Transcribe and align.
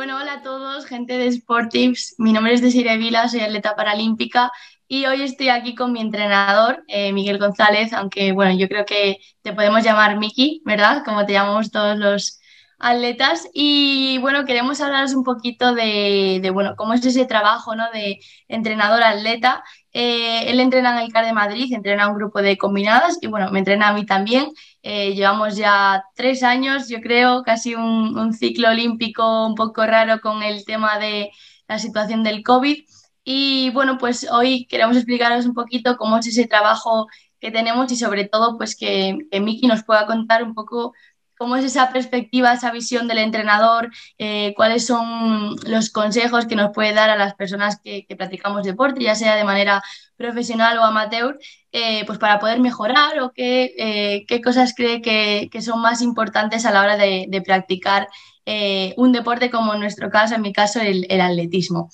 Bueno, 0.00 0.16
hola 0.16 0.32
a 0.32 0.42
todos, 0.42 0.86
gente 0.86 1.18
de 1.18 1.30
Sportives. 1.30 2.14
Mi 2.16 2.32
nombre 2.32 2.54
es 2.54 2.62
Desiree 2.62 2.96
Vila, 2.96 3.28
soy 3.28 3.40
atleta 3.40 3.76
paralímpica 3.76 4.50
y 4.88 5.04
hoy 5.04 5.20
estoy 5.20 5.50
aquí 5.50 5.74
con 5.74 5.92
mi 5.92 6.00
entrenador, 6.00 6.82
eh, 6.88 7.12
Miguel 7.12 7.36
González, 7.36 7.92
aunque 7.92 8.32
bueno, 8.32 8.58
yo 8.58 8.66
creo 8.66 8.86
que 8.86 9.18
te 9.42 9.52
podemos 9.52 9.84
llamar 9.84 10.18
Miki, 10.18 10.62
¿verdad? 10.64 11.02
Como 11.04 11.26
te 11.26 11.34
llamamos 11.34 11.70
todos 11.70 11.98
los 11.98 12.40
atletas. 12.78 13.46
Y 13.52 14.16
bueno, 14.22 14.46
queremos 14.46 14.80
hablaros 14.80 15.12
un 15.14 15.22
poquito 15.22 15.74
de, 15.74 16.50
bueno, 16.54 16.76
cómo 16.76 16.94
es 16.94 17.04
ese 17.04 17.26
trabajo, 17.26 17.76
¿no? 17.76 17.90
De 17.92 18.20
entrenador-atleta. 18.48 19.62
Eh, 19.92 20.50
él 20.50 20.60
entrena 20.60 20.92
en 20.92 21.04
el 21.04 21.12
CAR 21.12 21.24
de 21.26 21.32
Madrid, 21.32 21.72
entrena 21.72 22.08
un 22.08 22.14
grupo 22.14 22.42
de 22.42 22.56
combinadas 22.56 23.18
y 23.20 23.26
bueno, 23.26 23.50
me 23.50 23.58
entrena 23.58 23.88
a 23.88 23.92
mí 23.92 24.06
también. 24.06 24.52
Eh, 24.82 25.14
llevamos 25.14 25.56
ya 25.56 26.04
tres 26.14 26.42
años, 26.42 26.88
yo 26.88 27.00
creo, 27.00 27.42
casi 27.42 27.74
un, 27.74 28.32
ciclo 28.32 28.68
olímpico 28.70 29.46
un 29.46 29.54
poco 29.54 29.84
raro 29.86 30.20
con 30.20 30.42
el 30.42 30.64
tema 30.64 30.98
de 30.98 31.30
la 31.68 31.78
situación 31.78 32.22
del 32.22 32.42
COVID. 32.42 32.84
Y 33.24 33.70
bueno, 33.70 33.98
pues 33.98 34.26
hoy 34.30 34.66
queremos 34.66 34.96
explicaros 34.96 35.46
un 35.46 35.54
poquito 35.54 35.96
cómo 35.96 36.18
es 36.18 36.26
ese 36.26 36.46
trabajo 36.46 37.06
que 37.40 37.50
tenemos 37.50 37.90
y 37.92 37.96
sobre 37.96 38.28
todo 38.28 38.56
pues 38.58 38.76
que 38.76 39.16
Miki 39.40 39.66
nos 39.66 39.84
pueda 39.84 40.06
contar 40.06 40.42
un 40.44 40.54
poco 40.54 40.94
cómo 41.40 41.56
es 41.56 41.64
esa 41.64 41.90
perspectiva, 41.90 42.52
esa 42.52 42.70
visión 42.70 43.08
del 43.08 43.16
entrenador, 43.16 43.90
eh, 44.18 44.52
cuáles 44.56 44.84
son 44.84 45.56
los 45.64 45.88
consejos 45.88 46.44
que 46.44 46.54
nos 46.54 46.70
puede 46.74 46.92
dar 46.92 47.08
a 47.08 47.16
las 47.16 47.34
personas 47.34 47.80
que, 47.82 48.04
practicamos 48.14 48.62
deporte, 48.62 49.02
ya 49.02 49.14
sea 49.14 49.36
de 49.36 49.44
manera 49.44 49.82
profesional 50.18 50.76
o 50.76 50.84
amateur, 50.84 51.38
eh, 51.72 52.04
pues 52.04 52.18
para 52.18 52.40
poder 52.40 52.60
mejorar 52.60 53.20
o 53.20 53.32
qué, 53.32 53.74
eh, 53.78 54.26
qué 54.28 54.42
cosas 54.42 54.74
cree 54.76 55.00
que, 55.00 55.48
son 55.62 55.80
más 55.80 56.02
importantes 56.02 56.66
a 56.66 56.72
la 56.72 56.82
hora 56.82 56.98
de, 56.98 57.42
practicar 57.42 58.08
un 58.98 59.12
deporte 59.12 59.48
como 59.50 59.72
en 59.72 59.80
nuestro 59.80 60.10
caso, 60.10 60.34
en 60.34 60.42
mi 60.42 60.52
caso, 60.52 60.80
el, 60.80 61.20
atletismo. 61.22 61.88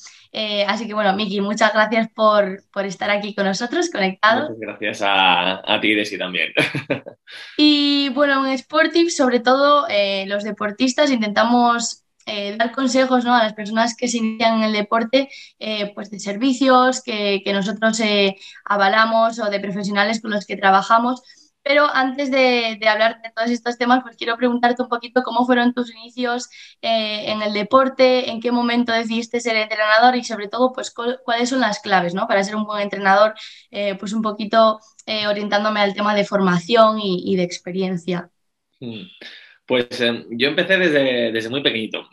Así 0.67 0.87
que 0.87 0.95
bueno, 0.95 1.15
Miki, 1.15 1.41
muchas 1.41 1.73
gracias 1.73 2.09
por, 2.15 2.63
estar 2.85 3.11
aquí 3.11 3.35
con 3.35 3.47
nosotros, 3.47 3.91
conectado. 3.91 4.51
Muchas 4.51 4.61
gracias 4.61 5.03
a, 5.03 5.75
a 5.75 5.81
ti, 5.81 5.95
Desi, 5.95 6.19
también. 6.19 6.53
y 7.57 8.11
bueno, 8.11 8.47
en 8.47 8.59
Sportive, 8.59 9.11
sobre 9.11 9.41
todo 9.41 9.87
los 10.27 10.45
deportistas, 10.45 11.11
intentamos 11.11 12.07
eh, 12.29 12.57
dar 12.57 12.73
consejos 12.73 13.25
¿no? 13.25 13.37
a 13.37 13.45
las 13.45 13.55
personas 13.55 13.97
que 13.97 14.09
se 14.09 14.19
inician 14.19 14.57
en 14.57 14.65
el 14.65 14.73
deporte, 14.73 15.29
eh, 15.61 15.93
pues 15.95 16.11
de 16.11 16.19
servicios 16.19 17.01
que, 17.01 17.41
nosotros 17.55 18.01
eh, 18.01 18.35
avalamos 18.65 19.39
o 19.39 19.49
de 19.49 19.61
profesionales 19.61 20.21
con 20.21 20.33
los 20.33 20.45
que 20.45 20.57
trabajamos. 20.57 21.23
Pero 21.69 21.93
antes 21.93 22.31
de, 22.31 22.79
hablar 22.89 23.21
de 23.23 23.33
todos 23.35 23.51
estos 23.51 23.77
temas, 23.77 24.01
pues 24.05 24.17
quiero 24.17 24.37
preguntarte 24.37 24.83
un 24.83 24.89
poquito 24.89 25.25
cómo 25.25 25.45
fueron 25.45 25.75
tus 25.75 25.93
inicios 25.93 26.49
en 26.81 27.43
el 27.43 27.53
deporte, 27.53 28.31
en 28.31 28.41
qué 28.41 28.53
momento 28.53 28.93
decidiste 28.93 29.41
ser 29.41 29.57
entrenador 29.57 30.15
y 30.15 30.23
sobre 30.23 30.47
todo, 30.47 30.73
pues 30.73 30.93
cuáles 30.93 31.49
son 31.49 31.59
las 31.59 31.81
claves 31.81 32.15
¿no? 32.15 32.29
para 32.29 32.45
ser 32.45 32.55
un 32.55 32.67
buen 32.67 32.83
entrenador, 32.83 33.35
pues 33.99 34.13
un 34.13 34.23
poquito 34.23 34.79
orientándome 35.29 35.81
al 35.81 35.93
tema 35.93 36.15
de 36.15 36.25
formación 36.25 37.01
y, 37.01 37.35
de 37.35 37.43
experiencia. 37.43 38.31
Mm. 38.79 39.03
Pues 39.67 40.01
em, 40.01 40.25
yo 40.31 40.47
empecé 40.47 40.79
desde, 40.79 41.33
desde 41.33 41.49
muy 41.49 41.65
pequeñito. 41.65 42.09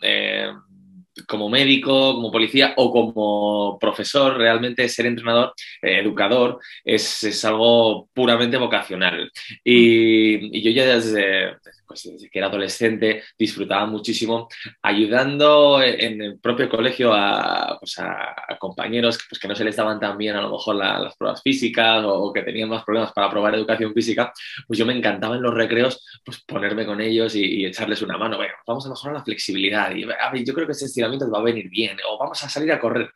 Como 1.26 1.48
médico, 1.48 2.14
como 2.14 2.30
policía 2.30 2.74
o 2.76 2.90
como 2.90 3.78
profesor, 3.78 4.36
realmente 4.36 4.88
ser 4.88 5.06
entrenador, 5.06 5.54
eh, 5.82 6.00
educador, 6.00 6.58
es, 6.84 7.24
es, 7.24 7.44
algo 7.44 8.08
puramente 8.12 8.56
vocacional. 8.56 9.30
Y 9.62 10.62
yo 10.62 10.70
ya 10.70 10.86
desde, 10.86 11.56
pues, 11.86 12.02
desde 12.04 12.28
que 12.30 12.38
era 12.38 12.48
adolescente 12.48 13.22
disfrutaba 13.38 13.86
muchísimo 13.86 14.48
ayudando 14.82 15.82
en 15.82 16.20
el 16.20 16.38
propio 16.38 16.68
colegio 16.68 17.12
a, 17.12 17.78
pues, 17.78 17.96
compañeros 18.58 19.18
pues, 19.28 19.40
que 19.40 19.48
no 19.48 19.54
se 19.54 19.64
les 19.64 19.76
daban 19.76 20.00
tan 20.00 20.16
bien 20.16 20.36
a 20.36 20.42
lo 20.42 20.50
mejor 20.50 20.76
las 20.76 21.16
pruebas 21.16 21.42
físicas 21.42 22.02
o, 22.04 22.32
que 22.32 22.42
tenían 22.42 22.68
más 22.68 22.84
problemas 22.84 23.12
para 23.12 23.30
probar 23.30 23.54
educación 23.54 23.92
física, 23.92 24.32
pues 24.66 24.78
yo 24.78 24.86
me 24.86 24.96
encantaba 24.96 25.36
en 25.36 25.42
los 25.42 25.54
recreos 25.54 26.04
pues, 26.24 26.42
ponerme 26.44 26.86
con 26.86 27.00
ellos 27.00 27.34
y, 27.34 27.64
echarles 27.64 28.02
una 28.02 28.18
mano. 28.18 28.38
vamos 28.66 28.86
a 28.86 28.90
mejorar 28.90 29.16
la 29.16 29.24
flexibilidad 29.24 29.90
y 29.94 30.04
yo 30.44 30.54
creo 30.54 30.66
que 30.66 30.72
ese 30.72 30.86
estiramiento 30.86 31.30
va 31.30 31.38
a 31.38 31.42
venir 31.42 31.68
bien 31.68 31.96
o 32.08 32.18
vamos 32.18 32.42
a 32.44 32.48
salir 32.48 32.72
a 32.72 32.80
correr. 32.80 33.10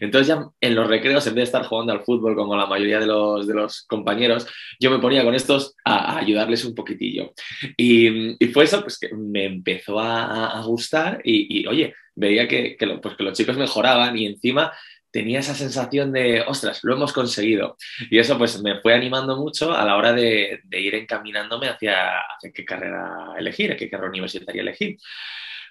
Entonces 0.00 0.28
ya 0.28 0.46
en 0.60 0.74
los 0.74 0.88
recreos, 0.88 1.26
en 1.26 1.34
vez 1.34 1.42
de 1.42 1.44
estar 1.44 1.64
jugando 1.64 1.92
al 1.92 2.02
fútbol 2.02 2.34
como 2.34 2.56
la 2.56 2.66
mayoría 2.66 3.00
de 3.00 3.06
los, 3.06 3.46
de 3.46 3.54
los 3.54 3.82
compañeros, 3.86 4.46
yo 4.80 4.90
me 4.90 4.98
ponía 4.98 5.24
con 5.24 5.34
estos 5.34 5.74
a, 5.84 6.18
ayudarles 6.18 6.64
un 6.64 6.74
poquitillo. 6.74 7.32
Y, 7.76 8.36
fue 8.52 8.64
eso 8.64 8.82
pues, 8.82 8.98
que 8.98 9.14
me 9.14 9.44
empezó 9.44 9.98
a, 9.98 10.62
gustar 10.64 11.20
y, 11.24 11.66
oye, 11.66 11.94
veía 12.14 12.48
que, 12.48 12.76
pues, 13.02 13.16
que 13.16 13.24
los 13.24 13.36
chicos 13.36 13.56
mejoraban 13.56 14.16
y 14.16 14.26
encima 14.26 14.72
tenía 15.14 15.38
esa 15.38 15.54
sensación 15.54 16.10
de, 16.10 16.40
ostras, 16.40 16.80
lo 16.82 16.94
hemos 16.94 17.12
conseguido. 17.12 17.76
Y 18.10 18.18
eso 18.18 18.36
pues 18.36 18.60
me 18.60 18.80
fue 18.80 18.94
animando 18.94 19.36
mucho 19.36 19.72
a 19.72 19.84
la 19.84 19.96
hora 19.96 20.12
de, 20.12 20.60
ir 20.72 20.94
encaminándome 20.96 21.68
hacia, 21.68 22.18
hacia, 22.18 22.50
qué 22.52 22.64
carrera 22.64 23.32
elegir, 23.38 23.76
qué 23.76 23.88
carrera 23.88 24.10
universitaria 24.10 24.62
elegir. 24.62 24.96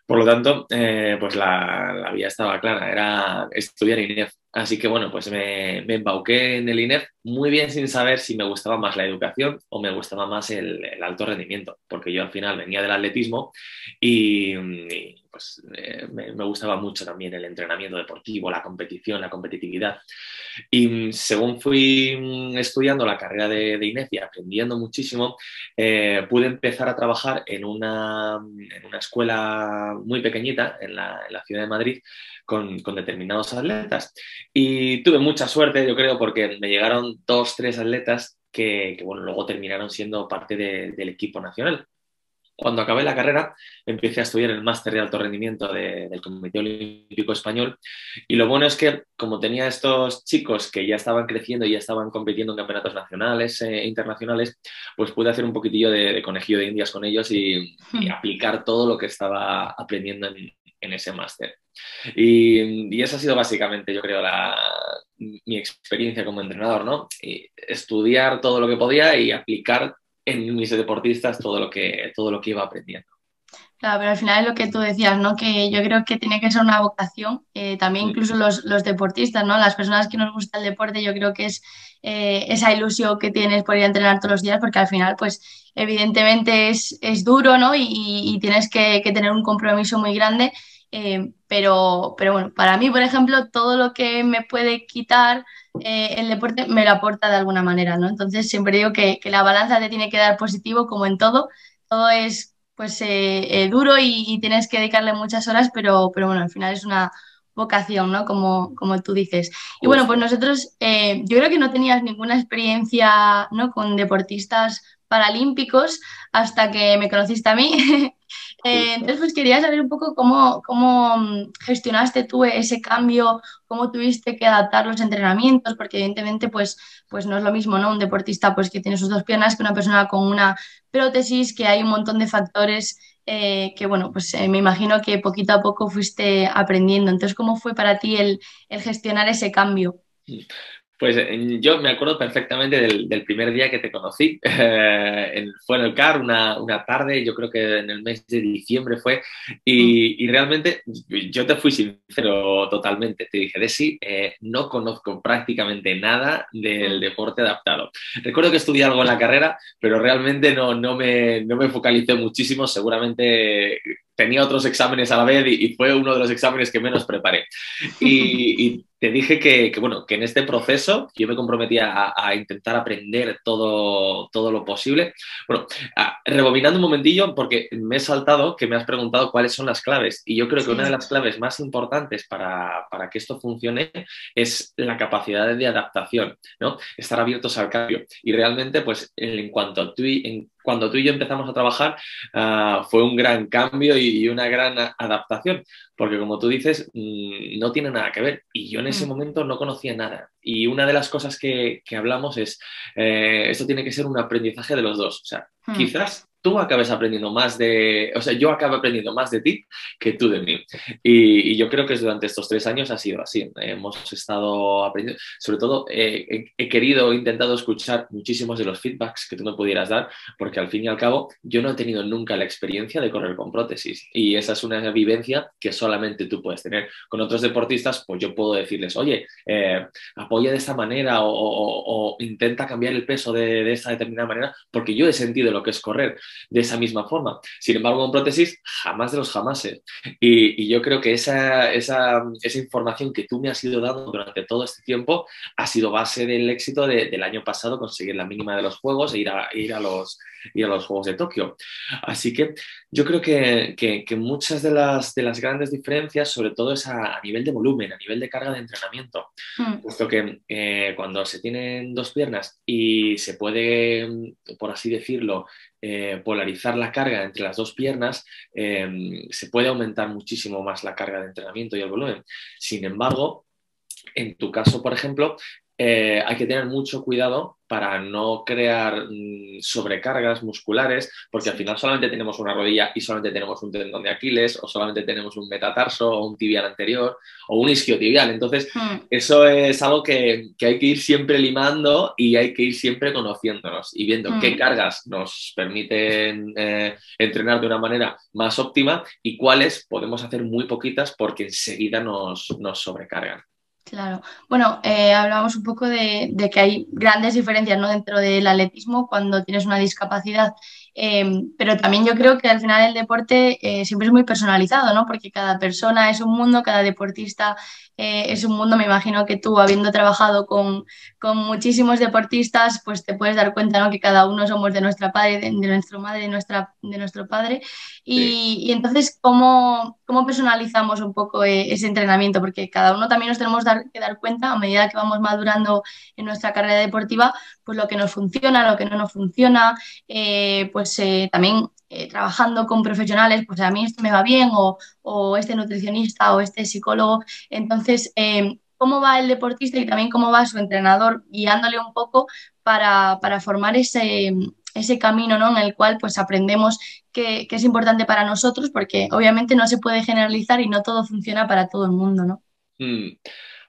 Por 0.06 0.18
lo 0.20 0.26
tanto, 0.26 0.66
eh, 0.70 1.18
pues 1.20 1.36
la, 1.36 1.94
la, 1.94 2.12
vía 2.12 2.28
estaba 2.28 2.60
clara, 2.60 2.92
era 2.92 3.48
estudiar 3.52 4.00
INEF. 4.00 4.34
Así 4.54 4.78
que 4.78 4.88
bueno, 4.88 5.10
pues 5.12 5.32
me, 5.32 5.82
me, 5.82 5.96
embauqué 5.96 6.58
en 6.58 6.70
el 6.70 6.80
INEF 6.80 7.08
muy 7.24 7.50
bien 7.50 7.72
sin 7.72 7.88
saber 7.88 8.20
si 8.20 8.38
me 8.38 8.44
gustaba 8.44 8.78
más 8.78 8.96
la 8.96 9.04
educación 9.04 9.60
o 9.70 9.82
me 9.82 9.90
gustaba 9.90 10.28
más 10.28 10.52
el, 10.52 10.80
alto 11.02 11.26
rendimiento, 11.26 11.80
porque 11.88 12.14
yo 12.14 12.22
al 12.22 12.30
final 12.30 12.58
venía 12.58 12.84
del 12.84 12.92
atletismo 12.92 13.52
y, 14.00 14.54
pues 15.32 15.60
eh, 15.76 16.08
me, 16.12 16.32
gustaba 16.46 16.76
mucho 16.76 17.04
también 17.04 17.34
el 17.34 17.46
entrenamiento 17.46 17.98
deportivo, 17.98 18.52
la 18.52 18.62
competición, 18.62 19.22
la 19.22 19.30
competitividad. 19.32 19.98
Y 20.70 20.88
mm, 20.88 21.14
según 21.14 21.60
fui 21.60 22.16
mm, 22.16 22.58
estudiando 22.60 23.08
la 23.08 23.18
carrera 23.18 23.48
de, 23.48 23.80
de 23.80 23.88
INEF 23.88 24.10
y 24.12 24.20
aprendiendo 24.20 24.78
muchísimo, 24.78 25.36
eh, 25.76 26.28
pude 26.30 26.46
empezar 26.46 26.88
a 26.88 26.96
trabajar 26.96 27.42
en 27.48 27.66
una, 27.66 28.36
en 28.36 28.86
una 28.86 29.00
escuela 29.00 29.98
muy 30.06 30.22
pequeñita 30.22 30.78
en 30.80 30.96
la 30.96 31.44
ciudad 31.44 31.64
de 31.64 31.68
Madrid 31.68 32.04
con, 32.46 32.80
con, 32.82 32.96
determinados 32.96 33.54
atletas. 33.54 34.14
Y 34.54 35.04
tuve 35.04 35.20
mucha 35.20 35.48
suerte, 35.48 35.88
yo 35.88 35.96
creo, 35.96 36.18
porque 36.18 36.58
me 36.60 36.70
llegaron 36.70 37.22
dos, 37.26 37.56
tres 37.56 37.80
atletas 37.80 38.40
que, 38.52 38.96
que 38.98 39.04
bueno, 39.04 39.24
luego 39.24 39.46
terminaron 39.46 39.90
siendo 39.90 40.28
parte 40.28 40.56
de, 40.56 40.92
del 40.92 41.10
equipo 41.10 41.42
nacional. 41.42 41.88
Cuando 42.56 42.84
acabé 42.84 43.04
la 43.04 43.16
carrera, 43.16 43.56
empecé 43.84 44.20
a 44.20 44.24
estudiar 44.24 44.52
el 44.52 44.62
máster 44.62 44.94
de 44.94 45.00
alto 45.00 45.18
rendimiento 45.18 45.74
de, 45.74 46.08
del 46.08 46.22
Comité 46.22 46.60
Olímpico 46.60 47.34
Español. 47.34 47.80
Y 48.28 48.36
lo 48.36 48.48
bueno 48.48 48.68
es 48.68 48.76
que, 48.76 49.04
como 49.18 49.40
tenía 49.40 49.66
estos 49.66 50.24
chicos 50.24 50.72
que 50.72 50.86
ya 50.86 50.96
estaban 50.96 51.26
creciendo 51.26 51.66
y 51.66 51.72
ya 51.72 51.80
estaban 51.80 52.12
compitiendo 52.12 52.54
en 52.54 52.58
campeonatos 52.58 52.94
nacionales 52.94 53.60
e 53.62 53.88
internacionales, 53.88 54.60
pues 54.96 55.12
pude 55.12 55.32
hacer 55.32 55.46
un 55.46 55.54
poquitillo 55.54 55.90
de, 55.90 56.14
de 56.14 56.22
conejillo 56.22 56.60
de 56.60 56.66
indias 56.66 56.92
con 56.92 57.04
ellos 57.04 57.32
y, 57.32 57.76
y, 57.94 58.10
aplicar 58.10 58.64
todo 58.64 58.88
lo 58.88 59.00
que 59.00 59.08
estaba 59.08 59.72
aprendiendo 59.72 60.28
en, 60.28 60.54
en 60.84 60.94
ese 60.94 61.14
máster. 61.14 61.56
Y, 62.16 62.96
y, 62.96 63.02
esa 63.02 63.16
ha 63.16 63.20
sido 63.20 63.36
básicamente, 63.36 63.94
yo 63.94 64.02
creo, 64.02 64.22
la, 64.22 64.56
mi 65.18 65.58
experiencia 65.58 66.26
como 66.26 66.42
entrenador, 66.42 66.86
¿no? 66.86 67.08
Y 67.22 67.48
estudiar 67.56 68.42
todo 68.42 68.60
lo 68.60 68.68
que 68.68 68.78
podía 68.78 69.16
y 69.18 69.32
aplicar 69.32 69.96
en 70.26 70.56
mis 70.56 70.70
deportistas 70.70 71.40
todo 71.40 71.60
lo 71.60 71.70
que, 71.70 72.12
todo 72.16 72.32
lo 72.32 72.40
que 72.40 72.52
iba 72.52 72.64
aprendiendo. 72.64 73.08
Claro, 73.78 74.00
pero 74.00 74.12
al 74.12 74.18
final 74.18 74.42
es 74.42 74.50
lo 74.50 74.56
que 74.56 74.72
tú 74.72 74.80
decías, 74.80 75.18
¿no? 75.18 75.36
Que 75.36 75.70
yo 75.70 75.84
creo 75.84 76.06
que 76.06 76.18
tiene 76.18 76.40
que 76.40 76.50
ser 76.50 76.62
una 76.62 76.80
vocación, 76.80 77.46
eh, 77.54 77.78
también 77.78 78.10
incluso 78.10 78.36
los, 78.36 78.64
los, 78.64 78.84
deportistas, 78.84 79.46
¿no? 79.46 79.58
Las 79.58 79.76
personas 79.76 80.08
que 80.08 80.18
nos 80.18 80.34
gusta 80.34 80.58
el 80.58 80.64
deporte, 80.64 81.04
yo 81.04 81.14
creo 81.14 81.34
que 81.34 81.46
es 81.46 81.62
eh, 82.02 82.46
esa 82.48 82.72
ilusión 82.72 83.20
que 83.20 83.30
tienes 83.32 83.64
por 83.64 83.76
ir 83.76 83.84
a 83.84 83.88
entrenar 83.88 84.20
todos 84.20 84.32
los 84.32 84.42
días, 84.42 84.60
porque 84.62 84.80
al 84.80 84.88
final, 84.88 85.16
pues, 85.18 85.42
evidentemente 85.76 86.70
es, 86.70 86.98
es 87.02 87.26
duro, 87.26 87.58
¿no? 87.58 87.76
Y, 87.76 87.86
y 87.90 88.40
tienes 88.40 88.70
que, 88.70 89.02
que, 89.04 89.12
tener 89.12 89.32
un 89.32 89.44
compromiso 89.44 90.00
muy 90.00 90.16
grande, 90.16 90.54
eh, 90.96 91.34
pero, 91.48 92.14
pero 92.20 92.34
bueno, 92.34 92.54
para 92.54 92.78
mí, 92.78 92.92
por 92.92 93.02
ejemplo, 93.02 93.50
todo 93.50 93.78
lo 93.78 93.94
que 93.94 94.24
me 94.24 94.44
puede 94.44 94.86
quitar 94.86 95.44
eh, 95.80 96.14
el 96.20 96.30
deporte 96.30 96.68
me 96.68 96.86
lo 96.86 96.92
aporta 96.92 97.32
de 97.32 97.38
alguna 97.38 97.64
manera, 97.64 97.98
¿no? 97.98 98.08
Entonces 98.08 98.48
siempre 98.48 98.78
digo 98.78 98.94
que, 98.94 99.20
que, 99.20 99.32
la 99.32 99.42
balanza 99.42 99.80
te 99.80 99.90
tiene 99.90 100.12
que 100.12 100.20
dar 100.20 100.38
positivo 100.38 100.86
como 100.86 101.08
en 101.08 101.18
todo. 101.18 101.50
Todo 101.90 102.10
es 102.12 102.56
pues 102.76 103.02
eh, 103.02 103.70
duro 103.72 103.98
y, 103.98 104.24
y, 104.28 104.40
tienes 104.40 104.68
que 104.68 104.78
dedicarle 104.78 105.14
muchas 105.14 105.48
horas, 105.48 105.72
pero, 105.74 106.12
pero 106.14 106.28
bueno, 106.28 106.44
al 106.44 106.52
final 106.52 106.74
es 106.74 106.86
una 106.86 107.12
vocación, 107.56 108.12
¿no? 108.12 108.26
Como, 108.26 108.76
como 108.76 109.02
tú 109.02 109.14
dices. 109.14 109.52
Y 109.82 109.88
bueno, 109.88 110.06
pues 110.06 110.20
nosotros, 110.20 110.78
yo 110.80 111.38
creo 111.38 111.50
que 111.50 111.58
no 111.58 111.72
tenías 111.72 112.04
ninguna 112.04 112.36
experiencia, 112.36 113.48
¿no? 113.50 113.72
Con 113.72 113.96
deportistas 113.96 114.84
paralímpicos 115.14 116.00
hasta 116.32 116.72
que 116.72 116.98
me 116.98 117.08
conociste 117.08 117.50
a 117.50 117.56
mí. 117.56 117.72
Eh, 118.66 118.94
entonces, 118.94 119.20
pues 119.20 119.34
quería 119.34 119.60
saber 119.60 119.82
un 119.82 119.90
poco 119.90 120.16
cómo, 120.16 120.62
cómo 120.66 121.18
mm, 121.18 121.52
gestionaste 121.66 122.24
tú 122.24 122.46
ese 122.46 122.80
cambio, 122.80 123.42
cómo 123.68 123.92
tuviste 123.92 124.38
que 124.38 124.48
adaptar 124.48 124.88
los 124.88 125.02
entrenamientos, 125.02 125.76
porque 125.76 125.98
evidentemente 125.98 126.48
pues, 126.48 126.78
pues 127.10 127.26
no 127.26 127.38
es 127.38 127.44
lo 127.44 127.52
mismo, 127.52 127.78
¿no? 127.78 127.92
Un 127.92 128.00
deportista 128.00 128.56
pues 128.56 128.70
que 128.70 128.80
tiene 128.80 128.98
sus 128.98 129.10
dos 129.10 129.26
piernas 129.26 129.58
que 129.58 129.64
una 129.64 129.74
persona 129.74 130.08
con 130.08 130.26
una 130.26 130.56
prótesis, 130.92 131.54
que 131.54 131.68
hay 131.68 131.84
un 131.84 131.90
montón 131.90 132.20
de 132.20 132.28
factores 132.28 132.98
eh, 133.26 133.74
que 133.76 133.86
bueno, 133.86 134.14
pues 134.14 134.34
me 134.48 134.60
imagino 134.60 135.02
que 135.02 135.20
poquito 135.20 135.52
a 135.54 135.62
poco 135.62 135.90
fuiste 135.90 136.48
aprendiendo. 136.48 137.12
Entonces, 137.12 137.36
¿cómo 137.36 137.58
fue 137.58 137.76
para 137.76 138.00
ti 138.00 138.16
el, 138.16 138.40
el 138.70 138.82
gestionar 138.82 139.28
ese 139.28 139.52
cambio? 139.52 140.00
Pues 141.00 141.18
yo 141.60 141.80
me 141.80 141.90
acuerdo 141.90 142.18
perfectamente 142.18 142.80
del, 142.80 143.24
primer 143.26 143.52
día 143.52 143.70
que 143.70 143.80
te 143.80 143.92
conocí. 143.92 144.40
Eh, 145.36 145.48
fue 145.66 145.78
en 145.78 145.84
el 145.84 145.94
CAR, 145.94 146.22
una, 146.22 146.62
una, 146.62 146.86
tarde, 146.86 147.26
yo 147.26 147.34
creo 147.34 147.50
que 147.50 147.80
en 147.80 147.90
el 147.90 148.02
mes 148.02 148.26
de 148.28 148.40
diciembre 148.40 148.98
fue, 148.98 149.22
y, 149.66 150.24
y 150.24 150.28
realmente 150.28 150.84
yo 151.32 151.46
te 151.46 151.56
fui 151.56 151.72
sincero 151.72 152.70
totalmente. 152.70 153.28
Te 153.30 153.40
dije, 153.40 153.60
Desi, 153.60 153.98
eh, 154.00 154.36
no 154.42 154.70
conozco 154.70 155.22
prácticamente 155.22 155.96
nada 155.96 156.48
del 156.52 157.00
deporte 157.00 157.42
adaptado. 157.42 157.92
Recuerdo 158.24 158.52
que 158.52 158.58
estudié 158.58 158.84
algo 158.84 159.02
en 159.02 159.08
la 159.08 159.18
carrera, 159.18 159.58
pero 159.80 160.00
realmente 160.00 160.54
no, 160.54 160.74
no, 160.76 160.96
me, 160.96 161.44
no 161.44 161.58
me 161.58 161.70
focalicé 161.70 162.14
muchísimo. 162.14 162.68
Seguramente 162.68 163.82
tenía 164.16 164.44
otros 164.44 164.66
exámenes 164.66 165.12
a 165.12 165.18
la 165.18 165.26
vez 165.26 165.46
y, 165.48 165.76
fue 165.76 165.94
uno 165.94 166.14
de 166.14 166.20
los 166.20 166.30
exámenes 166.30 166.72
que 166.72 166.80
menos 166.80 167.06
preparé. 167.06 167.46
y 168.00 168.86
te 169.04 169.12
dije 169.12 169.38
que, 169.38 169.70
bueno, 169.82 170.06
que 170.06 170.16
en 170.16 170.24
este 170.24 170.44
proceso 170.44 171.12
yo 171.14 171.28
me 171.28 171.36
comprometía 171.36 172.14
a, 172.16 172.36
intentar 172.36 172.78
aprender 172.78 173.42
todo, 173.44 174.30
todo 174.30 174.50
lo 174.50 174.64
posible. 174.64 175.14
Bueno, 175.46 175.68
rebobinando 176.24 176.78
un 176.78 176.84
momentillo, 176.84 177.36
porque 177.36 177.68
me 177.74 177.98
he 177.98 178.00
saltado 178.00 178.56
que 178.56 178.66
me 178.66 178.78
has 178.78 178.86
preguntado 178.86 179.30
cuáles 179.30 179.52
son 179.52 179.66
las 179.66 179.82
claves. 179.82 180.22
Y 180.24 180.38
yo 180.38 180.48
creo 180.48 180.64
que 180.64 180.72
una 180.72 180.86
de 180.86 180.90
las 180.90 181.10
claves 181.10 181.38
más 181.38 181.60
importantes 181.60 182.26
para, 182.30 182.88
que 183.12 183.18
esto 183.18 183.42
funcione 183.42 183.92
es 184.36 184.74
la 184.78 184.96
capacidad 184.96 185.54
de 185.54 185.68
adaptación, 185.68 186.38
¿no? 186.62 186.78
Estar 186.96 187.20
abiertos 187.20 187.58
al 187.58 187.70
cambio. 187.70 188.06
Y 188.22 188.32
realmente, 188.32 188.84
pues, 188.84 189.12
en 189.18 189.50
cuanto 189.50 189.94
tú, 189.94 190.04
en, 190.06 190.50
cuando 190.64 190.90
tú 190.90 190.98
y 190.98 191.04
yo 191.04 191.14
empezamos 191.14 191.50
a 191.50 191.54
trabajar, 191.54 191.98
ah, 192.34 192.86
fue 192.90 193.04
un 193.04 193.16
gran 193.16 193.48
cambio 193.48 193.98
y, 193.98 194.28
una 194.30 194.48
gran 194.48 194.76
adaptación, 194.98 195.64
porque 195.96 196.18
como 196.18 196.40
tú 196.40 196.48
dices, 196.48 196.90
mm, 196.94 197.60
no 197.60 197.72
tiene 197.72 197.92
nada 197.92 198.12
que 198.12 198.22
ver. 198.22 198.44
Y 198.54 198.70
yo 198.70 198.80
en 198.80 198.88
ese 198.88 199.06
mm. 199.06 199.10
momento 199.10 199.44
no 199.44 199.58
conocía 199.58 199.96
nada. 199.96 200.30
Y 200.42 200.68
una 200.68 200.86
de 200.86 200.94
las 200.94 201.10
cosas 201.10 201.38
que, 201.38 201.82
hablamos 201.96 202.38
es, 202.38 202.60
eh, 202.96 203.46
esto 203.50 203.66
tiene 203.66 203.84
que 203.84 203.92
ser 203.92 204.06
un 204.06 204.18
aprendizaje 204.18 204.76
de 204.76 204.82
los 204.82 204.98
dos. 204.98 205.22
O 205.22 205.26
sea, 205.26 205.48
mm. 205.68 205.74
quizás 205.74 206.28
tú 206.44 206.60
acabes 206.60 206.92
aprendiendo 206.92 207.32
más 207.32 207.58
de, 207.58 208.12
o 208.16 208.22
sea, 208.22 208.34
yo 208.34 208.52
acabo 208.52 208.76
aprendiendo 208.76 209.14
más 209.14 209.32
de 209.32 209.42
ti 209.42 209.66
que 209.98 210.14
tú 210.14 210.30
de 210.30 210.42
mí. 210.42 210.62
Y, 211.02 211.56
yo 211.56 211.70
creo 211.70 211.86
que 211.86 211.96
durante 211.96 212.26
estos 212.26 212.50
tres 212.50 212.68
años 212.68 212.92
ha 212.92 212.98
sido 212.98 213.22
así. 213.22 213.50
Hemos 213.56 214.12
estado 214.12 214.84
aprendiendo, 214.84 215.22
sobre 215.40 215.58
todo 215.58 215.86
he, 215.90 216.52
querido, 216.68 217.14
he 217.14 217.16
intentado 217.16 217.54
escuchar 217.56 218.08
muchísimos 218.10 218.60
de 218.60 218.66
los 218.66 218.82
feedbacks 218.82 219.28
que 219.30 219.38
tú 219.38 219.46
me 219.46 219.54
pudieras 219.54 219.90
dar, 219.90 220.10
porque 220.38 220.60
al 220.60 220.68
fin 220.68 220.84
y 220.84 220.88
al 220.90 220.98
cabo 220.98 221.30
yo 221.42 221.62
no 221.62 221.72
he 221.72 221.76
tenido 221.76 222.04
nunca 222.04 222.36
la 222.36 222.44
experiencia 222.44 223.00
de 223.00 223.10
correr 223.10 223.36
con 223.38 223.52
prótesis 223.52 224.10
y 224.12 224.36
esa 224.36 224.54
es 224.54 224.64
una 224.66 224.92
vivencia 224.92 225.50
que 225.58 225.72
solamente 225.72 226.26
tú 226.26 226.42
puedes 226.42 226.62
tener. 226.62 226.90
Con 227.08 227.22
otros 227.22 227.42
deportistas, 227.42 228.04
pues 228.06 228.22
yo 228.22 228.36
puedo 228.36 228.56
decirles, 228.56 228.98
oye, 228.98 229.28
eh, 229.46 229.88
apoya 230.18 230.52
de 230.52 230.58
esta 230.58 230.76
manera 230.76 231.20
o, 231.22 232.18
intenta 232.20 232.68
cambiar 232.68 232.94
el 232.94 233.06
peso 233.06 233.32
de, 233.32 233.64
de 233.64 233.72
esta 233.72 233.92
determinada 233.92 234.28
manera, 234.28 234.56
porque 234.70 234.94
yo 234.94 235.08
he 235.08 235.14
sentido 235.14 235.52
lo 235.52 235.64
que 235.64 235.70
es 235.70 235.80
correr 235.80 236.18
de 236.50 236.62
esa 236.62 236.78
misma 236.78 237.08
forma. 237.08 237.40
Sin 237.60 237.78
embargo, 237.78 238.00
con 238.00 238.12
prótesis, 238.12 238.60
jamás 238.64 239.12
de 239.12 239.18
los 239.18 239.32
jamases. 239.32 239.82
Y, 240.20 240.68
yo 240.68 240.82
creo 240.82 241.02
que 241.02 241.14
esa, 241.14 241.72
esa, 241.74 242.24
esa, 242.42 242.58
información 242.58 243.14
que 243.14 243.24
tú 243.24 243.40
me 243.40 243.50
has 243.50 243.64
ido 243.64 243.82
dando 243.82 244.06
durante 244.06 244.44
todo 244.44 244.64
este 244.64 244.82
tiempo 244.82 245.28
ha 245.58 245.68
sido 245.68 245.92
base 245.92 246.26
del 246.26 246.50
éxito 246.50 246.88
del 246.88 247.22
año 247.22 247.44
pasado, 247.44 247.78
conseguir 247.78 248.16
la 248.16 248.26
mínima 248.26 248.56
de 248.56 248.62
los 248.62 248.78
juegos 248.78 249.14
e 249.14 249.20
ir 249.20 249.30
a, 249.30 249.50
ir 249.54 249.74
a, 249.74 249.80
los, 249.80 250.18
ir 250.54 250.66
a 250.66 250.70
los 250.70 250.86
Juegos 250.86 251.08
de 251.08 251.14
Tokio. 251.14 251.56
Así 252.04 252.34
que 252.34 252.56
yo 252.92 253.06
creo 253.06 253.22
que, 253.22 253.76
que, 253.78 254.16
muchas 254.16 254.62
de 254.62 254.72
las, 254.72 255.14
de 255.16 255.24
las 255.24 255.40
grandes 255.40 255.72
diferencias, 255.72 256.30
sobre 256.30 256.52
todo 256.52 256.74
es 256.74 256.88
a, 256.88 257.20
nivel 257.24 257.44
de 257.44 257.52
volumen, 257.52 257.94
a 257.94 257.98
nivel 257.98 258.20
de 258.20 258.30
carga 258.30 258.52
de 258.52 258.60
entrenamiento, 258.60 259.28
mm. 259.58 259.82
puesto 259.82 260.08
que 260.08 260.42
eh, 260.48 260.94
cuando 260.96 261.26
se 261.26 261.40
tienen 261.40 261.94
dos 261.94 262.12
piernas 262.12 262.62
y 262.66 263.18
se 263.18 263.36
puede, 263.36 264.34
por 264.60 264.72
así 264.72 264.90
decirlo, 264.90 265.46
eh, 265.86 266.22
polarizar 266.24 266.78
la 266.78 266.94
carga 266.94 267.24
entre 267.24 267.44
las 267.44 267.58
dos 267.58 267.74
piernas, 267.74 268.26
eh, 268.56 269.28
se 269.32 269.50
puede 269.50 269.68
aumentar 269.68 270.08
muchísimo 270.08 270.64
más 270.64 270.86
la 270.86 270.96
carga 270.96 271.20
de 271.20 271.28
entrenamiento 271.28 271.76
y 271.76 271.82
el 271.82 271.90
volumen. 271.90 272.24
Sin 272.58 272.86
embargo, 272.86 273.46
en 274.16 274.38
tu 274.38 274.50
caso, 274.50 274.82
por 274.82 274.94
ejemplo, 274.94 275.36
eh, 275.86 276.24
hay 276.26 276.38
que 276.38 276.46
tener 276.46 276.66
mucho 276.66 277.04
cuidado 277.04 277.58
para 277.68 278.00
no 278.00 278.44
crear 278.46 279.08
mm, 279.10 279.60
sobrecargas 279.60 280.42
musculares, 280.42 281.12
porque 281.30 281.50
al 281.50 281.58
final 281.58 281.78
solamente 281.78 282.08
tenemos 282.08 282.40
una 282.40 282.54
rodilla 282.54 282.94
y 282.96 283.02
solamente 283.02 283.34
tenemos 283.34 283.62
un 283.62 283.70
tendón 283.70 284.02
de 284.02 284.12
Aquiles, 284.12 284.58
o 284.62 284.68
solamente 284.70 285.02
tenemos 285.02 285.36
un 285.36 285.50
metatarso, 285.50 286.10
o 286.10 286.26
un 286.26 286.38
tibial 286.38 286.68
anterior, 286.68 287.18
o 287.50 287.60
un 287.60 287.68
isquiotibial. 287.68 288.30
Entonces, 288.30 288.70
hmm. 288.74 289.08
eso 289.10 289.46
es 289.46 289.82
algo 289.82 290.02
que, 290.02 290.52
hay 290.62 290.80
que 290.80 290.86
ir 290.86 291.00
siempre 291.02 291.38
limando 291.38 292.14
y 292.16 292.38
hay 292.38 292.54
que 292.54 292.64
ir 292.64 292.76
siempre 292.76 293.12
conociéndonos 293.12 293.90
y 293.94 294.06
viendo 294.06 294.30
qué 294.40 294.52
hmm. 294.52 294.58
cargas 294.58 295.06
nos 295.08 295.52
permiten 295.54 296.54
eh, 296.56 296.96
entrenar 297.18 297.60
de 297.60 297.68
una 297.68 297.78
manera 297.78 298.16
más 298.32 298.58
óptima 298.58 299.04
y 299.22 299.36
cuáles 299.36 299.86
podemos 299.90 300.24
hacer 300.24 300.44
muy 300.44 300.64
poquitas 300.64 301.14
porque 301.18 301.44
enseguida 301.44 302.00
nos 302.00 302.48
sobrecargan. 302.76 303.44
Claro. 303.86 304.22
Bueno, 304.50 304.80
eh, 304.84 305.14
hablábamos 305.14 305.56
un 305.58 305.64
poco 305.64 305.86
de, 305.88 306.34
que 306.52 306.60
hay 306.60 306.88
grandes 306.92 307.34
diferencias 307.34 307.78
¿no? 307.80 307.90
dentro 307.90 308.18
del 308.20 308.48
atletismo 308.48 309.08
cuando 309.08 309.44
tienes 309.44 309.66
una 309.66 309.78
discapacidad, 309.78 310.54
em, 310.96 311.52
pero 311.58 311.78
también 311.78 312.06
yo 312.06 312.16
creo 312.16 312.38
que 312.38 312.50
al 312.50 312.60
final 312.60 312.88
el 312.88 312.94
deporte 312.94 313.60
eh, 313.62 313.86
siempre 313.86 314.08
es 314.08 314.14
muy 314.14 314.24
personalizado, 314.24 314.94
¿no? 314.94 315.06
porque 315.06 315.32
cada 315.32 315.60
persona 315.60 316.10
es 316.10 316.22
un 316.22 316.36
mundo, 316.36 316.64
cada 316.64 316.84
deportista 316.84 317.56
eh, 317.96 318.32
es 318.32 318.44
un 318.44 318.58
mundo, 318.58 318.76
me 318.76 318.86
imagino 318.86 319.26
que 319.26 319.38
tú, 319.38 319.60
habiendo 319.60 319.92
trabajado 319.92 320.48
con, 320.48 320.86
muchísimos 321.36 322.00
deportistas, 322.00 322.82
pues 322.84 323.06
te 323.06 323.14
puedes 323.14 323.36
dar 323.36 323.54
cuenta 323.54 323.80
¿no? 323.80 323.90
que 323.90 324.00
cada 324.00 324.28
uno 324.28 324.46
somos 324.48 324.74
de 324.74 324.82
nuestra 324.82 325.12
padre, 325.12 325.40
de, 325.40 325.52
nuestra 325.52 326.00
madre, 326.00 326.22
de, 326.22 326.28
nuestra, 326.28 326.74
de 326.82 326.98
nuestro 326.98 327.28
padre. 327.28 327.62
Y, 328.04 328.72
entonces, 328.72 329.18
¿cómo, 329.22 330.00
¿cómo, 330.06 330.26
personalizamos 330.26 331.00
un 331.02 331.14
poco 331.14 331.44
eh, 331.46 331.72
ese 331.72 331.88
entrenamiento? 331.88 332.42
Porque 332.42 332.70
cada 332.70 332.96
uno 332.96 333.08
también 333.08 333.30
nos 333.30 333.38
tenemos 333.38 333.64
que 333.94 334.00
dar 334.00 334.20
cuenta 334.20 334.52
a 334.52 334.60
medida 334.60 334.90
que 334.90 334.98
vamos 334.98 335.20
madurando 335.22 335.84
en 336.18 336.26
nuestra 336.26 336.52
carrera 336.52 336.80
deportiva, 336.80 337.34
pues 337.64 337.78
lo 337.78 337.88
que 337.88 337.96
nos 337.96 338.12
funciona, 338.12 338.70
lo 338.70 338.78
que 338.78 338.86
no 338.86 338.98
nos 338.98 339.12
funciona, 339.14 339.78
eh, 340.08 340.70
pues 340.84 341.30
también 341.32 341.70
eh, 341.90 342.10
trabajando 342.10 342.66
con 342.66 342.82
profesionales, 342.82 343.44
pues 343.48 343.60
a 343.60 343.72
mí 343.72 343.86
esto 343.86 344.02
me 344.02 344.12
va 344.12 344.24
bien, 344.24 344.50
o, 344.52 345.38
este 345.38 345.56
nutricionista 345.56 346.36
o 346.36 346.42
este 346.42 346.66
psicólogo. 346.66 347.24
Entonces, 347.50 348.12
eh, 348.16 348.60
¿cómo 348.78 349.00
va 349.00 349.20
el 349.20 349.28
deportista 349.28 349.78
y 349.78 349.86
también 349.86 350.10
cómo 350.10 350.32
va 350.32 350.46
su 350.46 350.58
entrenador 350.58 351.24
guiándole 351.30 351.80
un 351.80 351.94
poco 351.94 352.28
para, 352.64 353.20
formar 353.42 353.78
ese, 353.78 354.34
ese 354.74 355.00
camino 355.00 355.38
¿no? 355.38 355.52
en 355.52 355.64
el 355.64 355.76
cual 355.76 355.98
pues 356.00 356.18
aprendemos 356.18 356.80
que, 357.12 357.48
es 357.50 357.64
importante 357.64 358.06
para 358.06 358.26
nosotros, 358.26 358.72
porque 358.72 359.08
obviamente 359.12 359.56
no 359.56 359.68
se 359.68 359.78
puede 359.78 360.04
generalizar 360.04 360.60
y 360.62 360.68
no 360.68 360.82
todo 360.82 361.06
funciona 361.06 361.48
para 361.48 361.68
todo 361.68 361.86
el 361.86 361.92
mundo, 361.92 362.26
¿no? 362.26 362.44
Mm. 362.80 363.18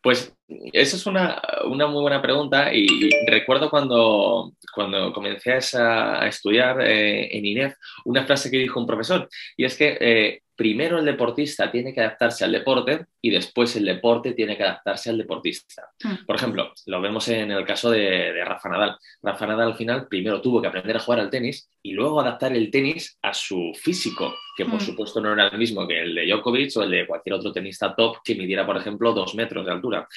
Pues 0.04 0.36
esa 0.74 0.96
es 0.96 1.06
una, 1.06 1.40
muy 1.64 2.02
buena 2.02 2.20
pregunta 2.20 2.70
y 2.74 2.86
recuerdo 3.26 3.70
cuando, 3.70 4.52
cuando 4.74 5.10
comencé 5.14 5.54
a, 5.78 6.28
estudiar 6.28 6.82
eh, 6.82 7.34
en 7.34 7.46
INEF 7.46 7.74
una 8.04 8.26
frase 8.26 8.50
que 8.50 8.58
dijo 8.58 8.78
un 8.78 8.86
profesor 8.86 9.26
y 9.56 9.64
es 9.64 9.74
que 9.78 9.96
eh, 9.98 10.42
primero 10.54 10.98
el 10.98 11.06
deportista 11.06 11.70
tiene 11.70 11.94
que 11.94 12.02
adaptarse 12.02 12.44
al 12.44 12.52
deporte 12.52 13.06
y 13.22 13.30
después 13.30 13.74
el 13.76 13.86
deporte 13.86 14.32
tiene 14.32 14.58
que 14.58 14.64
adaptarse 14.64 15.08
al 15.08 15.16
deportista. 15.16 15.88
Mm. 16.02 16.26
Por 16.26 16.36
ejemplo, 16.36 16.72
lo 16.84 17.00
vemos 17.00 17.26
en 17.28 17.50
el 17.50 17.64
caso 17.64 17.90
de, 17.90 18.44
Rafa 18.44 18.68
Nadal. 18.68 18.96
Rafa 19.22 19.46
Nadal 19.46 19.68
al 19.68 19.76
final 19.76 20.06
primero 20.06 20.42
tuvo 20.42 20.60
que 20.60 20.68
aprender 20.68 20.96
a 20.96 21.00
jugar 21.00 21.20
al 21.20 21.30
tenis 21.30 21.70
y 21.82 21.92
luego 21.92 22.20
adaptar 22.20 22.54
el 22.54 22.70
tenis 22.70 23.18
a 23.22 23.32
su 23.32 23.72
físico, 23.74 24.34
que 24.56 24.64
por 24.64 24.80
mm. 24.80 24.84
supuesto 24.84 25.20
no 25.20 25.32
era 25.32 25.48
el 25.48 25.58
mismo 25.58 25.86
que 25.86 26.00
el 26.00 26.14
de 26.14 26.26
Djokovic 26.26 26.76
o 26.76 26.82
el 26.82 26.90
de 26.90 27.06
cualquier 27.06 27.34
otro 27.34 27.52
tenista 27.52 27.94
top 27.94 28.18
que 28.24 28.34
midiera, 28.34 28.64
por 28.64 28.76
ejemplo, 28.76 29.12
dos 29.12 29.34
metros 29.34 29.66
de 29.66 29.72
altura. 29.72 30.08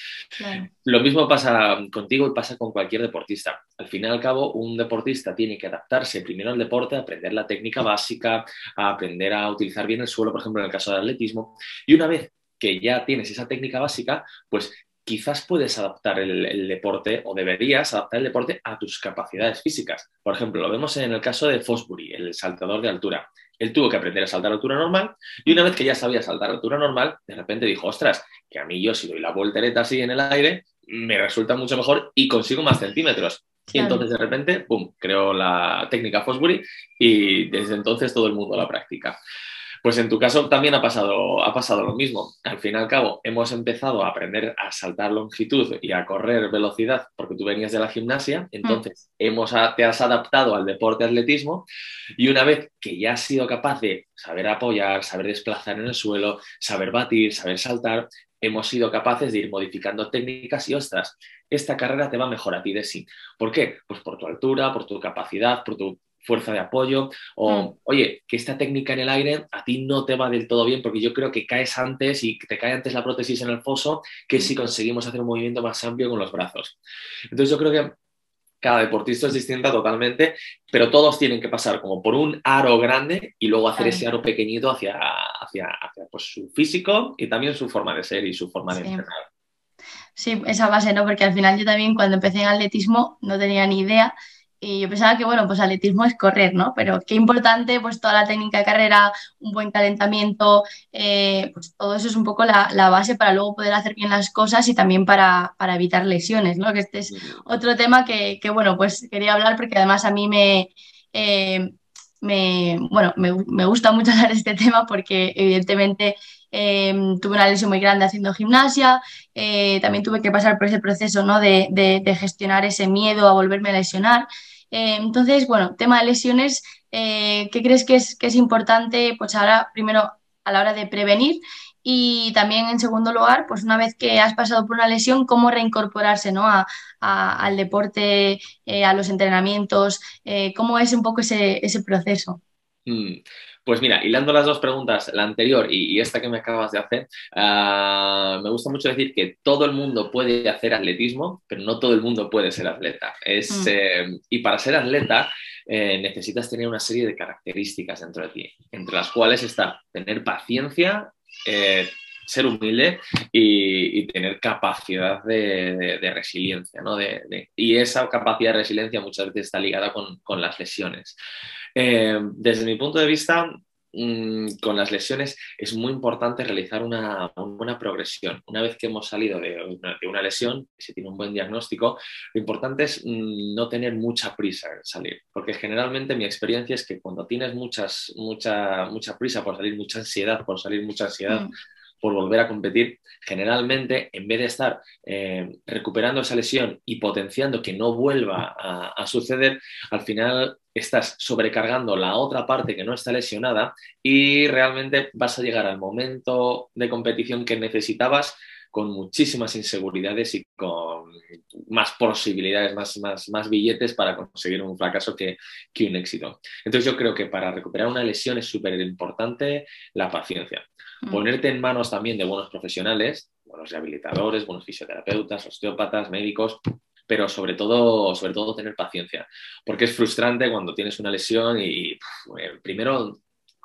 Lo 0.86 1.00
mismo 1.00 1.27
pasa 1.27 1.77
contigo 1.91 2.27
y 2.27 2.34
pasa 2.34 2.58
con 2.58 2.72
cualquier 2.72 3.01
deportista. 3.01 3.60
Al 3.77 3.88
fin 3.88 4.03
y 4.03 4.08
al 4.08 4.20
cabo, 4.20 4.53
un 4.53 4.77
deportista 4.77 5.36
tiene 5.36 5.58
que 5.58 5.67
adaptarse 5.67 6.22
primero 6.22 6.51
al 6.51 6.58
deporte, 6.58 6.96
aprender 6.96 7.34
la 7.34 7.48
técnica 7.48 7.82
básica, 7.82 8.46
a 8.75 8.89
aprender 8.89 9.34
a 9.34 9.50
utilizar 9.50 9.86
bien 9.88 10.01
el 10.01 10.08
suelo 10.08 10.32
por 10.32 10.41
ejemplo, 10.41 10.62
en 10.62 10.65
el 10.65 10.72
caso 10.72 10.91
del 10.91 11.01
atletismo, 11.01 11.56
y 11.86 11.94
una 11.94 12.08
vez 12.08 12.32
que 12.60 12.79
ya 12.79 13.06
tienes 13.06 13.29
esa 13.29 13.48
técnica 13.48 13.79
básica, 13.79 14.25
pues 14.50 14.74
quizás 15.08 15.46
puedes 15.48 15.80
adaptar 15.80 16.20
el, 16.20 16.68
deporte 16.68 17.22
o 17.24 17.34
deberías 17.34 17.94
adaptar 17.94 18.18
el 18.18 18.26
deporte 18.26 18.60
a 18.62 18.78
tus 18.78 19.00
capacidades 19.00 19.62
físicas. 19.62 20.12
Por 20.22 20.36
ejemplo, 20.36 20.62
lo 20.62 20.70
vemos 20.70 20.98
en 20.98 21.14
el 21.14 21.22
caso 21.22 21.48
de 21.48 21.62
Fosbury, 21.62 22.12
el 22.12 22.34
saltador 22.34 22.82
de 22.82 22.90
altura. 22.90 23.30
Él 23.58 23.72
tuvo 23.72 23.88
que 23.88 23.96
aprender 23.96 24.26
a 24.26 24.28
saltar 24.28 24.52
a 24.52 24.56
altura 24.56 24.76
normal 24.76 25.16
y 25.46 25.54
una 25.54 25.64
vez 25.64 25.78
que 25.78 25.86
ya 25.86 25.96
sabía 25.96 26.22
saltar 26.22 26.50
a 26.50 26.54
altura 26.54 26.78
normal, 26.78 27.16
de 27.26 27.36
repente 27.36 27.66
dijo, 27.66 27.88
ostras, 27.88 28.22
que 28.50 28.60
a 28.60 28.66
mí 28.66 28.84
yo 28.84 28.94
si 28.94 29.08
doy 29.08 29.20
la 29.20 29.32
voltereta 29.32 29.80
así 29.80 30.02
en 30.02 30.12
el 30.12 30.20
aire, 30.20 30.66
me 30.88 31.18
resulta 31.18 31.56
mucho 31.56 31.78
mejor 31.78 32.12
y 32.14 32.28
consigo 32.28 32.62
más 32.62 32.78
centímetros. 32.78 33.46
Y 33.72 33.80
entonces 33.80 34.10
de 34.10 34.18
repente, 34.18 34.60
¡pum!, 34.60 34.92
creo 34.98 35.32
la 35.32 35.88
técnica 35.90 36.22
Fosbury 36.22 36.62
y 37.00 37.50
desde 37.50 37.76
entonces 37.76 38.14
todo 38.14 38.28
el 38.28 38.34
mundo 38.34 38.58
la 38.58 38.68
practica. 38.68 39.18
Pues 39.84 39.98
en 39.98 40.10
tu 40.10 40.19
caso 40.19 40.50
también 40.50 40.74
ha 40.75 40.81
pasado, 40.81 41.43
ha 41.43 41.53
pasado 41.53 41.84
lo 41.84 41.96
mismo. 41.96 42.34
Al 42.43 42.60
fin 42.60 42.74
y 42.74 42.77
al 42.77 42.88
cabo, 42.88 43.22
hemos 43.24 43.51
empezado 43.51 44.03
a 44.03 44.10
aprender 44.10 44.55
a 44.57 44.72
saltar 44.72 45.12
longitud 45.12 45.77
y 45.81 45.91
a 45.91 46.05
correr 46.05 46.50
velocidad 46.51 47.07
porque 47.15 47.36
tú 47.36 47.46
venías 47.46 47.72
de 47.72 47.79
la 47.79 47.88
gimnasia, 47.88 48.48
entonces 48.51 49.12
hemos, 49.17 49.53
te 49.75 49.86
has 49.86 50.01
adaptado 50.01 50.55
al 50.55 50.65
deporte 50.65 51.03
atletismo 51.03 51.65
y 52.17 52.29
una 52.29 52.43
vez 52.43 52.72
que 52.79 52.98
ya 52.98 53.13
has 53.13 53.22
sido 53.22 53.48
capaz 53.48 53.81
de 53.81 54.07
saber 54.15 54.48
apoyar, 54.48 55.03
saber 55.03 55.27
desplazar 55.27 55.79
en 55.79 55.88
el 55.88 55.93
suelo, 55.93 56.39
saber 56.60 56.91
batir, 56.91 57.34
saber 57.34 57.60
saltar, 57.60 58.07
hemos 58.41 58.67
sido 58.67 58.91
capaces 58.91 59.31
de 59.31 59.39
ir 59.39 59.50
modificando 59.50 60.10
técnicas 60.10 60.69
y 60.69 60.75
ostras, 60.75 61.17
esta 61.50 61.77
carrera 61.77 62.10
te 62.10 62.17
va 62.17 62.29
mejor 62.29 62.55
a 62.55 62.62
ti 62.62 62.74
de 62.74 62.84
sí. 62.84 63.05
¿Por 63.38 63.51
qué? 63.51 63.77
Pues 63.88 64.01
por 64.01 64.17
tu 64.17 64.27
altura, 64.27 64.72
por 64.74 64.86
tu 64.86 65.00
capacidad, 65.00 65.63
por 65.63 65.77
tu 65.77 66.00
fuerza 66.24 66.52
de 66.52 66.60
apoyo, 66.60 67.10
o 67.36 67.62
mm. 67.62 67.78
oye, 67.84 68.24
que 68.28 68.36
esta 68.36 68.58
técnica 68.58 68.94
en 68.94 69.00
el 69.00 69.10
aire 69.10 69.46
a 69.52 69.64
ti 69.64 69.86
no 69.86 70.06
te 70.06 70.16
va 70.16 70.30
del 70.30 70.48
todo 70.48 70.66
bien 70.66 70.82
porque 70.82 71.00
yo 71.00 71.14
creo 71.14 71.32
que 71.32 71.46
caes 71.46 71.78
antes 71.78 72.24
y 72.24 72.38
te 72.38 72.58
cae 72.58 72.74
antes 72.74 72.94
la 72.94 73.04
prótesis 73.04 73.42
en 73.42 73.50
el 73.50 73.62
foso 73.62 74.02
que 74.28 74.40
si 74.40 74.54
mm. 74.54 74.58
conseguimos 74.58 75.08
hacer 75.08 75.22
un 75.22 75.28
movimiento 75.28 75.62
más 75.62 75.84
amplio 75.84 76.10
con 76.10 76.20
los 76.20 76.32
brazos. 76.32 76.80
Entonces 77.24 77.50
yo 77.50 77.58
creo 77.58 77.72
que 77.72 77.94
cada 78.60 78.80
deportista 78.80 79.28
es 79.28 79.34
distinta 79.34 79.72
totalmente, 79.72 80.36
pero 80.72 80.90
todos 80.90 81.20
tienen 81.20 81.40
que 81.40 81.50
pasar 81.50 81.80
como 81.80 82.02
por 82.02 82.16
un 82.16 82.42
aro 82.44 82.78
grande 82.80 83.36
y 83.38 83.48
luego 83.48 83.70
hacer 83.70 83.88
ese 83.88 84.08
aro 84.08 84.22
pequeñito 84.22 84.70
hacia, 84.70 84.98
hacia, 85.40 85.70
pues, 86.10 86.34
su 86.34 86.50
físico 86.50 87.14
y 87.18 87.28
también 87.28 87.54
su 87.54 87.70
forma 87.70 87.96
de 87.96 88.04
ser 88.04 88.26
y 88.26 88.34
su 88.34 88.50
forma 88.50 88.74
de 88.74 88.82
entrenar. 88.82 89.32
Sí, 90.16 90.42
esa 90.48 90.68
base, 90.68 90.94
¿no? 90.94 91.06
Porque 91.06 91.24
al 91.24 91.34
final 91.34 91.60
yo 91.60 91.66
también 91.66 91.94
cuando 91.94 92.16
empecé 92.16 92.42
en 92.42 92.48
atletismo 92.48 93.20
no 93.22 93.38
tenía 93.38 93.68
ni 93.68 93.82
idea 93.82 94.16
y 94.60 94.80
yo 94.82 94.90
pensaba 94.90 95.18
que, 95.18 95.26
bueno, 95.26 95.46
pues 95.46 95.60
atletismo 95.60 96.04
es 96.06 96.18
correr, 96.18 96.54
¿no? 96.54 96.74
Pero 96.76 97.00
qué 97.06 97.16
importante, 97.16 97.80
pues 97.80 98.02
toda 98.02 98.14
la 98.14 98.28
técnica 98.28 98.58
de 98.60 98.66
carrera, 98.66 99.12
un 99.40 99.52
buen 99.52 99.70
calentamiento, 99.72 100.64
eh, 100.92 101.52
pues 101.54 101.76
todo 101.78 101.96
eso 101.96 102.08
es 102.08 102.16
un 102.16 102.24
poco 102.24 102.44
la, 102.44 102.90
base 102.90 103.16
para 103.16 103.34
luego 103.34 103.56
poder 103.56 103.74
hacer 103.74 103.94
bien 103.94 104.10
las 104.10 104.32
cosas 104.32 104.68
y 104.68 104.74
también 104.76 105.06
para, 105.06 105.56
evitar 105.60 106.06
lesiones, 106.06 106.58
¿no? 106.58 106.74
Que 106.74 106.80
este 106.80 107.00
es 107.00 107.14
otro 107.46 107.76
tema 107.76 108.06
que, 108.06 108.40
bueno, 108.52 108.78
pues 108.78 109.08
quería 109.12 109.34
hablar 109.34 109.58
porque 109.58 109.78
además 109.78 110.06
a 110.06 110.12
mí 110.12 110.28
me, 110.28 110.70
eh, 111.14 111.72
me 112.22 112.78
bueno, 112.90 113.14
me, 113.16 113.34
me, 113.48 113.66
gusta 113.66 113.92
mucho 113.92 114.12
hablar 114.14 114.30
de 114.30 114.38
este 114.38 114.56
tema 114.56 114.86
porque 114.88 115.34
evidentemente 115.36 116.16
Em, 116.51 117.20
tuve 117.20 117.36
una 117.36 117.48
lesión 117.48 117.70
muy 117.70 117.80
grande 117.80 118.06
haciendo 118.06 118.34
gimnasia, 118.34 119.01
eh, 119.36 119.80
también 119.82 120.04
tuve 120.04 120.22
que 120.22 120.32
pasar 120.32 120.58
por 120.58 120.68
ese 120.68 120.80
proceso 120.80 121.24
¿no? 121.25 121.39
de, 121.39 122.18
gestionar 122.20 122.66
ese 122.66 122.88
miedo 122.88 123.27
a 123.27 123.34
volverme 123.34 123.70
a 123.70 123.74
lesionar. 123.74 124.27
Em, 124.72 125.04
entonces, 125.04 125.48
bueno, 125.48 125.75
tema 125.75 126.00
de 126.00 126.06
lesiones, 126.06 126.63
eh, 126.92 127.50
¿qué 127.51 127.62
crees 127.62 127.86
que 127.86 127.96
es, 127.96 128.16
que 128.18 128.27
es 128.27 128.36
importante? 128.36 129.16
Pues 129.18 129.36
ahora, 129.36 129.70
primero, 129.74 130.12
a 130.44 130.51
la 130.51 130.62
hora 130.62 130.74
de 130.74 130.88
prevenir 130.88 131.42
y 131.84 132.32
también 132.34 132.68
en 132.70 132.80
segundo 132.80 133.13
lugar, 133.13 133.46
pues 133.48 133.63
una 133.63 133.77
vez 133.77 133.96
que 133.96 134.20
has 134.20 134.34
pasado 134.34 134.66
por 134.66 134.75
una 134.77 134.88
lesión, 134.88 135.25
cómo 135.25 135.51
reincorporarse 135.51 136.32
¿no? 136.32 136.44
a, 136.46 136.66
al 137.00 137.58
deporte, 137.58 138.39
eh, 138.66 138.86
a 138.86 138.94
los 138.94 139.10
entrenamientos, 139.10 140.00
cómo 140.56 140.80
es 140.80 140.94
un 140.94 141.04
poco 141.04 141.22
ese, 141.22 141.66
ese 141.66 141.84
proceso. 141.84 142.42
Mm. 142.86 143.22
Pues 143.68 143.82
mira, 143.82 144.02
hilando 144.02 144.32
las 144.32 144.46
dos 144.46 144.60
preguntas, 144.60 145.12
la 145.14 145.24
anterior 145.24 145.68
y, 145.70 146.00
esta 146.00 146.22
que 146.22 146.30
me 146.30 146.38
acabas 146.38 146.72
de 146.72 146.80
hacer, 146.80 147.10
ah, 147.36 148.40
me 148.42 148.50
gusta 148.50 148.70
mucho 148.70 148.88
decir 148.88 149.14
que 149.14 149.40
todo 149.44 149.66
el 149.66 149.74
mundo 149.74 150.10
puede 150.10 150.48
hacer 150.48 150.74
atletismo, 150.74 151.44
pero 151.50 151.64
no 151.64 151.78
todo 151.78 151.94
el 151.94 152.02
mundo 152.02 152.30
puede 152.30 152.50
ser 152.50 152.66
atleta. 152.66 153.14
Es, 153.26 153.66
mm. 153.66 153.68
eh, 153.68 154.20
y 154.30 154.40
para 154.40 154.58
ser 154.58 154.74
atleta 154.74 155.30
eh, 155.66 155.98
necesitas 156.02 156.50
tener 156.50 156.66
una 156.66 156.80
serie 156.80 157.06
de 157.08 157.18
características 157.18 158.00
dentro 158.00 158.24
de 158.24 158.30
ti, 158.30 158.54
entre 158.72 158.96
las 158.96 159.12
cuales 159.12 159.44
está 159.44 159.82
tener 159.92 160.24
paciencia, 160.24 161.12
eh, 161.46 161.90
ser 162.26 162.46
humilde 162.46 163.02
y, 163.34 164.08
tener 164.08 164.40
capacidad 164.40 165.22
de, 165.26 166.00
resiliencia. 166.16 166.82
¿no? 166.82 166.98
y 167.54 167.76
esa 167.76 168.08
capacidad 168.08 168.54
de 168.54 168.60
resiliencia 168.60 169.02
muchas 169.02 169.26
veces 169.28 169.48
está 169.48 169.60
ligada 169.60 169.92
con, 169.92 170.20
con 170.24 170.40
las 170.40 170.58
lesiones. 170.58 171.18
Eh, 171.74 172.20
desde 172.34 172.66
mi 172.66 172.76
punto 172.76 173.00
de 173.00 173.06
vista, 173.06 173.52
mm, 173.94 174.58
con 174.62 174.76
las 174.76 174.92
lesiones 174.92 175.38
es 175.58 175.74
muy 175.76 175.92
importante 175.92 176.44
realizar 176.44 176.84
una, 176.84 177.32
buena 177.36 177.78
progresión. 177.80 178.42
Una 178.48 178.62
vez 178.62 178.78
que 178.78 178.88
hemos 178.88 179.08
salido 179.08 179.40
de 179.40 179.58
una, 180.08 180.22
lesión, 180.22 180.68
si 180.78 180.94
tiene 180.94 181.10
un 181.10 181.18
buen 181.18 181.34
diagnóstico, 181.34 181.98
lo 182.34 182.40
importante 182.40 182.84
es 182.84 183.04
mm, 183.06 183.56
no 183.56 183.70
tener 183.70 183.96
mucha 183.96 184.36
prisa 184.36 184.70
en 184.76 184.84
salir, 184.84 185.22
porque 185.32 185.54
generalmente 185.54 186.16
mi 186.16 186.26
experiencia 186.26 186.76
es 186.76 186.86
que 186.86 187.00
cuando 187.00 187.26
tienes 187.26 187.54
muchas, 187.54 188.14
mucha, 188.16 188.86
mucha 188.86 189.18
prisa 189.18 189.44
por 189.44 189.56
salir, 189.58 189.76
mucha 189.76 190.00
ansiedad 190.00 190.46
por 190.46 190.60
salir, 190.60 190.84
mucha 190.86 191.06
ansiedad 191.06 191.42
mm. 191.42 191.52
por 192.02 192.14
volver 192.14 192.42
a 192.42 192.48
competir, 192.48 193.00
generalmente 193.22 194.10
en 194.14 194.28
vez 194.28 194.40
de 194.40 194.46
estar 194.46 194.82
eh, 195.06 195.50
recuperando 195.66 196.22
esa 196.22 196.36
lesión 196.36 196.80
y 196.86 196.98
potenciando 196.98 197.62
que 197.62 197.74
no 197.74 197.94
vuelva 197.94 198.56
a 198.96 199.08
suceder, 199.08 199.60
al 199.92 200.02
final 200.02 200.58
estás 200.79 201.15
sobrecargando 201.17 201.96
la 201.96 202.15
otra 202.15 202.46
parte 202.46 202.75
que 202.75 202.84
no 202.84 202.93
está 202.93 203.12
lesionada 203.12 203.74
y 204.01 204.48
realmente 204.48 205.10
vas 205.13 205.38
a 205.39 205.41
llegar 205.41 205.65
al 205.65 205.77
momento 205.77 206.69
de 206.75 206.89
competición 206.89 207.46
que 207.46 207.57
necesitabas 207.57 208.36
con 208.72 208.91
muchísimas 208.91 209.55
inseguridades 209.55 210.36
y 210.36 210.46
con 210.55 211.12
más 211.69 211.93
posibilidades, 211.98 212.75
más, 212.75 212.98
más, 212.98 213.29
más 213.29 213.50
billetes 213.50 213.93
para 213.93 214.15
conseguir 214.15 214.62
un 214.62 214.77
fracaso 214.77 215.15
que, 215.15 215.38
que 215.74 215.88
un 215.88 215.96
éxito. 215.96 216.39
Entonces 216.63 216.91
yo 216.91 216.98
creo 216.98 217.13
que 217.13 217.25
para 217.25 217.51
recuperar 217.51 217.88
una 217.88 218.03
lesión 218.03 218.38
es 218.38 218.46
súper 218.46 218.79
importante 218.79 219.65
la 219.93 220.12
paciencia. 220.12 220.63
Mm. 221.01 221.10
Ponerte 221.10 221.50
en 221.50 221.62
manos 221.62 221.89
también 221.89 222.17
de 222.17 222.25
buenos 222.25 222.50
profesionales, 222.50 223.31
buenos 223.46 223.69
rehabilitadores, 223.69 224.46
buenos 224.46 224.65
fisioterapeutas, 224.65 225.46
osteópatas, 225.48 226.10
médicos, 226.10 226.60
pero 227.08 227.28
sobre 227.30 227.54
todo, 227.54 228.14
sobre 228.14 228.34
todo 228.34 228.54
tener 228.54 228.76
paciencia, 228.76 229.28
porque 229.66 229.86
es 229.86 229.96
frustrante 229.96 230.52
cuando 230.52 230.76
tienes 230.76 231.00
una 231.00 231.10
lesión 231.10 231.60
y 231.60 231.94
eh, 231.94 232.60
primero 232.62 233.20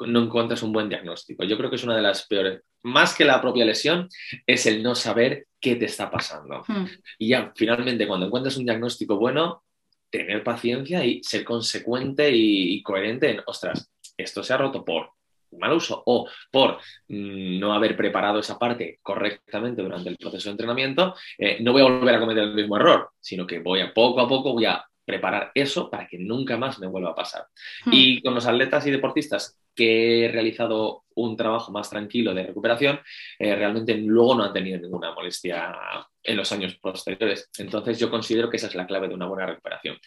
no 0.06 0.22
encuentras 0.22 0.62
un 0.62 0.72
buen 0.72 0.88
diagnóstico. 0.88 1.44
Yo 1.44 1.58
creo 1.58 1.68
que 1.68 1.76
es 1.76 1.84
una 1.84 1.96
de 1.96 2.02
las 2.02 2.26
peores, 2.26 2.62
más 2.82 3.14
que 3.14 3.24
la 3.24 3.40
propia 3.40 3.64
lesión, 3.64 4.08
es 4.46 4.66
el 4.66 4.82
no 4.82 4.94
saber 4.94 5.46
qué 5.60 5.76
te 5.76 5.84
está 5.84 6.10
pasando. 6.10 6.64
Hmm. 6.66 6.86
Y 7.18 7.28
ya, 7.28 7.52
finalmente, 7.54 8.06
cuando 8.06 8.26
encuentras 8.26 8.56
un 8.56 8.64
diagnóstico 8.64 9.16
bueno, 9.16 9.64
tener 10.10 10.42
paciencia 10.42 11.04
y 11.04 11.22
ser 11.22 11.44
consecuente 11.44 12.30
y, 12.30 12.74
y 12.74 12.82
coherente 12.82 13.30
en, 13.30 13.40
ostras, 13.46 13.90
esto 14.16 14.42
se 14.42 14.52
ha 14.52 14.58
roto 14.58 14.84
por 14.84 15.10
mal 15.58 15.72
uso 15.72 16.02
o 16.06 16.28
por 16.50 16.78
mm, 17.08 17.58
no 17.58 17.72
haber 17.72 17.96
preparado 17.96 18.38
esa 18.38 18.58
parte 18.58 18.98
correctamente 19.02 19.82
durante 19.82 20.08
el 20.08 20.16
proceso 20.16 20.48
de 20.48 20.52
entrenamiento, 20.52 21.14
eh, 21.38 21.58
no 21.60 21.72
voy 21.72 21.82
a 21.82 21.84
volver 21.84 22.14
a 22.14 22.20
cometer 22.20 22.44
el 22.44 22.54
mismo 22.54 22.76
error, 22.76 23.10
sino 23.20 23.46
que 23.46 23.60
voy 23.60 23.80
a 23.80 23.92
poco 23.92 24.20
a 24.20 24.28
poco 24.28 24.52
voy 24.52 24.66
a 24.66 24.84
preparar 25.04 25.50
eso 25.54 25.90
para 25.90 26.06
que 26.06 26.18
nunca 26.18 26.56
más 26.56 26.78
me 26.78 26.86
vuelva 26.86 27.10
a 27.10 27.14
pasar. 27.14 27.46
Hmm. 27.84 27.90
Y 27.92 28.22
con 28.22 28.34
los 28.34 28.46
atletas 28.46 28.86
y 28.86 28.90
deportistas 28.90 29.58
que 29.74 30.24
he 30.24 30.28
realizado 30.28 31.04
un 31.14 31.36
trabajo 31.36 31.72
más 31.72 31.90
tranquilo 31.90 32.34
de 32.34 32.46
recuperación, 32.46 33.00
eh, 33.38 33.54
realmente 33.54 33.94
luego 33.96 34.34
no 34.34 34.44
han 34.44 34.52
tenido 34.52 34.78
ninguna 34.78 35.12
molestia 35.12 35.74
en 36.22 36.36
los 36.36 36.50
años 36.52 36.76
posteriores. 36.76 37.50
Entonces 37.58 37.98
yo 37.98 38.10
considero 38.10 38.48
que 38.48 38.58
esa 38.58 38.68
es 38.68 38.74
la 38.74 38.86
clave 38.86 39.08
de 39.08 39.14
una 39.14 39.26
buena 39.26 39.46
recuperación. 39.46 39.98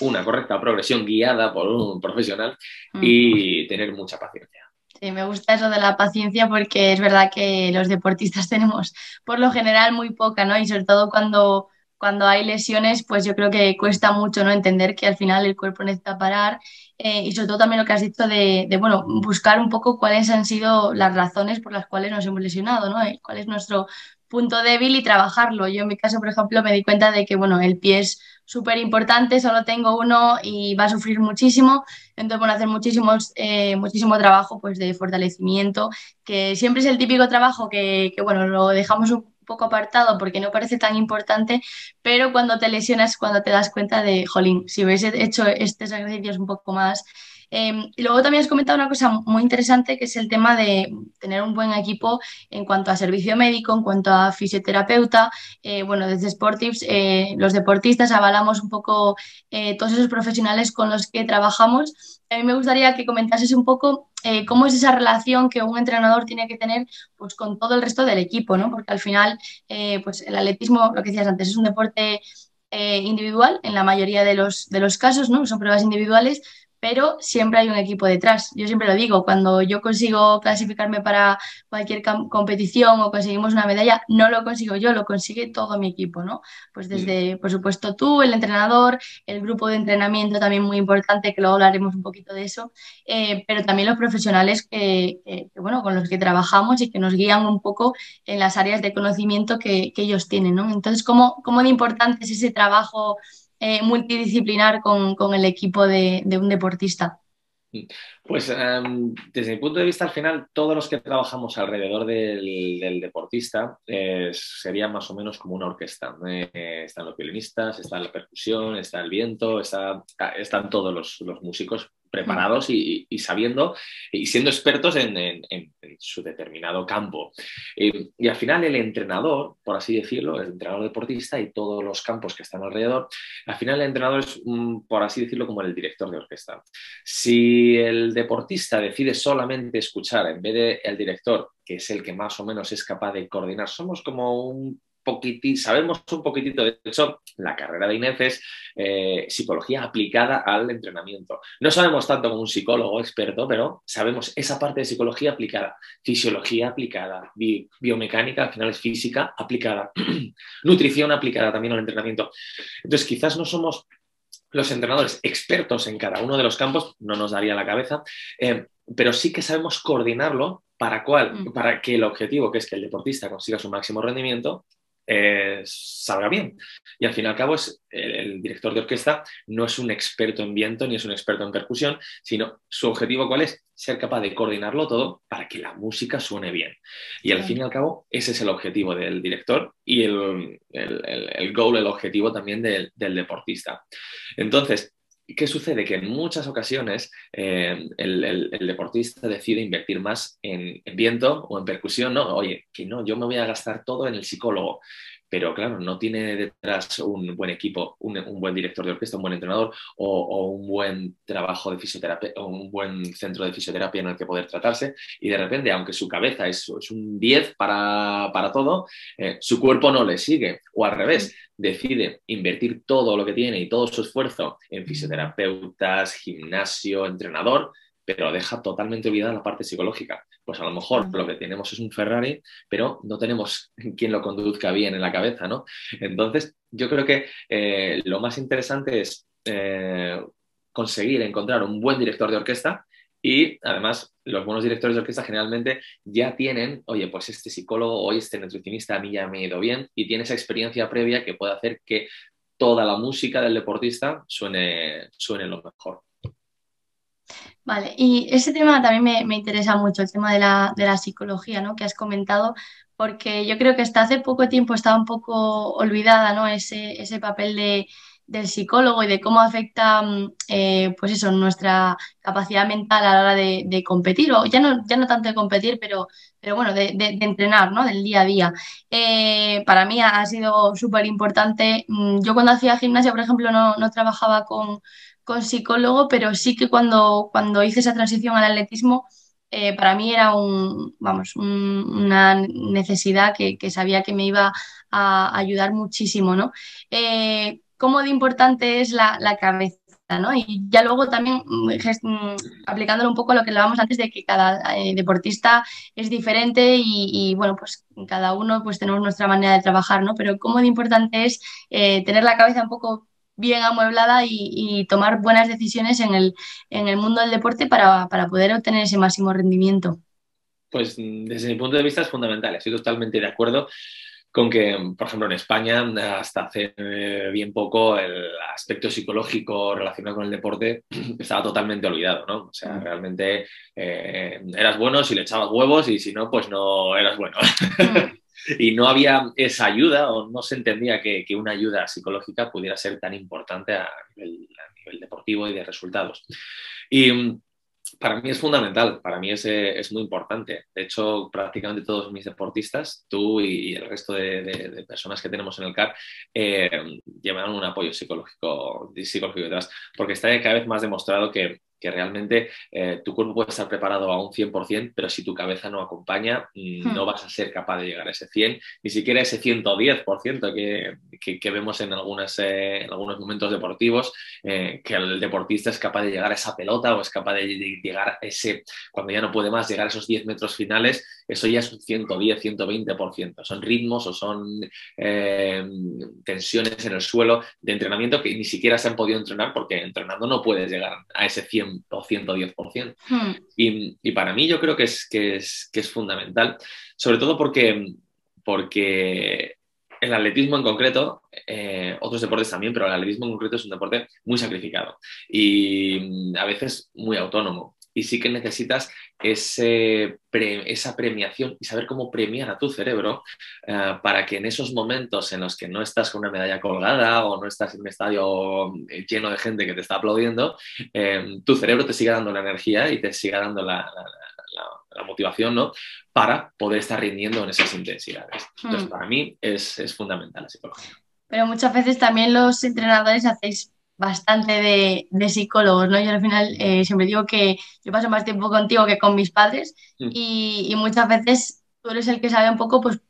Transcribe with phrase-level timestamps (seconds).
[0.00, 2.56] Una correcta progresión guiada por un profesional
[2.92, 3.00] hmm.
[3.02, 4.63] y tener mucha paciencia.
[5.00, 9.38] Sí, me gusta eso de la paciencia porque es verdad que los deportistas tenemos por
[9.38, 10.56] lo general muy poca, ¿no?
[10.58, 14.52] Y sobre todo cuando, cuando hay lesiones, pues yo creo que cuesta mucho, ¿no?
[14.52, 16.60] Entender que al final el cuerpo necesita parar
[16.98, 20.30] eh, y sobre todo también lo que has dicho de, bueno, buscar un poco cuáles
[20.30, 22.98] han sido las razones por las cuales nos hemos lesionado, ¿no?
[23.22, 23.86] ¿Cuál es nuestro
[24.28, 25.66] punto débil y trabajarlo?
[25.68, 28.20] Yo en mi caso, por ejemplo, me di cuenta de que, bueno, el pie es
[28.44, 31.84] súper importante, solo tengo uno y va a sufrir muchísimo.
[32.16, 35.90] Entonces, bueno, hacer muchísimos, eh, muchísimo trabajo pues, de fortalecimiento,
[36.24, 40.40] que siempre es el típico trabajo que, que, bueno, lo dejamos un poco apartado porque
[40.40, 41.62] no parece tan importante,
[42.02, 46.38] pero cuando te lesionas, cuando te das cuenta de, jolín, si hubiese hecho estos ejercicios
[46.38, 47.04] un poco más
[47.56, 50.92] Em, y luego también has comentado una cosa muy interesante que es el tema de
[51.20, 52.18] tener un buen equipo
[52.50, 55.30] en cuanto a servicio médico, en cuanto a fisioterapeuta.
[55.62, 59.14] Eh, bueno, desde Sportives, eh, los deportistas avalamos un poco
[59.52, 62.20] eh, todos esos profesionales con los que trabajamos.
[62.28, 64.10] A mí me gustaría que comentases un poco
[64.48, 68.04] cómo es esa relación que un entrenador tiene que tener pues, con todo el resto
[68.04, 68.70] del equipo, ¿no?
[68.70, 69.38] Porque al final,
[70.02, 72.20] pues el atletismo, lo que decías antes, es un deporte
[72.72, 75.46] individual en la mayoría de los, de los casos, ¿no?
[75.46, 76.40] Son pruebas individuales,
[76.84, 78.50] pero siempre hay un equipo detrás.
[78.54, 81.38] Yo siempre lo digo, cuando yo consigo clasificarme para
[81.70, 86.22] cualquier competición o conseguimos una medalla, no lo consigo yo, lo consigue todo mi equipo,
[86.22, 86.42] ¿no?
[86.74, 91.40] Pues desde, por supuesto, tú, el entrenador, el grupo de entrenamiento también muy importante, que
[91.40, 92.70] luego hablaremos un poquito de eso,
[93.06, 95.20] eh, pero también los profesionales que,
[95.56, 97.94] bueno, con los que trabajamos y que nos guían un poco
[98.26, 100.70] en las áreas de conocimiento que, ellos tienen, ¿no?
[100.70, 103.16] Entonces, ¿cómo, ¿cómo de importante es ese trabajo?
[103.66, 107.18] Eh, multidisciplinar con, con, el equipo de, un deportista?
[108.22, 113.00] Pues em, desde mi punto de vista, al final, todos los que trabajamos alrededor del,
[113.00, 116.14] deportista eh, sería más o menos como una orquesta.
[116.28, 120.04] Eh, están los violinistas, está la percusión, está el viento, está,
[120.36, 123.74] están todos los, los músicos preparados y, sabiendo
[124.12, 125.42] y siendo expertos en,
[125.98, 127.32] su determinado campo.
[127.76, 132.34] y al final el entrenador, por así decirlo, el entrenador deportista y todos los campos
[132.34, 133.08] que están alrededor,
[133.46, 134.40] al final el entrenador es,
[134.88, 136.62] por así decirlo, como el director de orquesta.
[137.04, 142.12] Si el deportista decide solamente escuchar en vez del el director, que es el que
[142.12, 146.80] más o menos es capaz de coordinar, somos como un poquitito, sabemos un poquitito, de
[146.82, 148.42] hecho, la carrera de Inés es
[148.74, 151.40] eh, psicología aplicada al entrenamiento.
[151.60, 156.68] No sabemos tanto como un psicólogo experto, pero sabemos esa parte de psicología aplicada, fisiología
[156.68, 157.32] aplicada,
[157.80, 159.92] biomecánica, al final es física aplicada,
[160.64, 162.30] nutrición aplicada también al entrenamiento.
[162.82, 163.86] Entonces, quizás no somos
[164.50, 168.02] los entrenadores expertos en cada uno de los campos, no nos daría la cabeza,
[168.38, 171.52] eh, pero sí que sabemos coordinarlo para, cuál, mm.
[171.52, 174.64] para que el objetivo, que es que el deportista consiga su máximo rendimiento,
[175.06, 176.56] eh, salga bien.
[176.98, 180.42] Y al fin y al cabo, es, el, director de orquesta no es un experto
[180.42, 183.64] en viento ni es un experto en percusión, sino su objetivo cuál es?
[183.74, 186.72] Ser capaz de coordinarlo todo para que la música suene bien.
[187.22, 191.52] Y al fin y al cabo, ese es el objetivo del director y el, el,
[191.52, 193.84] goal, el objetivo también del, del deportista.
[194.36, 194.94] Entonces,
[195.26, 195.84] ¿Qué sucede?
[195.84, 201.64] Que en muchas ocasiones eh, el, deportista decide invertir más en, en, viento o en
[201.64, 202.36] percusión, ¿no?
[202.36, 204.80] Oye, que no, yo me voy a gastar todo en el psicólogo
[205.34, 209.34] pero claro, no tiene detrás un buen equipo, un, buen director de orquesta, un buen
[209.34, 214.16] entrenador o, un buen trabajo de fisioterapia o un buen centro de fisioterapia en el
[214.16, 214.94] que poder tratarse.
[215.18, 218.86] Y de repente, aunque su cabeza es, es un 10 para, todo,
[219.18, 220.60] eh, su cuerpo no le sigue.
[220.72, 226.14] O al revés, decide invertir todo lo que tiene y todo su esfuerzo en fisioterapeutas,
[226.14, 227.72] gimnasio, entrenador,
[228.04, 230.24] pero deja totalmente olvidada la parte psicológica.
[230.44, 234.22] Pues a lo mejor lo que tenemos es un Ferrari, pero no tenemos quien lo
[234.22, 235.64] conduzca bien en la cabeza, ¿no?
[236.00, 240.20] Entonces, yo creo que eh, lo más interesante es eh,
[240.72, 242.84] conseguir encontrar un buen director de orquesta
[243.26, 248.12] y además, los buenos directores de orquesta generalmente ya tienen, oye, pues este psicólogo o
[248.12, 251.32] este nutricionista a mí ya me ha ido bien y tiene esa experiencia previa que
[251.32, 252.08] puede hacer que
[252.58, 256.02] toda la música del deportista suene, suene lo mejor.
[257.64, 261.62] Vale, y ese tema también me, interesa mucho, el tema de la, de la, psicología,
[261.62, 261.74] ¿no?
[261.76, 262.54] Que has comentado,
[262.96, 266.46] porque yo creo que hasta hace poco tiempo estaba un poco olvidada, ¿no?
[266.46, 267.86] Ese, ese papel de,
[268.26, 273.20] del psicólogo y de cómo afecta, mm, eh, pues eso, nuestra capacidad mental a la
[273.20, 276.08] hora de, competir, o ya no, ya no tanto de competir, pero,
[276.40, 277.84] pero bueno, de, entrenar, ¿no?
[277.84, 278.52] Del día a día.
[278.90, 281.84] Eh, para mí ha, sido súper importante.
[281.88, 284.80] Mm, yo cuando hacía gimnasia, por ejemplo, no, no trabajaba con
[285.24, 289.06] con psicólogo, pero sí que cuando, cuando hice esa transición al atletismo,
[289.56, 294.52] eh, para mí era un, vamos, una necesidad que, sabía que me iba
[294.90, 296.52] a ayudar muchísimo, ¿no?
[296.90, 299.78] Eh, ¿Cómo de importante es la, cabeza?
[300.20, 300.34] ¿no?
[300.34, 301.70] Y ya luego también mm,
[302.02, 306.10] mm, aplicándolo un poco a lo que hablábamos antes de que cada eh, deportista es
[306.10, 310.14] diferente y, bueno, pues cada uno pues tenemos nuestra manera de trabajar, ¿no?
[310.14, 315.48] Pero cómo de importante es tener la cabeza un poco bien amueblada y, tomar buenas
[315.48, 316.34] decisiones en el,
[316.70, 319.98] en el mundo del deporte para, poder obtener ese máximo rendimiento.
[320.70, 323.68] Pues desde mi punto de vista es fundamental, estoy totalmente de acuerdo
[324.30, 330.16] con que, por ejemplo, en España, hasta hace eh, bien poco, el aspecto psicológico relacionado
[330.16, 330.82] con el deporte
[331.20, 332.36] estaba totalmente olvidado, ¿no?
[332.46, 332.82] O sea, mm.
[332.82, 337.38] realmente eh, eras bueno si le echabas huevos y si no, pues no eras bueno.
[338.58, 342.98] Y no había esa ayuda o no se entendía que, una ayuda psicológica pudiera ser
[343.00, 344.48] tan importante a nivel,
[345.00, 346.24] deportivo y de resultados.
[346.90, 347.40] Y mm,
[347.98, 350.66] para mí es fundamental, para mí es, eh, es, muy importante.
[350.74, 355.58] De hecho, prácticamente todos mis deportistas, tú y, el resto de, de, personas que tenemos
[355.58, 355.94] en el CAR,
[356.32, 356.70] eh,
[357.22, 362.48] llevan un apoyo psicológico, psicológico detrás, porque está cada vez más demostrado que que realmente
[362.72, 366.48] eh, tu cuerpo puede estar preparado a un 100%, pero si tu cabeza no acompaña,
[366.54, 367.06] mm, no hmm.
[367.06, 371.38] vas a ser capaz de llegar a ese 100, ni siquiera ese 110% que, que,
[371.38, 376.04] que vemos en, algunas, eh, en algunos momentos deportivos, eh, que el deportista es capaz
[376.04, 379.30] de llegar a esa pelota o es capaz de, llegar a ese, cuando ya no
[379.30, 383.44] puede más, llegar a esos 10 metros finales, eso ya es un 110, 120%.
[383.44, 384.60] Son ritmos o son
[386.24, 390.26] tensiones en el suelo de entrenamiento que ni siquiera se han podido entrenar porque entrenando
[390.26, 392.94] no puedes llegar a ese 100 o 110%.
[393.08, 393.32] Hmm.
[393.56, 396.56] Y, y, para mí yo creo que es, que es, que es fundamental,
[396.96, 397.86] sobre todo porque,
[398.44, 399.56] porque
[400.00, 403.70] el atletismo en concreto, eh, otros deportes también, pero el atletismo en concreto es un
[403.70, 411.56] deporte muy sacrificado y a veces muy autónomo y sí que necesitas ese esa premiación
[411.60, 413.22] y saber cómo premiar a tu cerebro
[413.66, 417.24] eh, para que en esos momentos en los que no estás con una medalla colgada
[417.24, 420.58] o no estás en un estadio eh, lleno de gente que te está aplaudiendo,
[420.92, 423.90] eh, tu cerebro te siga dando la energía y te siga dando la,
[425.06, 425.72] motivación ¿no?
[426.12, 428.46] para poder estar rindiendo en esas intensidades.
[428.62, 428.90] Entonces, hmm.
[428.90, 430.90] para mí es, es fundamental la psicología.
[431.28, 436.00] Pero muchas veces también los entrenadores hacéis bastante de, de, psicólogos, ¿no?
[436.00, 439.30] Yo al final eh, siempre digo que yo paso más tiempo contigo que con mis
[439.30, 440.08] padres mm.
[440.12, 443.00] y, y, muchas veces tú eres el que sabe un poco, pues,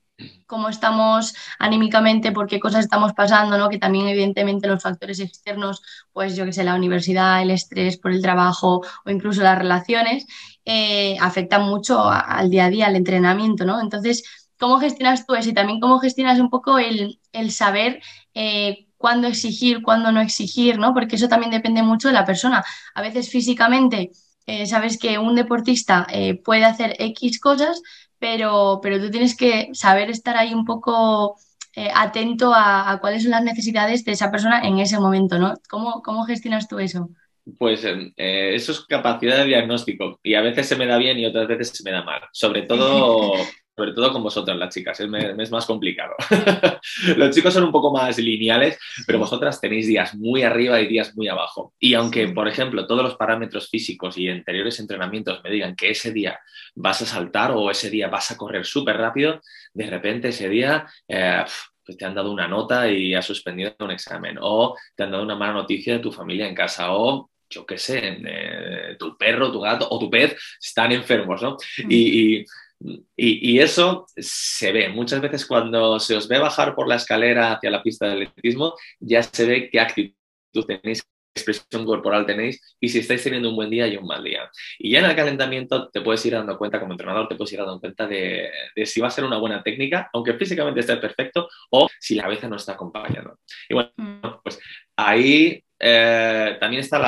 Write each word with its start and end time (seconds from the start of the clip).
cómo 0.46 0.68
estamos 0.68 1.34
anímicamente, 1.58 2.32
por 2.32 2.46
qué 2.46 2.60
cosas 2.60 2.84
estamos 2.84 3.12
pasando, 3.14 3.58
¿no? 3.58 3.68
Que 3.68 3.78
también, 3.78 4.08
evidentemente, 4.08 4.68
los 4.68 4.82
factores 4.82 5.20
externos, 5.20 5.82
pues, 6.12 6.36
yo 6.36 6.44
que 6.44 6.52
sé, 6.52 6.64
la 6.64 6.74
universidad, 6.74 7.42
el 7.42 7.50
estrés 7.50 7.98
por 7.98 8.12
el 8.12 8.22
trabajo 8.22 8.82
o 9.04 9.10
incluso 9.10 9.42
las 9.42 9.58
relaciones, 9.58 10.26
eh, 10.64 11.16
afectan 11.20 11.62
mucho 11.62 12.08
al 12.08 12.50
día 12.50 12.66
a 12.66 12.70
día, 12.70 12.86
al 12.86 12.96
entrenamiento, 12.96 13.64
¿no? 13.64 13.80
Entonces, 13.80 14.24
¿cómo 14.58 14.78
gestionas 14.78 15.26
tú 15.26 15.34
eso? 15.34 15.50
Y 15.50 15.54
también 15.54 15.80
cómo 15.80 15.98
gestionas 15.98 16.38
un 16.40 16.50
poco 16.50 16.78
el, 16.78 17.20
el 17.32 17.50
saber 17.50 18.00
eh, 18.34 18.86
cuándo 19.04 19.28
exigir, 19.28 19.82
cuándo 19.82 20.12
no 20.12 20.22
exigir, 20.22 20.78
¿no? 20.78 20.94
Porque 20.94 21.16
eso 21.16 21.28
también 21.28 21.50
depende 21.50 21.82
mucho 21.82 22.08
de 22.08 22.14
la 22.14 22.24
persona. 22.24 22.64
A 22.94 23.02
veces 23.02 23.28
físicamente 23.28 24.12
eh, 24.46 24.64
sabes 24.64 24.96
que 24.96 25.18
un 25.18 25.34
deportista 25.34 26.06
eh, 26.10 26.40
puede 26.42 26.64
hacer 26.64 26.96
X 26.98 27.38
cosas, 27.38 27.82
pero, 28.18 28.80
pero 28.82 28.98
tú 28.98 29.10
tienes 29.10 29.36
que 29.36 29.68
saber 29.74 30.08
estar 30.08 30.38
ahí 30.38 30.54
un 30.54 30.64
poco 30.64 31.36
eh, 31.76 31.90
atento 31.94 32.54
a, 32.56 32.96
cuáles 32.98 33.24
son 33.24 33.32
las 33.32 33.44
necesidades 33.44 34.06
de 34.06 34.12
esa 34.12 34.30
persona 34.30 34.62
en 34.62 34.78
ese 34.78 34.98
momento, 34.98 35.38
¿no? 35.38 35.52
¿Cómo, 35.68 36.00
cómo 36.02 36.24
gestionas 36.24 36.66
tú 36.66 36.78
eso? 36.78 37.10
Pues 37.58 37.84
eso 37.84 38.72
es 38.72 38.80
capacidad 38.86 39.36
de 39.36 39.44
diagnóstico 39.44 40.18
y 40.22 40.32
a 40.32 40.40
veces 40.40 40.66
se 40.66 40.76
me 40.76 40.86
da 40.86 40.96
bien 40.96 41.18
y 41.18 41.26
otras 41.26 41.46
veces 41.46 41.72
se 41.74 41.84
me 41.84 41.90
da 41.90 42.02
mal. 42.02 42.22
Sobre 42.32 42.62
todo 42.62 43.34
sobre 43.76 43.92
todo 43.92 44.12
con 44.12 44.22
vosotras 44.22 44.56
las 44.56 44.72
chicas, 44.72 44.98
es, 45.00 45.50
más 45.50 45.66
complicado. 45.66 46.14
Los 47.16 47.34
chicos 47.34 47.52
son 47.52 47.64
un 47.64 47.72
poco 47.72 47.92
más 47.92 48.18
lineales, 48.18 48.78
pero 49.06 49.18
vosotras 49.18 49.60
tenéis 49.60 49.86
días 49.86 50.14
muy 50.14 50.42
arriba 50.42 50.80
y 50.80 50.86
días 50.86 51.16
muy 51.16 51.28
abajo. 51.28 51.74
Y 51.78 51.94
aunque, 51.94 52.28
por 52.28 52.46
ejemplo, 52.46 52.86
todos 52.86 53.02
los 53.02 53.16
parámetros 53.16 53.68
físicos 53.68 54.16
y 54.16 54.28
anteriores 54.28 54.78
entrenamientos 54.78 55.40
me 55.42 55.50
digan 55.50 55.74
que 55.74 55.90
ese 55.90 56.12
día 56.12 56.38
vas 56.74 57.02
a 57.02 57.06
saltar 57.06 57.50
o 57.52 57.70
ese 57.70 57.90
día 57.90 58.08
vas 58.08 58.30
a 58.30 58.36
correr 58.36 58.64
súper 58.64 58.96
rápido, 58.96 59.40
de 59.72 59.86
repente 59.86 60.28
ese 60.28 60.48
día... 60.48 60.86
Eh, 61.08 61.44
pues 61.86 61.98
te 61.98 62.06
han 62.06 62.14
dado 62.14 62.32
una 62.32 62.48
nota 62.48 62.90
y 62.90 63.14
has 63.14 63.26
suspendido 63.26 63.74
un 63.80 63.90
examen, 63.90 64.38
o 64.40 64.74
te 64.96 65.02
han 65.02 65.10
dado 65.10 65.22
una 65.22 65.36
mala 65.36 65.52
noticia 65.52 65.92
de 65.92 65.98
tu 65.98 66.10
familia 66.10 66.48
en 66.48 66.54
casa, 66.54 66.94
o 66.94 67.28
yo 67.50 67.66
qué 67.66 67.76
sé, 67.76 68.18
eh, 68.24 68.96
tu 68.98 69.16
perro, 69.18 69.52
tu 69.52 69.60
gato 69.60 69.86
o 69.90 69.98
tu 69.98 70.08
pez 70.08 70.34
están 70.60 70.92
enfermos, 70.92 71.42
¿no? 71.42 71.56
Mm. 71.84 71.90
y, 71.90 72.44
y, 73.16 73.58
eso 73.58 74.06
se 74.16 74.72
ve. 74.72 74.88
Muchas 74.88 75.20
veces 75.20 75.46
cuando 75.46 75.98
se 75.98 76.16
os 76.16 76.28
ve 76.28 76.38
bajar 76.38 76.74
por 76.74 76.88
la 76.88 76.96
escalera 76.96 77.52
hacia 77.52 77.70
la 77.70 77.82
pista 77.82 78.06
de 78.06 78.12
atletismo, 78.12 78.74
ya 79.00 79.22
se 79.22 79.46
ve 79.46 79.70
qué 79.70 79.80
actitud 79.80 80.14
tenéis, 80.66 81.02
qué 81.02 81.08
expresión 81.40 81.86
corporal 81.86 82.26
tenéis 82.26 82.60
y 82.78 82.88
si 82.88 82.98
estáis 82.98 83.22
teniendo 83.22 83.48
un 83.48 83.56
buen 83.56 83.70
día 83.70 83.86
y 83.86 83.96
un 83.96 84.06
mal 84.06 84.22
día. 84.22 84.50
Y 84.78 84.90
ya 84.90 84.98
en 85.00 85.06
el 85.06 85.16
calentamiento 85.16 85.88
te 85.88 86.02
puedes 86.02 86.24
ir 86.26 86.34
dando 86.34 86.58
cuenta, 86.58 86.78
como 86.78 86.92
entrenador, 86.92 87.26
te 87.28 87.36
puedes 87.36 87.52
ir 87.52 87.60
dando 87.60 87.80
cuenta 87.80 88.06
de, 88.06 88.50
si 88.84 89.00
va 89.00 89.08
a 89.08 89.10
ser 89.10 89.24
una 89.24 89.38
buena 89.38 89.62
técnica, 89.62 90.10
aunque 90.12 90.34
físicamente 90.34 90.80
esté 90.80 90.96
perfecto, 90.98 91.48
o 91.70 91.88
si 91.98 92.14
la 92.14 92.24
cabeza 92.24 92.48
no 92.48 92.56
está 92.56 92.72
acompañando. 92.72 93.38
Y 93.68 93.74
bueno, 93.74 93.90
mm. 93.96 94.42
pues 94.42 94.60
ahí 94.96 95.64
eh, 95.86 96.56
también 96.58 96.80
está 96.80 96.98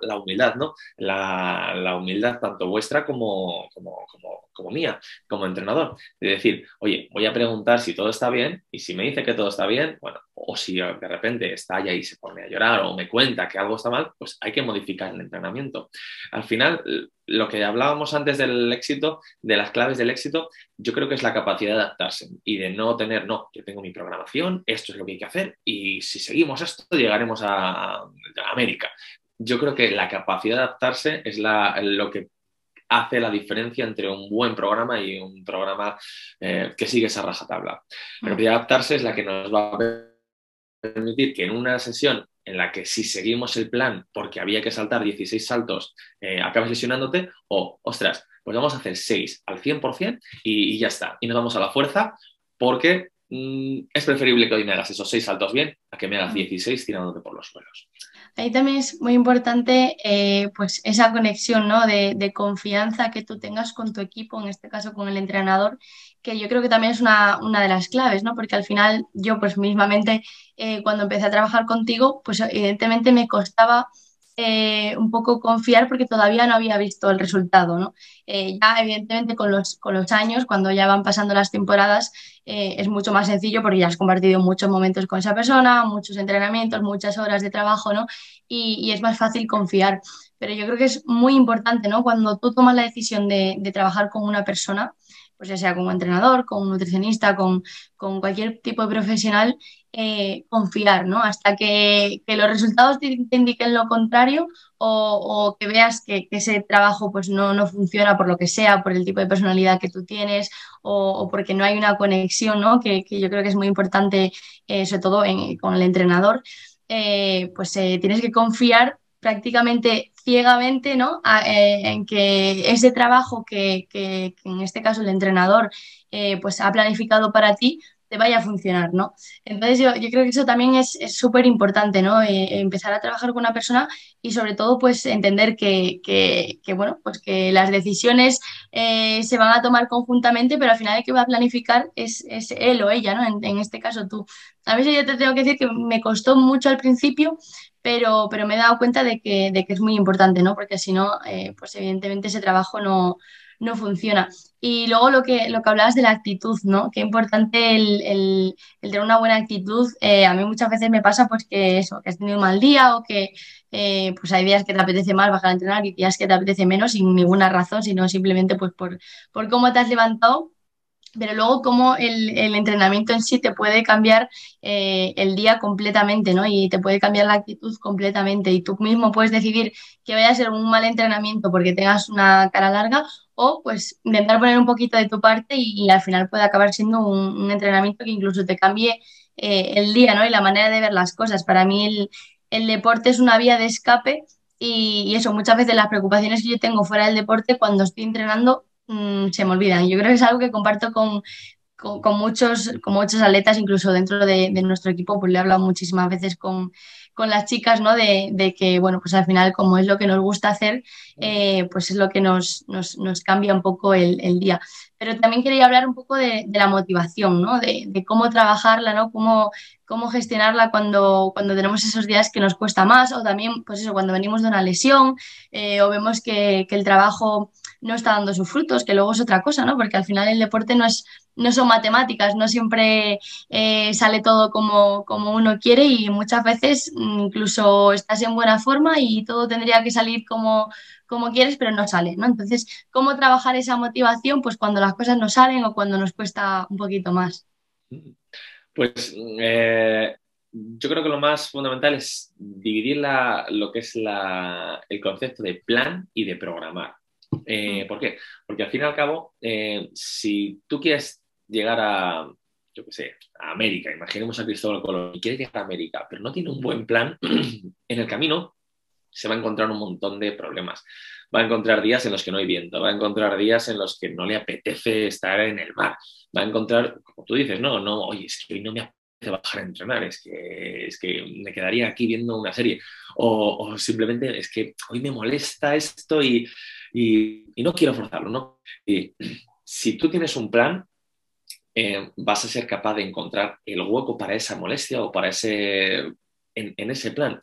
la, 0.00 0.16
humildad, 0.16 0.54
¿no? 0.54 0.74
La, 0.96 1.94
humildad 1.96 2.40
tanto 2.40 2.66
vuestra 2.66 3.04
como, 3.04 3.68
como, 3.74 4.06
como, 4.54 4.70
mía, 4.70 4.98
como 5.28 5.44
entrenador. 5.44 5.96
De 6.18 6.30
decir, 6.30 6.66
oye, 6.78 7.10
voy 7.12 7.26
a 7.26 7.32
preguntar 7.34 7.78
si 7.78 7.94
todo 7.94 8.08
está 8.08 8.30
bien 8.30 8.64
y 8.70 8.78
si 8.78 8.94
me 8.94 9.02
dice 9.02 9.22
que 9.22 9.34
todo 9.34 9.48
está 9.48 9.66
bien, 9.66 9.98
bueno, 10.00 10.18
o 10.34 10.56
si 10.56 10.76
de 10.76 11.08
repente 11.08 11.52
estalla 11.52 11.92
y 11.92 12.02
se 12.02 12.16
pone 12.16 12.44
a 12.44 12.48
llorar 12.48 12.80
o 12.80 12.96
me 12.96 13.06
cuenta 13.06 13.46
que 13.46 13.58
algo 13.58 13.76
está 13.76 13.90
mal, 13.90 14.12
pues 14.18 14.38
hay 14.40 14.50
que 14.50 14.62
modificar 14.62 15.14
el 15.14 15.20
entrenamiento. 15.20 15.90
Al 16.30 16.44
final, 16.44 16.82
lo 17.26 17.48
que 17.48 17.64
hablábamos 17.64 18.14
antes 18.14 18.38
del 18.38 18.72
éxito, 18.72 19.20
de 19.40 19.56
las 19.56 19.70
claves 19.70 19.98
del 19.98 20.10
éxito, 20.10 20.50
yo 20.76 20.92
creo 20.92 21.08
que 21.08 21.14
es 21.14 21.22
la 21.22 21.34
capacidad 21.34 21.74
de 21.74 21.80
adaptarse 21.80 22.28
y 22.44 22.56
de 22.58 22.70
no 22.70 22.96
tener, 22.96 23.26
no, 23.26 23.48
yo 23.52 23.64
tengo 23.64 23.82
mi 23.82 23.92
programación, 23.92 24.62
esto 24.66 24.92
es 24.92 24.98
lo 24.98 25.06
que 25.06 25.12
hay 25.12 25.18
que 25.18 25.24
hacer 25.24 25.58
y 25.64 26.00
si 26.02 26.18
seguimos 26.18 26.60
esto 26.60 26.84
llegaremos 26.96 27.42
a, 27.42 28.04
América. 28.52 28.90
Yo 29.38 29.58
creo 29.58 29.74
que 29.74 29.90
la 29.90 30.08
capacidad 30.08 30.56
de 30.56 30.62
adaptarse 30.62 31.22
es 31.24 31.38
lo 31.38 32.10
que 32.10 32.28
hace 32.88 33.20
la 33.20 33.30
diferencia 33.30 33.84
entre 33.84 34.08
un 34.08 34.28
buen 34.28 34.54
programa 34.54 35.00
y 35.00 35.18
un 35.18 35.44
programa 35.44 35.98
eh, 36.38 36.74
que 36.76 36.86
sigue 36.86 37.06
esa 37.06 37.22
rajatabla. 37.22 37.82
La 38.20 38.28
capacidad 38.28 38.50
de 38.50 38.56
adaptarse 38.56 38.94
es 38.96 39.02
la 39.02 39.14
que 39.14 39.22
nos 39.22 39.52
va 39.52 39.74
a 39.74 39.78
permitir 40.80 41.32
que 41.32 41.44
en 41.44 41.52
una 41.52 41.78
sesión 41.78 42.26
en 42.44 42.56
la 42.56 42.72
que 42.72 42.84
si 42.84 43.04
seguimos 43.04 43.56
el 43.56 43.70
plan 43.70 44.06
porque 44.12 44.40
había 44.40 44.62
que 44.62 44.70
saltar 44.70 45.04
16 45.04 45.46
saltos, 45.46 45.94
eh, 46.20 46.40
acabas 46.40 46.70
lesionándote, 46.70 47.30
o, 47.48 47.78
ostras, 47.82 48.26
pues 48.42 48.54
vamos 48.54 48.74
a 48.74 48.78
hacer 48.78 48.96
6 48.96 49.42
al 49.46 49.60
100% 49.60 50.18
y, 50.42 50.74
y 50.74 50.78
ya 50.78 50.88
está. 50.88 51.18
Y 51.20 51.26
nos 51.26 51.36
vamos 51.36 51.56
a 51.56 51.60
la 51.60 51.70
fuerza 51.70 52.14
porque 52.58 53.08
mm, 53.30 53.80
es 53.92 54.04
preferible 54.04 54.48
que 54.48 54.54
hoy 54.54 54.64
me 54.64 54.72
hagas 54.72 54.90
esos 54.90 55.08
6 55.08 55.24
saltos 55.24 55.52
bien 55.52 55.76
a 55.90 55.98
que 55.98 56.08
me 56.08 56.16
hagas 56.16 56.34
16 56.34 56.84
tirándote 56.84 57.20
por 57.20 57.34
los 57.34 57.46
suelos. 57.46 57.88
Ahí 58.34 58.50
también 58.50 58.78
es 58.78 59.00
muy 59.00 59.12
importante 59.12 59.96
eh, 60.02 60.50
pues 60.54 60.80
esa 60.84 61.12
conexión 61.12 61.68
¿no? 61.68 61.86
de, 61.86 62.14
de, 62.16 62.32
confianza 62.32 63.10
que 63.10 63.22
tú 63.22 63.38
tengas 63.38 63.74
con 63.74 63.92
tu 63.92 64.00
equipo, 64.00 64.40
en 64.40 64.48
este 64.48 64.70
caso 64.70 64.94
con 64.94 65.06
el 65.06 65.18
entrenador, 65.18 65.78
que 66.22 66.38
yo 66.38 66.48
creo 66.48 66.62
que 66.62 66.68
también 66.68 66.92
es 66.92 67.00
una, 67.00 67.38
una 67.42 67.60
de 67.60 67.68
las 67.68 67.88
claves, 67.88 68.22
¿no? 68.22 68.34
porque 68.34 68.56
al 68.56 68.64
final 68.64 69.06
yo 69.12 69.40
pues 69.40 69.58
mismamente 69.58 70.22
eh, 70.56 70.82
cuando 70.82 71.04
empecé 71.04 71.26
a 71.26 71.30
trabajar 71.30 71.66
contigo, 71.66 72.22
pues 72.24 72.40
evidentemente 72.40 73.12
me 73.12 73.26
costaba 73.26 73.88
eh, 74.36 74.96
un 74.96 75.10
poco 75.10 75.40
confiar 75.40 75.88
porque 75.88 76.06
todavía 76.06 76.46
no 76.46 76.54
había 76.54 76.78
visto 76.78 77.10
el 77.10 77.18
resultado. 77.18 77.78
¿no? 77.78 77.94
Eh, 78.26 78.58
ya 78.60 78.80
evidentemente 78.80 79.34
con 79.34 79.50
los, 79.50 79.76
con 79.78 79.94
los 79.94 80.12
años, 80.12 80.46
cuando 80.46 80.70
ya 80.70 80.86
van 80.86 81.02
pasando 81.02 81.34
las 81.34 81.50
temporadas, 81.50 82.12
es 82.44 82.88
mucho 82.88 83.12
más 83.12 83.28
sencillo 83.28 83.62
porque 83.62 83.78
ya 83.78 83.86
has 83.86 83.96
compartido 83.96 84.40
muchos 84.40 84.68
momentos 84.68 85.06
con 85.06 85.20
esa 85.20 85.32
persona, 85.32 85.84
muchos 85.84 86.16
entrenamientos, 86.16 86.82
muchas 86.82 87.16
horas 87.18 87.40
de 87.40 87.50
trabajo, 87.50 87.92
¿no? 87.92 88.06
Y, 88.48 88.78
y, 88.80 88.90
es 88.90 89.00
más 89.00 89.16
fácil 89.16 89.46
confiar. 89.46 90.00
Pero 90.38 90.52
yo 90.52 90.66
creo 90.66 90.76
que 90.76 90.86
es 90.86 91.04
muy 91.06 91.36
importante, 91.36 91.88
¿no? 91.88 92.02
Cuando 92.02 92.38
tú 92.38 92.52
tomas 92.52 92.74
la 92.74 92.82
decisión 92.82 93.28
de, 93.28 93.54
de 93.60 93.70
trabajar 93.72 94.10
con 94.10 94.24
una 94.24 94.44
persona, 94.44 94.92
pues 95.42 95.48
ya 95.48 95.56
sea 95.56 95.74
como 95.74 95.90
entrenador, 95.90 96.44
con 96.46 96.62
un 96.62 96.68
nutricionista, 96.68 97.34
con, 97.34 97.64
con 97.96 98.20
cualquier 98.20 98.60
tipo 98.62 98.82
de 98.86 98.94
profesional, 98.94 99.58
eh, 99.92 100.44
confiar, 100.48 101.04
¿no? 101.04 101.20
Hasta 101.20 101.56
que, 101.56 102.22
los 102.28 102.46
resultados 102.46 103.00
te, 103.00 103.08
indiquen 103.32 103.74
lo 103.74 103.88
contrario 103.88 104.46
o, 104.78 105.56
que 105.58 105.66
veas 105.66 106.04
que, 106.06 106.28
ese 106.30 106.60
trabajo 106.60 107.10
pues 107.10 107.28
no, 107.28 107.54
no, 107.54 107.66
funciona 107.66 108.16
por 108.16 108.28
lo 108.28 108.36
que 108.36 108.46
sea, 108.46 108.84
por 108.84 108.92
el 108.92 109.04
tipo 109.04 109.18
de 109.18 109.26
personalidad 109.26 109.80
que 109.80 109.90
tú 109.90 110.04
tienes 110.04 110.48
o, 110.80 111.28
porque 111.28 111.54
no 111.54 111.64
hay 111.64 111.76
una 111.76 111.96
conexión, 111.96 112.60
¿no? 112.60 112.78
Que, 112.78 113.04
yo 113.10 113.28
creo 113.28 113.42
que 113.42 113.48
es 113.48 113.56
muy 113.56 113.66
importante, 113.66 114.30
eh, 114.68 114.86
sobre 114.86 115.02
todo 115.02 115.24
con 115.60 115.74
el 115.74 115.82
entrenador, 115.82 116.44
eh, 116.88 117.50
pues 117.56 117.72
tienes 117.72 118.20
que 118.20 118.30
confiar 118.30 118.96
prácticamente 119.22 120.12
ciegamente 120.22 120.96
¿no? 120.96 121.22
en 121.24 122.04
que 122.04 122.70
ese 122.70 122.92
trabajo 122.92 123.44
que, 123.48 123.86
que, 123.88 124.34
en 124.44 124.60
este 124.60 124.82
caso 124.82 125.00
el 125.00 125.08
entrenador 125.08 125.70
pues 126.42 126.60
ha 126.60 126.70
planificado 126.70 127.32
para 127.32 127.54
ti 127.54 127.80
te 128.12 128.18
vaya 128.18 128.38
a 128.38 128.42
funcionar, 128.42 128.92
¿no? 128.92 129.14
Entonces 129.42 129.78
yo, 129.78 129.90
creo 129.94 130.24
que 130.24 130.28
eso 130.28 130.44
también 130.44 130.74
es 130.74 130.98
súper 131.16 131.46
importante, 131.46 132.02
¿no? 132.02 132.20
Eh, 132.20 132.60
empezar 132.60 132.92
a 132.92 133.00
trabajar 133.00 133.30
con 133.30 133.38
una 133.38 133.54
persona 133.54 133.88
y 134.20 134.32
sobre 134.32 134.54
todo 134.54 134.78
pues 134.78 135.06
entender 135.06 135.56
que, 135.56 136.02
bueno, 136.76 136.98
pues 137.02 137.22
que 137.22 137.52
las 137.52 137.70
decisiones 137.70 138.38
eh, 138.70 139.22
se 139.22 139.38
van 139.38 139.58
a 139.58 139.62
tomar 139.62 139.88
conjuntamente, 139.88 140.58
pero 140.58 140.72
al 140.72 140.76
final 140.76 140.98
el 140.98 141.04
que 141.04 141.12
va 141.12 141.22
a 141.22 141.26
planificar 141.26 141.90
es, 141.96 142.22
él 142.28 142.82
o 142.82 142.90
ella, 142.90 143.14
¿no? 143.14 143.40
En, 143.42 143.58
este 143.58 143.80
caso 143.80 144.06
tú. 144.06 144.26
A 144.66 144.76
veces 144.76 144.94
yo 144.94 145.06
te 145.06 145.16
tengo 145.16 145.32
que 145.32 145.44
decir 145.44 145.58
que 145.58 145.68
me 145.72 146.02
costó 146.02 146.36
mucho 146.36 146.68
al 146.68 146.76
principio, 146.76 147.38
pero, 147.82 148.28
pero 148.30 148.46
me 148.46 148.54
he 148.54 148.58
dado 148.58 148.78
cuenta 148.78 149.04
de 149.04 149.20
que, 149.20 149.50
de 149.52 149.64
que 149.64 149.72
es 149.74 149.80
muy 149.80 149.94
importante, 149.96 150.42
¿no? 150.42 150.54
Porque 150.54 150.78
si 150.78 150.92
no, 150.92 151.18
eh, 151.26 151.54
pues 151.58 151.74
evidentemente 151.74 152.28
ese 152.28 152.40
trabajo 152.40 152.80
no, 152.80 153.18
no 153.62 153.76
funciona. 153.76 154.28
Y 154.60 154.86
luego 154.88 155.10
lo 155.10 155.22
que, 155.22 155.48
lo 155.48 155.62
que 155.62 155.70
hablabas 155.70 155.94
de 155.94 156.02
la 156.02 156.10
actitud, 156.10 156.58
¿no? 156.64 156.90
Qué 156.92 157.00
importante 157.00 157.76
el, 157.76 158.54
tener 158.80 159.00
una 159.00 159.18
buena 159.18 159.36
actitud. 159.36 159.88
Eh, 160.00 160.26
a 160.26 160.34
mí 160.34 160.44
muchas 160.44 160.70
veces 160.70 160.90
me 160.90 161.02
pasa 161.02 161.26
pues 161.28 161.46
que 161.48 161.78
eso, 161.78 162.00
que 162.02 162.10
has 162.10 162.18
tenido 162.18 162.38
un 162.38 162.42
mal 162.42 162.60
día 162.60 162.96
o 162.96 163.02
que 163.02 163.30
eh, 163.72 164.14
pues 164.20 164.32
hay 164.32 164.44
días 164.44 164.64
que 164.64 164.74
te 164.74 164.80
apetece 164.80 165.14
más 165.14 165.30
bajar 165.30 165.50
a 165.50 165.52
entrenar 165.54 165.86
y 165.86 165.94
días 165.94 166.16
que 166.18 166.26
te 166.26 166.34
apetece 166.34 166.66
menos 166.66 166.92
sin 166.92 167.14
ninguna 167.14 167.48
razón, 167.48 167.82
sino 167.82 168.08
simplemente 168.08 168.56
pues 168.56 168.72
por, 168.72 168.98
por 169.32 169.48
cómo 169.48 169.72
te 169.72 169.80
has 169.80 169.88
levantado 169.88 170.51
pero 171.18 171.34
luego 171.34 171.62
cómo 171.62 171.96
el, 171.96 172.36
entrenamiento 172.54 173.12
en 173.12 173.22
sí 173.22 173.38
te 173.40 173.52
puede 173.52 173.82
cambiar 173.82 174.30
eh, 174.62 175.12
el 175.16 175.34
día 175.36 175.58
completamente, 175.58 176.34
¿no? 176.34 176.46
Y 176.46 176.68
te 176.68 176.78
puede 176.78 177.00
cambiar 177.00 177.26
la 177.26 177.34
actitud 177.34 177.76
completamente. 177.78 178.50
Y 178.50 178.62
tú 178.62 178.76
mismo 178.80 179.12
puedes 179.12 179.30
decidir 179.30 179.72
que 180.04 180.14
vaya 180.14 180.30
a 180.30 180.34
ser 180.34 180.50
un 180.50 180.68
mal 180.70 180.84
entrenamiento 180.84 181.50
porque 181.50 181.74
tengas 181.74 182.08
una 182.08 182.50
cara 182.50 182.70
larga 182.70 183.04
o 183.34 183.60
pues 183.62 184.00
intentar 184.04 184.38
poner 184.38 184.58
un 184.58 184.66
poquito 184.66 184.96
de 184.96 185.08
tu 185.08 185.20
parte 185.20 185.54
y, 185.56 185.88
al 185.90 186.00
final 186.02 186.28
puede 186.28 186.44
acabar 186.44 186.72
siendo 186.72 187.00
un, 187.06 187.50
entrenamiento 187.50 188.04
que 188.04 188.10
incluso 188.10 188.44
te 188.46 188.56
cambie 188.56 189.00
eh, 189.36 189.72
el 189.76 189.94
día, 189.94 190.14
¿no? 190.14 190.24
Y 190.26 190.30
la 190.30 190.40
manera 190.40 190.70
de 190.70 190.80
ver 190.80 190.92
las 190.92 191.14
cosas. 191.14 191.44
Para 191.44 191.64
mí 191.64 192.08
el, 192.50 192.66
deporte 192.66 193.10
es 193.10 193.20
una 193.20 193.38
vía 193.38 193.58
de 193.58 193.66
escape 193.66 194.24
y, 194.58 195.04
y 195.08 195.14
eso, 195.16 195.32
muchas 195.34 195.56
veces 195.56 195.74
las 195.74 195.88
preocupaciones 195.88 196.42
que 196.42 196.50
yo 196.50 196.58
tengo 196.58 196.84
fuera 196.84 197.06
del 197.06 197.16
deporte 197.16 197.58
cuando 197.58 197.84
estoy 197.84 198.04
entrenando 198.04 198.64
Mm, 198.86 199.30
se 199.30 199.44
me 199.44 199.52
olvidan. 199.52 199.88
Yo 199.88 199.98
creo 199.98 200.08
que 200.08 200.14
es 200.14 200.22
algo 200.22 200.38
que 200.38 200.50
comparto 200.50 200.92
con, 200.92 201.22
con, 201.76 202.18
muchos, 202.18 202.70
con 202.82 202.94
muchos 202.94 203.20
atletas, 203.22 203.58
incluso 203.58 203.92
dentro 203.92 204.24
de, 204.24 204.50
nuestro 204.62 204.90
equipo, 204.92 205.18
pues 205.20 205.32
le 205.32 205.38
he 205.38 205.40
hablado 205.40 205.60
muchísimas 205.60 206.08
veces 206.08 206.36
con, 206.36 206.72
con 207.14 207.28
las 207.30 207.46
chicas, 207.46 207.80
¿no? 207.80 207.94
De, 207.94 208.30
de, 208.32 208.54
que, 208.54 208.78
bueno, 208.78 209.00
pues 209.00 209.14
al 209.14 209.26
final, 209.26 209.52
como 209.52 209.78
es 209.78 209.86
lo 209.86 209.98
que 209.98 210.06
nos 210.06 210.20
gusta 210.20 210.48
hacer, 210.50 210.84
eh, 211.16 211.68
pues 211.70 211.90
es 211.90 211.96
lo 211.96 212.08
que 212.08 212.20
nos, 212.20 212.64
nos, 212.68 212.98
nos 212.98 213.20
cambia 213.22 213.54
un 213.54 213.62
poco 213.62 213.94
el, 213.94 214.38
día. 214.40 214.60
Pero 214.98 215.18
también 215.18 215.42
quería 215.42 215.66
hablar 215.66 215.86
un 215.86 215.94
poco 215.94 216.14
de, 216.16 216.46
la 216.52 216.68
motivación, 216.68 217.42
¿no? 217.42 217.58
De, 217.60 218.04
cómo 218.06 218.30
trabajarla, 218.30 218.94
¿no? 218.94 219.10
Cómo, 219.10 219.50
cómo 219.84 220.08
gestionarla 220.08 220.70
cuando, 220.70 221.32
cuando 221.34 221.54
tenemos 221.56 221.84
esos 221.84 222.06
días 222.06 222.30
que 222.32 222.40
nos 222.40 222.54
cuesta 222.54 222.84
más 222.84 223.12
o 223.12 223.22
también, 223.22 223.64
pues 223.64 223.80
eso, 223.80 223.92
cuando 223.92 224.12
venimos 224.12 224.42
de 224.42 224.48
una 224.48 224.62
lesión 224.62 225.16
eh, 225.50 225.82
o 225.82 225.88
vemos 225.88 226.20
que 226.20 226.66
el 226.70 226.84
trabajo 226.84 227.52
no 227.82 227.94
está 227.94 228.12
dando 228.12 228.32
sus 228.32 228.48
frutos, 228.48 228.84
que 228.84 228.94
luego 228.94 229.12
es 229.12 229.20
otra 229.20 229.42
cosa, 229.42 229.64
¿no? 229.66 229.76
Porque 229.76 229.96
al 229.96 230.04
final 230.04 230.28
el 230.28 230.38
deporte 230.38 230.74
no, 230.74 230.86
es, 230.86 231.04
no 231.36 231.52
son 231.52 231.68
matemáticas, 231.68 232.34
no 232.36 232.48
siempre 232.48 233.18
eh, 233.50 233.92
sale 233.92 234.22
todo 234.22 234.50
como, 234.50 235.04
como 235.04 235.32
uno 235.32 235.58
quiere 235.58 235.84
y 235.84 236.08
muchas 236.08 236.44
veces 236.44 236.92
incluso 236.96 237.92
estás 237.92 238.22
en 238.22 238.34
buena 238.34 238.58
forma 238.58 239.00
y 239.00 239.24
todo 239.24 239.48
tendría 239.48 239.82
que 239.82 239.90
salir 239.90 240.24
como, 240.24 240.72
como 241.06 241.32
quieres, 241.32 241.56
pero 241.56 241.72
no 241.72 241.86
sale, 241.88 242.16
¿no? 242.16 242.26
Entonces, 242.26 242.86
¿cómo 242.90 243.16
trabajar 243.16 243.56
esa 243.56 243.76
motivación? 243.76 244.42
Pues 244.42 244.56
cuando 244.56 244.80
las 244.80 244.94
cosas 244.94 245.18
no 245.18 245.28
salen 245.28 245.64
o 245.64 245.74
cuando 245.74 245.98
nos 245.98 246.12
cuesta 246.12 246.66
un 246.70 246.76
poquito 246.76 247.12
más. 247.12 247.46
Pues 248.72 249.14
eh, 249.40 250.16
yo 250.52 250.88
creo 250.88 251.02
que 251.02 251.08
lo 251.08 251.18
más 251.20 251.50
fundamental 251.50 251.94
es 251.94 252.32
dividir 252.36 252.98
lo 252.98 253.72
que 253.72 253.80
es 253.80 253.96
el 253.96 255.00
concepto 255.00 255.42
de 255.42 255.62
plan 255.66 256.08
y 256.14 256.24
de 256.24 256.36
programar. 256.36 256.94
Eh, 257.46 257.86
¿Por 257.86 257.98
qué? 257.98 258.18
Porque 258.46 258.62
al 258.62 258.70
fin 258.70 258.80
y 258.80 258.84
al 258.84 258.94
cabo, 258.94 259.34
eh, 259.40 259.88
si 259.94 260.60
tú 260.66 260.80
quieres 260.80 261.22
llegar 261.48 261.78
a, 261.80 262.28
yo 262.74 262.84
qué 262.84 262.92
sé, 262.92 263.16
a 263.40 263.52
América, 263.52 263.92
imaginemos 263.92 264.38
a 264.38 264.44
Cristóbal 264.44 264.82
Colón 264.82 265.12
y 265.14 265.20
quiere 265.20 265.38
llegar 265.38 265.58
a 265.58 265.64
América, 265.64 266.06
pero 266.08 266.22
no 266.22 266.32
tiene 266.32 266.50
un 266.50 266.60
buen 266.60 266.86
plan, 266.86 267.18
en 267.88 267.98
el 267.98 268.06
camino 268.06 268.56
se 269.10 269.28
va 269.28 269.34
a 269.34 269.38
encontrar 269.38 269.70
un 269.70 269.78
montón 269.78 270.18
de 270.18 270.32
problemas. 270.32 270.82
Va 271.34 271.40
a 271.40 271.44
encontrar 271.44 271.82
días 271.82 272.04
en 272.06 272.12
los 272.12 272.22
que 272.22 272.30
no 272.32 272.38
hay 272.38 272.46
viento, 272.46 272.80
va 272.80 272.88
a 272.88 272.94
encontrar 272.94 273.36
días 273.36 273.68
en 273.68 273.78
los 273.78 273.98
que 273.98 274.08
no 274.10 274.26
le 274.26 274.36
apetece 274.36 275.06
estar 275.06 275.40
en 275.40 275.58
el 275.58 275.74
mar, 275.74 275.96
va 276.36 276.42
a 276.42 276.44
encontrar, 276.44 277.00
como 277.02 277.24
tú 277.24 277.34
dices, 277.34 277.60
no, 277.60 277.80
no, 277.80 278.02
oye, 278.02 278.26
es 278.26 278.44
que 278.46 278.54
hoy 278.54 278.60
no 278.60 278.72
me 278.72 278.80
apetece 278.80 279.30
bajar 279.30 279.60
a 279.60 279.64
entrenar, 279.64 280.04
es 280.04 280.22
que, 280.22 280.86
es 280.86 280.98
que 280.98 281.24
me 281.42 281.52
quedaría 281.52 281.88
aquí 281.88 282.06
viendo 282.06 282.38
una 282.38 282.52
serie, 282.52 282.80
o, 283.16 283.56
o 283.58 283.78
simplemente 283.78 284.38
es 284.38 284.50
que 284.50 284.74
hoy 284.90 285.00
me 285.00 285.10
molesta 285.10 285.74
esto 285.74 286.22
y 286.22 286.46
y, 286.92 287.52
no 287.62 287.72
quiero 287.72 287.94
forzarlo, 287.94 288.30
¿no? 288.30 288.60
Y 288.84 289.14
si 289.64 289.96
tú 289.96 290.10
tienes 290.10 290.36
un 290.36 290.50
plan, 290.50 290.84
eh, 291.74 292.10
vas 292.16 292.44
a 292.44 292.48
ser 292.48 292.66
capaz 292.66 292.94
de 292.94 293.02
encontrar 293.02 293.58
el 293.64 293.80
hueco 293.80 294.18
para 294.18 294.34
esa 294.34 294.56
molestia 294.56 295.02
o 295.02 295.10
para 295.10 295.28
ese, 295.28 296.12
en, 296.54 296.90
ese 296.90 297.12
plan. 297.12 297.40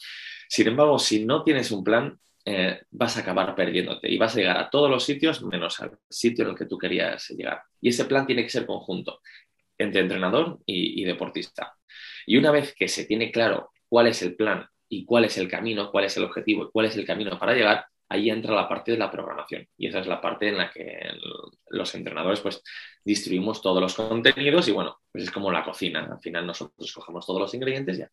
Sin 0.47 0.67
embargo, 0.67 0.99
si 0.99 1.25
no 1.25 1.43
tienes 1.43 1.71
un 1.71 1.83
plan, 1.83 2.19
eh, 2.45 2.81
vas 2.91 3.17
a 3.17 3.21
acabar 3.21 3.55
perdiéndote 3.55 4.09
y 4.09 4.17
vas 4.17 4.35
a 4.35 4.39
llegar 4.39 4.57
a 4.57 4.69
todos 4.69 4.89
los 4.89 5.03
sitios 5.03 5.43
menos 5.43 5.79
al 5.79 5.97
sitio 6.09 6.45
en 6.45 6.51
el 6.51 6.57
que 6.57 6.65
tú 6.65 6.77
querías 6.77 7.29
llegar. 7.29 7.61
Y 7.81 7.89
ese 7.89 8.05
plan 8.05 8.25
tiene 8.25 8.43
que 8.43 8.49
ser 8.49 8.65
conjunto 8.65 9.21
entre 9.77 10.01
entrenador 10.01 10.59
y, 10.65 11.01
y 11.01 11.05
deportista. 11.05 11.75
Y 12.25 12.37
una 12.37 12.51
vez 12.51 12.75
que 12.75 12.87
se 12.87 13.05
tiene 13.05 13.31
claro 13.31 13.71
cuál 13.87 14.07
es 14.07 14.21
el 14.21 14.35
plan 14.35 14.67
y 14.89 15.05
cuál 15.05 15.25
es 15.25 15.37
el 15.37 15.47
camino, 15.47 15.91
cuál 15.91 16.05
es 16.05 16.17
el 16.17 16.23
objetivo 16.23 16.65
y 16.65 16.71
cuál 16.71 16.87
es 16.87 16.95
el 16.97 17.05
camino 17.05 17.37
para 17.39 17.53
llegar, 17.53 17.85
ahí 18.09 18.29
entra 18.29 18.55
la 18.55 18.67
parte 18.67 18.91
de 18.91 18.97
la 18.97 19.11
programación 19.11 19.67
y 19.77 19.87
esa 19.87 19.99
es 19.99 20.07
la 20.07 20.19
parte 20.19 20.49
en 20.49 20.57
la 20.57 20.69
que 20.71 20.99
los 21.67 21.93
entrenadores 21.95 22.41
pues 22.41 22.63
distribuimos 23.05 23.61
todos 23.61 23.81
los 23.81 23.93
contenidos 23.93 24.67
y 24.67 24.71
bueno, 24.71 24.97
pues 25.11 25.25
es 25.25 25.31
como 25.31 25.51
la 25.51 25.63
cocina, 25.63 26.09
al 26.11 26.19
final 26.19 26.45
nosotros 26.45 26.91
cogemos 26.91 27.25
todos 27.25 27.39
los 27.39 27.53
ingredientes 27.53 27.99
y 27.99 28.03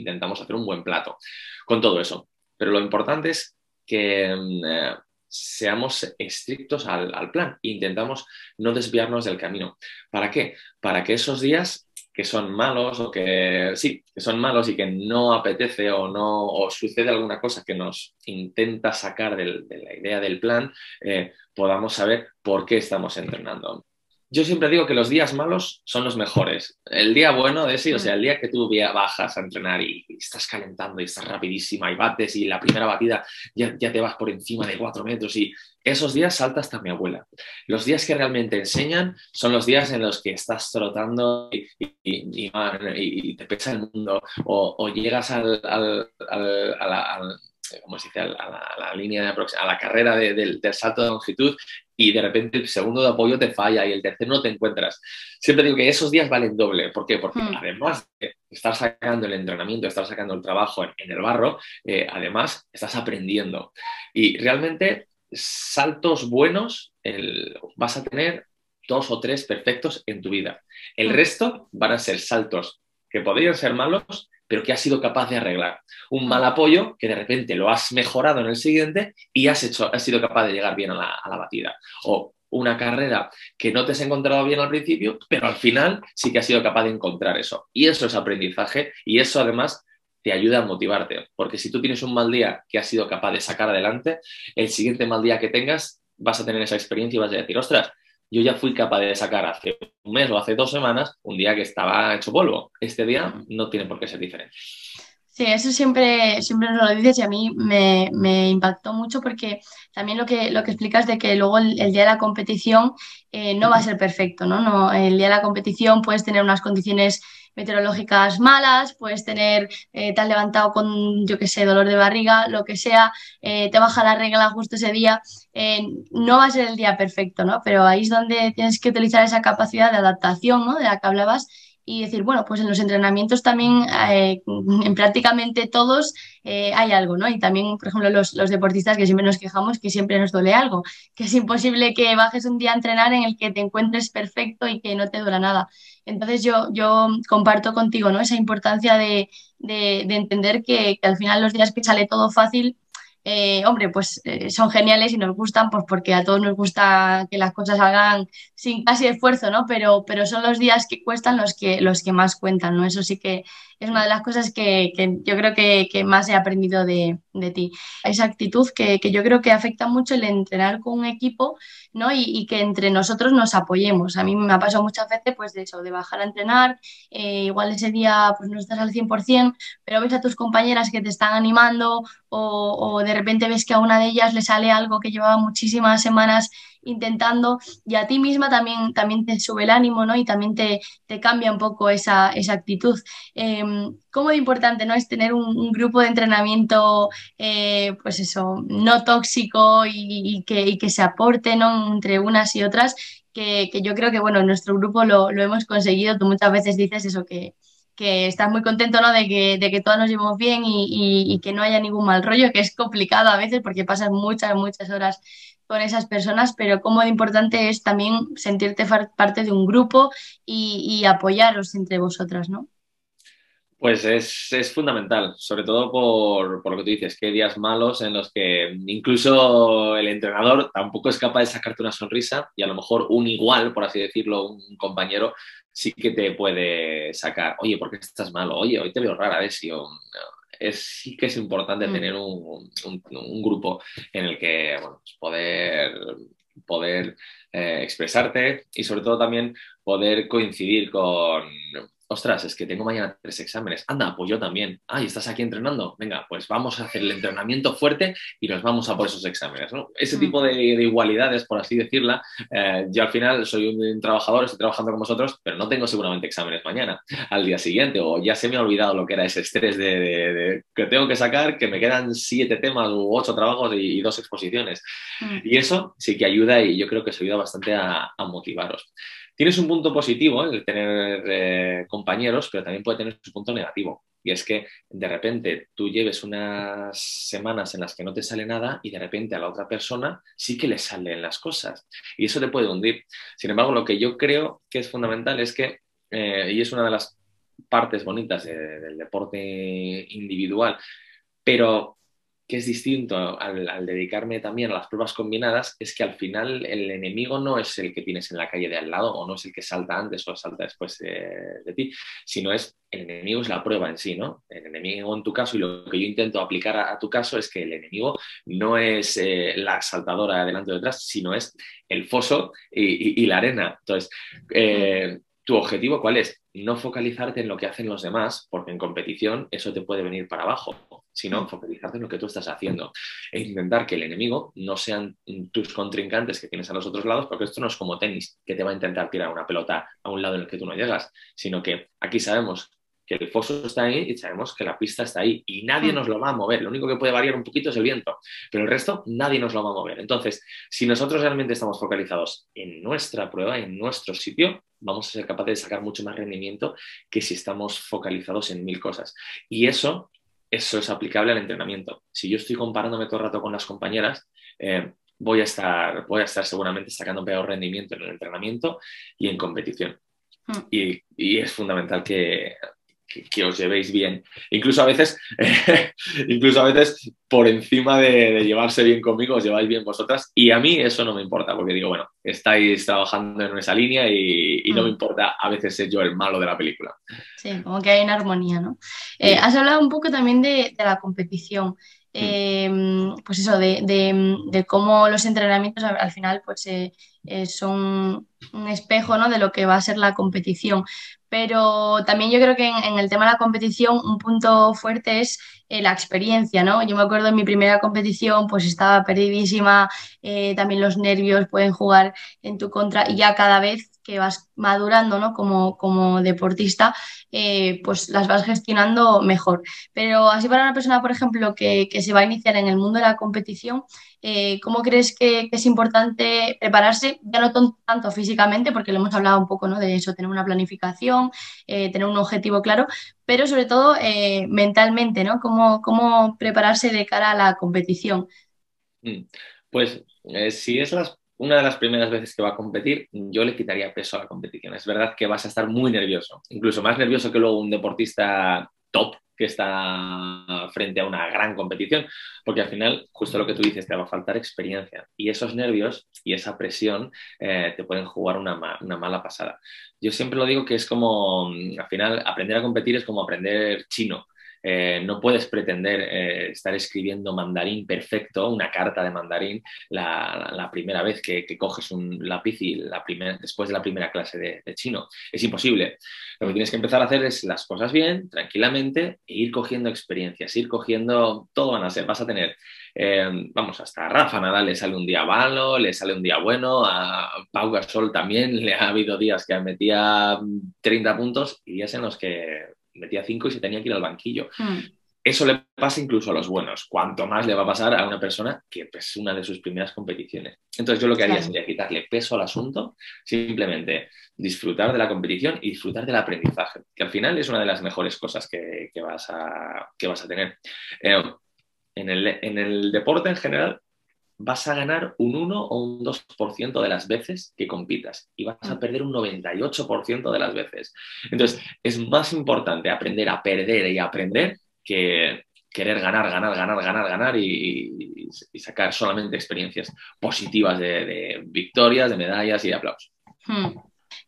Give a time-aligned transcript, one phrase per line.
[0.00, 1.16] intentamos hacer un buen plato
[1.64, 2.28] con todo eso.
[2.56, 4.96] Pero lo importante es que mm, eh,
[5.28, 8.26] seamos estrictos al, al plan intentamos
[8.58, 9.78] no desviarnos del camino.
[10.10, 10.56] ¿Para qué?
[10.80, 11.83] Para que esos días
[12.14, 16.46] que son malos o que sí, que son malos y que no apetece o no
[16.46, 21.92] o sucede alguna cosa que nos intenta sacar de la idea del plan, eh, podamos
[21.92, 23.84] saber por qué estamos entrenando
[24.34, 26.80] yo siempre digo que los días malos son los mejores.
[26.86, 30.04] El día bueno de sí, o sea, el día que tú bajas a entrenar y,
[30.08, 34.30] estás calentando y estás rapidísima y bates y la primera batida ya, te vas por
[34.30, 37.24] encima de cuatro metros y esos días salta hasta mi abuela.
[37.68, 43.46] Los días que realmente enseñan son los días en los que estás trotando y, te
[43.46, 45.62] pesa el mundo o, llegas al,
[47.76, 51.56] la como se dice, a la, línea de a la carrera del salto de longitud
[51.96, 55.00] y de repente el segundo de apoyo te falla y el tercero no te encuentras.
[55.38, 56.90] Siempre digo que esos días valen doble.
[56.90, 57.18] ¿Por qué?
[57.18, 57.56] Porque hmm.
[57.56, 62.66] además de estar sacando el entrenamiento, estar sacando el trabajo en, el barro, eh, además
[62.72, 63.72] estás aprendiendo.
[64.12, 66.92] Y realmente saltos buenos
[67.76, 68.46] vas a tener
[68.88, 70.62] dos o tres perfectos en tu vida.
[70.96, 75.30] El resto van a ser saltos que podrían ser malos, pero que has sido capaz
[75.30, 75.80] de arreglar.
[76.10, 79.92] Un mal apoyo que de repente lo has mejorado en el siguiente y has, hecho,
[79.92, 81.76] has sido capaz de llegar bien a la, a la batida.
[82.04, 86.32] O una carrera que no te has encontrado bien al principio, pero al final sí
[86.32, 87.66] que has sido capaz de encontrar eso.
[87.72, 89.84] Y eso es aprendizaje y eso además
[90.22, 93.32] te ayuda a motivarte, porque si tú tienes un mal día que has sido capaz
[93.32, 94.20] de sacar adelante,
[94.54, 97.58] el siguiente mal día que tengas vas a tener esa experiencia y vas a decir,
[97.58, 97.90] ostras,
[98.30, 101.54] yo ya fui capaz de sacar hace un mes o hace dos semanas un día
[101.54, 102.72] que estaba hecho polvo.
[102.80, 104.56] Este día no tiene por qué ser diferente.
[105.36, 109.60] Sí, eso siempre, siempre nos lo dices y a mí me, me impactó mucho porque
[109.92, 112.92] también lo que, lo que explicas de que luego el, día de la competición
[113.32, 114.60] eh, no va a ser perfecto, ¿no?
[114.60, 114.92] ¿no?
[114.92, 117.20] El día de la competición puedes tener unas condiciones
[117.56, 122.46] meteorológicas malas, puedes tener, eh, te has levantado con, yo qué sé, dolor de barriga,
[122.48, 125.20] lo que sea, eh, te baja la regla justo ese día,
[125.52, 127.60] eh, no va a ser el día perfecto, ¿no?
[127.64, 130.76] Pero ahí es donde tienes que utilizar esa capacidad de adaptación, ¿no?
[130.76, 131.48] De la que hablabas
[131.86, 134.42] y decir, bueno, pues en los entrenamientos también, eh,
[134.84, 137.28] en prácticamente todos, eh, hay algo, ¿no?
[137.28, 140.54] Y también, por ejemplo, los, los, deportistas que siempre nos quejamos que siempre nos duele
[140.54, 140.82] algo,
[141.14, 144.66] que es imposible que bajes un día a entrenar en el que te encuentres perfecto
[144.66, 145.68] y que no te duela nada.
[146.06, 148.20] Entonces yo, yo comparto contigo, ¿no?
[148.20, 152.78] Esa importancia de, de, de entender que, al final los días que sale todo fácil,
[153.24, 154.20] eh, hombre, pues
[154.50, 158.28] son geniales y nos gustan, pues porque a todos nos gusta que las cosas salgan
[158.64, 159.66] sin casi esfuerzo, ¿no?
[159.68, 162.84] Pero, pero son los días que cuestan los que, los que más cuentan, ¿no?
[162.86, 163.44] Eso sí que
[163.78, 167.18] es una de las cosas que, que yo creo que, que, más he aprendido de,
[167.34, 167.72] de ti.
[168.02, 171.58] Esa actitud que, que, yo creo que afecta mucho el entrenar con un equipo,
[171.92, 172.10] ¿no?
[172.10, 174.16] Y, y, que entre nosotros nos apoyemos.
[174.16, 176.78] A mí me ha pasado muchas veces, pues, de eso, de bajar a entrenar,
[177.10, 181.02] eh, igual ese día, pues, no estás al 100%, pero ves a tus compañeras que
[181.02, 184.70] te están animando o, o de repente ves que a una de ellas le sale
[184.70, 186.50] algo que llevaba muchísimas semanas
[186.84, 190.16] intentando y a ti misma también, también te sube el ánimo, ¿no?
[190.16, 193.00] Y también te, te cambia un poco esa, esa actitud.
[193.34, 193.62] Eh,
[194.10, 194.94] ¿Cómo de importante, ¿no?
[194.94, 201.02] Es tener un, grupo de entrenamiento, eh, pues eso, no tóxico y, que, que, se
[201.02, 201.94] aporte, ¿no?
[201.94, 202.94] Entre unas y otras,
[203.32, 206.18] que, que yo creo que, bueno, en nuestro grupo lo, lo, hemos conseguido.
[206.18, 207.54] Tú muchas veces dices eso, que,
[207.94, 209.12] que estás muy contento, ¿no?
[209.12, 212.22] De que, de que nos llevemos bien y, y, y, que no haya ningún mal
[212.22, 215.20] rollo, que es complicado a veces porque pasas muchas, muchas horas
[215.66, 220.10] con esas personas, pero cómo de importante es también sentirte parte de un grupo
[220.44, 222.68] y, y apoyaros entre vosotras, ¿no?
[223.78, 227.58] Pues es, es, fundamental, sobre todo por, por, lo que tú dices, que hay días
[227.58, 232.62] malos en los que incluso el entrenador tampoco es capaz de sacarte una sonrisa y
[232.62, 235.34] a lo mejor un igual, por así decirlo, un compañero,
[235.70, 238.56] sí que te puede sacar, oye, ¿por qué estás malo?
[238.56, 239.70] Oye, hoy te veo rara, ver si
[240.58, 241.92] es, sí que es importante mm.
[241.92, 243.82] tener un, un, un, grupo
[244.12, 245.94] en el que bueno, pues poder,
[246.66, 247.16] poder
[247.52, 251.44] eh, expresarte y sobre todo también poder coincidir con,
[252.08, 253.84] ostras, es que tengo mañana tres exámenes.
[253.88, 254.80] Anda, pues yo también.
[254.88, 255.96] Ah, ¿y estás aquí entrenando?
[255.98, 259.72] Venga, pues vamos a hacer el entrenamiento fuerte y nos vamos a por esos exámenes.
[259.72, 259.88] ¿no?
[259.94, 260.20] Ese mm.
[260.20, 264.44] tipo de, de, igualdades, por así decirla, eh, yo al final soy un, un, trabajador,
[264.44, 268.34] estoy trabajando con vosotros, pero no tengo seguramente exámenes mañana, al día siguiente, o ya
[268.34, 271.16] se me ha olvidado lo que era ese estrés de, de, de que tengo que
[271.16, 274.82] sacar, que me quedan siete temas u ocho trabajos y, y dos exposiciones.
[275.20, 275.38] Mm.
[275.44, 278.92] Y eso sí que ayuda y yo creo que se ayuda bastante a, a motivaros.
[279.36, 284.04] Tienes un punto positivo, el tener eh, compañeros, pero también puede tener su punto negativo.
[284.22, 288.46] Y es que de repente tú lleves unas semanas en las que no te sale
[288.46, 291.86] nada y de repente a la otra persona sí que le salen las cosas.
[292.16, 293.04] Y eso te puede hundir.
[293.36, 296.84] Sin embargo, lo que yo creo que es fundamental es que, eh, y es una
[296.84, 297.18] de las
[297.68, 300.78] partes bonitas de, del deporte individual,
[301.42, 301.98] pero
[302.46, 306.66] que es distinto al, al, dedicarme también a las pruebas combinadas es que al final
[306.66, 309.34] el enemigo no es el que tienes en la calle de al lado o no
[309.34, 311.92] es el que salta antes o salta después de, de ti,
[312.24, 314.44] sino es el enemigo es la prueba en sí, ¿no?
[314.48, 317.38] El enemigo en tu caso y lo que yo intento aplicar a, a tu caso
[317.38, 321.56] es que el enemigo no es eh, la saltadora adelante o detrás, sino es
[321.88, 323.76] el foso y, y, y la arena.
[323.80, 324.10] Entonces,
[324.52, 326.43] eh, ¿tu objetivo cuál es?
[326.54, 330.28] No focalizarte en lo que hacen los demás, porque en competición eso te puede venir
[330.28, 332.92] para abajo sino focalizarte en lo que tú estás haciendo
[333.32, 335.16] e intentar que el enemigo no sean
[335.52, 338.54] tus contrincantes que tienes a los otros lados, porque esto no es como tenis, que
[338.54, 340.74] te va a intentar tirar una pelota a un lado en el que tú no
[340.74, 342.70] llegas, sino que aquí sabemos
[343.06, 346.08] que el foso está ahí y sabemos que la pista está ahí y nadie nos
[346.08, 346.62] lo va a mover.
[346.62, 348.16] Lo único que puede variar un poquito es el viento,
[348.50, 350.00] pero el resto nadie nos lo va a mover.
[350.00, 355.26] Entonces, si nosotros realmente estamos focalizados en nuestra prueba, en nuestro sitio, vamos a ser
[355.26, 356.76] capaces de sacar mucho más rendimiento
[357.10, 359.14] que si estamos focalizados en mil cosas.
[359.48, 360.10] Y eso
[360.54, 362.04] eso es aplicable al entrenamiento.
[362.12, 364.28] Si yo estoy comparándome todo el rato con las compañeras,
[364.58, 368.78] eh, voy a estar, voy a estar seguramente sacando peor rendimiento en el entrenamiento
[369.18, 369.98] y en competición.
[370.46, 370.68] Hmm.
[370.70, 372.54] y, es fundamental que,
[373.30, 374.22] que, os llevéis bien.
[374.50, 375.18] Incluso a veces,
[376.28, 380.30] incluso a veces por encima de, llevarse bien conmigo, os lleváis bien vosotras.
[380.34, 384.08] Y a mí eso no me importa, porque digo, bueno, estáis trabajando en esa línea
[384.08, 384.92] y, no me mm.
[384.92, 386.94] importa a veces ser yo el malo de la película.
[387.36, 388.78] Sí, como que hay una armonía, ¿no?
[389.18, 391.76] Eh, has hablado un poco también de, la competición.
[392.12, 392.16] Mm.
[392.16, 396.92] Em, pues eso, de, cómo los entrenamientos al final pues, eh,
[397.46, 399.30] son un espejo ¿no?
[399.30, 400.84] de lo que va a ser la competición
[401.34, 405.40] pero también yo creo que en, el tema de la competición un punto fuerte es
[405.68, 406.86] eh, la experiencia, ¿no?
[406.86, 409.90] Yo me acuerdo en mi primera competición pues estaba perdidísima,
[410.22, 414.50] eh, también los nervios pueden jugar en tu contra y ya cada vez que vas
[414.54, 415.32] madurando ¿no?
[415.32, 416.94] como, como deportista,
[417.32, 419.62] eh, pues las vas gestionando mejor.
[419.92, 422.98] Pero así para una persona, por ejemplo, que, se va a iniciar en el mundo
[422.98, 423.82] de la competición,
[424.26, 427.20] eh, ¿cómo crees que, es importante prepararse?
[427.22, 427.52] Ya no
[427.84, 429.78] tanto físicamente, porque lo hemos hablado un poco ¿no?
[429.78, 431.30] de eso, tener una planificación,
[431.66, 432.86] eh, tener un objetivo claro,
[433.26, 433.94] pero sobre todo
[434.48, 435.40] mentalmente, ¿no?
[435.40, 438.28] ¿Cómo, ¿Cómo prepararse de cara a la competición?
[439.02, 439.26] Mm,
[439.68, 440.02] pues
[440.48, 440.96] si es
[441.36, 444.26] una de las primeras veces que va a competir, yo le quitaría peso a la
[444.26, 444.72] competición.
[444.72, 448.70] Es verdad que vas a estar muy nervioso, incluso más nervioso que luego un deportista
[448.90, 452.06] top que está frente a una gran competición,
[452.44, 455.54] porque al final, justo lo que tú dices, te va a faltar experiencia y esos
[455.54, 459.60] nervios y esa presión eh, te pueden jugar una, una, mala pasada.
[460.00, 463.86] Yo siempre lo digo que es como, al final, aprender a competir es como aprender
[463.88, 464.26] chino.
[464.66, 471.02] Eh, no puedes pretender eh, estar escribiendo mandarín perfecto, una carta de mandarín, la, primera
[471.02, 473.04] vez que, coges un lápiz y la
[473.40, 475.06] después de la primera clase de, chino.
[475.30, 475.98] Es imposible.
[476.40, 479.90] Lo que tienes que empezar a hacer es las cosas bien, tranquilamente, e ir cogiendo
[479.90, 482.56] experiencias, ir cogiendo, todo van a ser, vas a tener
[482.96, 486.84] eh, vamos, hasta Rafa Nadal le sale un día malo, le sale un día bueno,
[486.84, 490.38] a Pau Gasol también le ha habido días que metía
[490.80, 494.02] 30 puntos y días en los que metía cinco y se tenía que ir al
[494.02, 494.48] banquillo.
[494.58, 494.78] Hmm.
[495.26, 496.84] Eso le pasa incluso a los buenos.
[496.84, 499.92] Cuanto más le va a pasar a una persona que es una de sus primeras
[499.92, 500.58] competiciones.
[500.76, 505.58] Entonces yo lo que haría sería quitarle peso al asunto, simplemente disfrutar de la competición
[505.62, 509.30] y disfrutar del aprendizaje, que al final es una de las mejores cosas que, vas,
[509.30, 510.58] a, que vas a tener.
[511.00, 511.22] Eh,
[511.94, 513.80] en, el, en el deporte en general
[514.38, 518.58] vas a ganar un 1 o un 2% de las veces que compitas y vas
[518.62, 518.80] a mm.
[518.80, 520.92] perder un 98% de las veces.
[521.30, 527.08] Entonces, es más importante aprender a perder y aprender que querer ganar, ganar, ganar, ganar,
[527.08, 533.12] ganar y, sacar solamente experiencias positivas de, victorias, de medallas y de aplausos.
[533.46, 533.76] Hmm.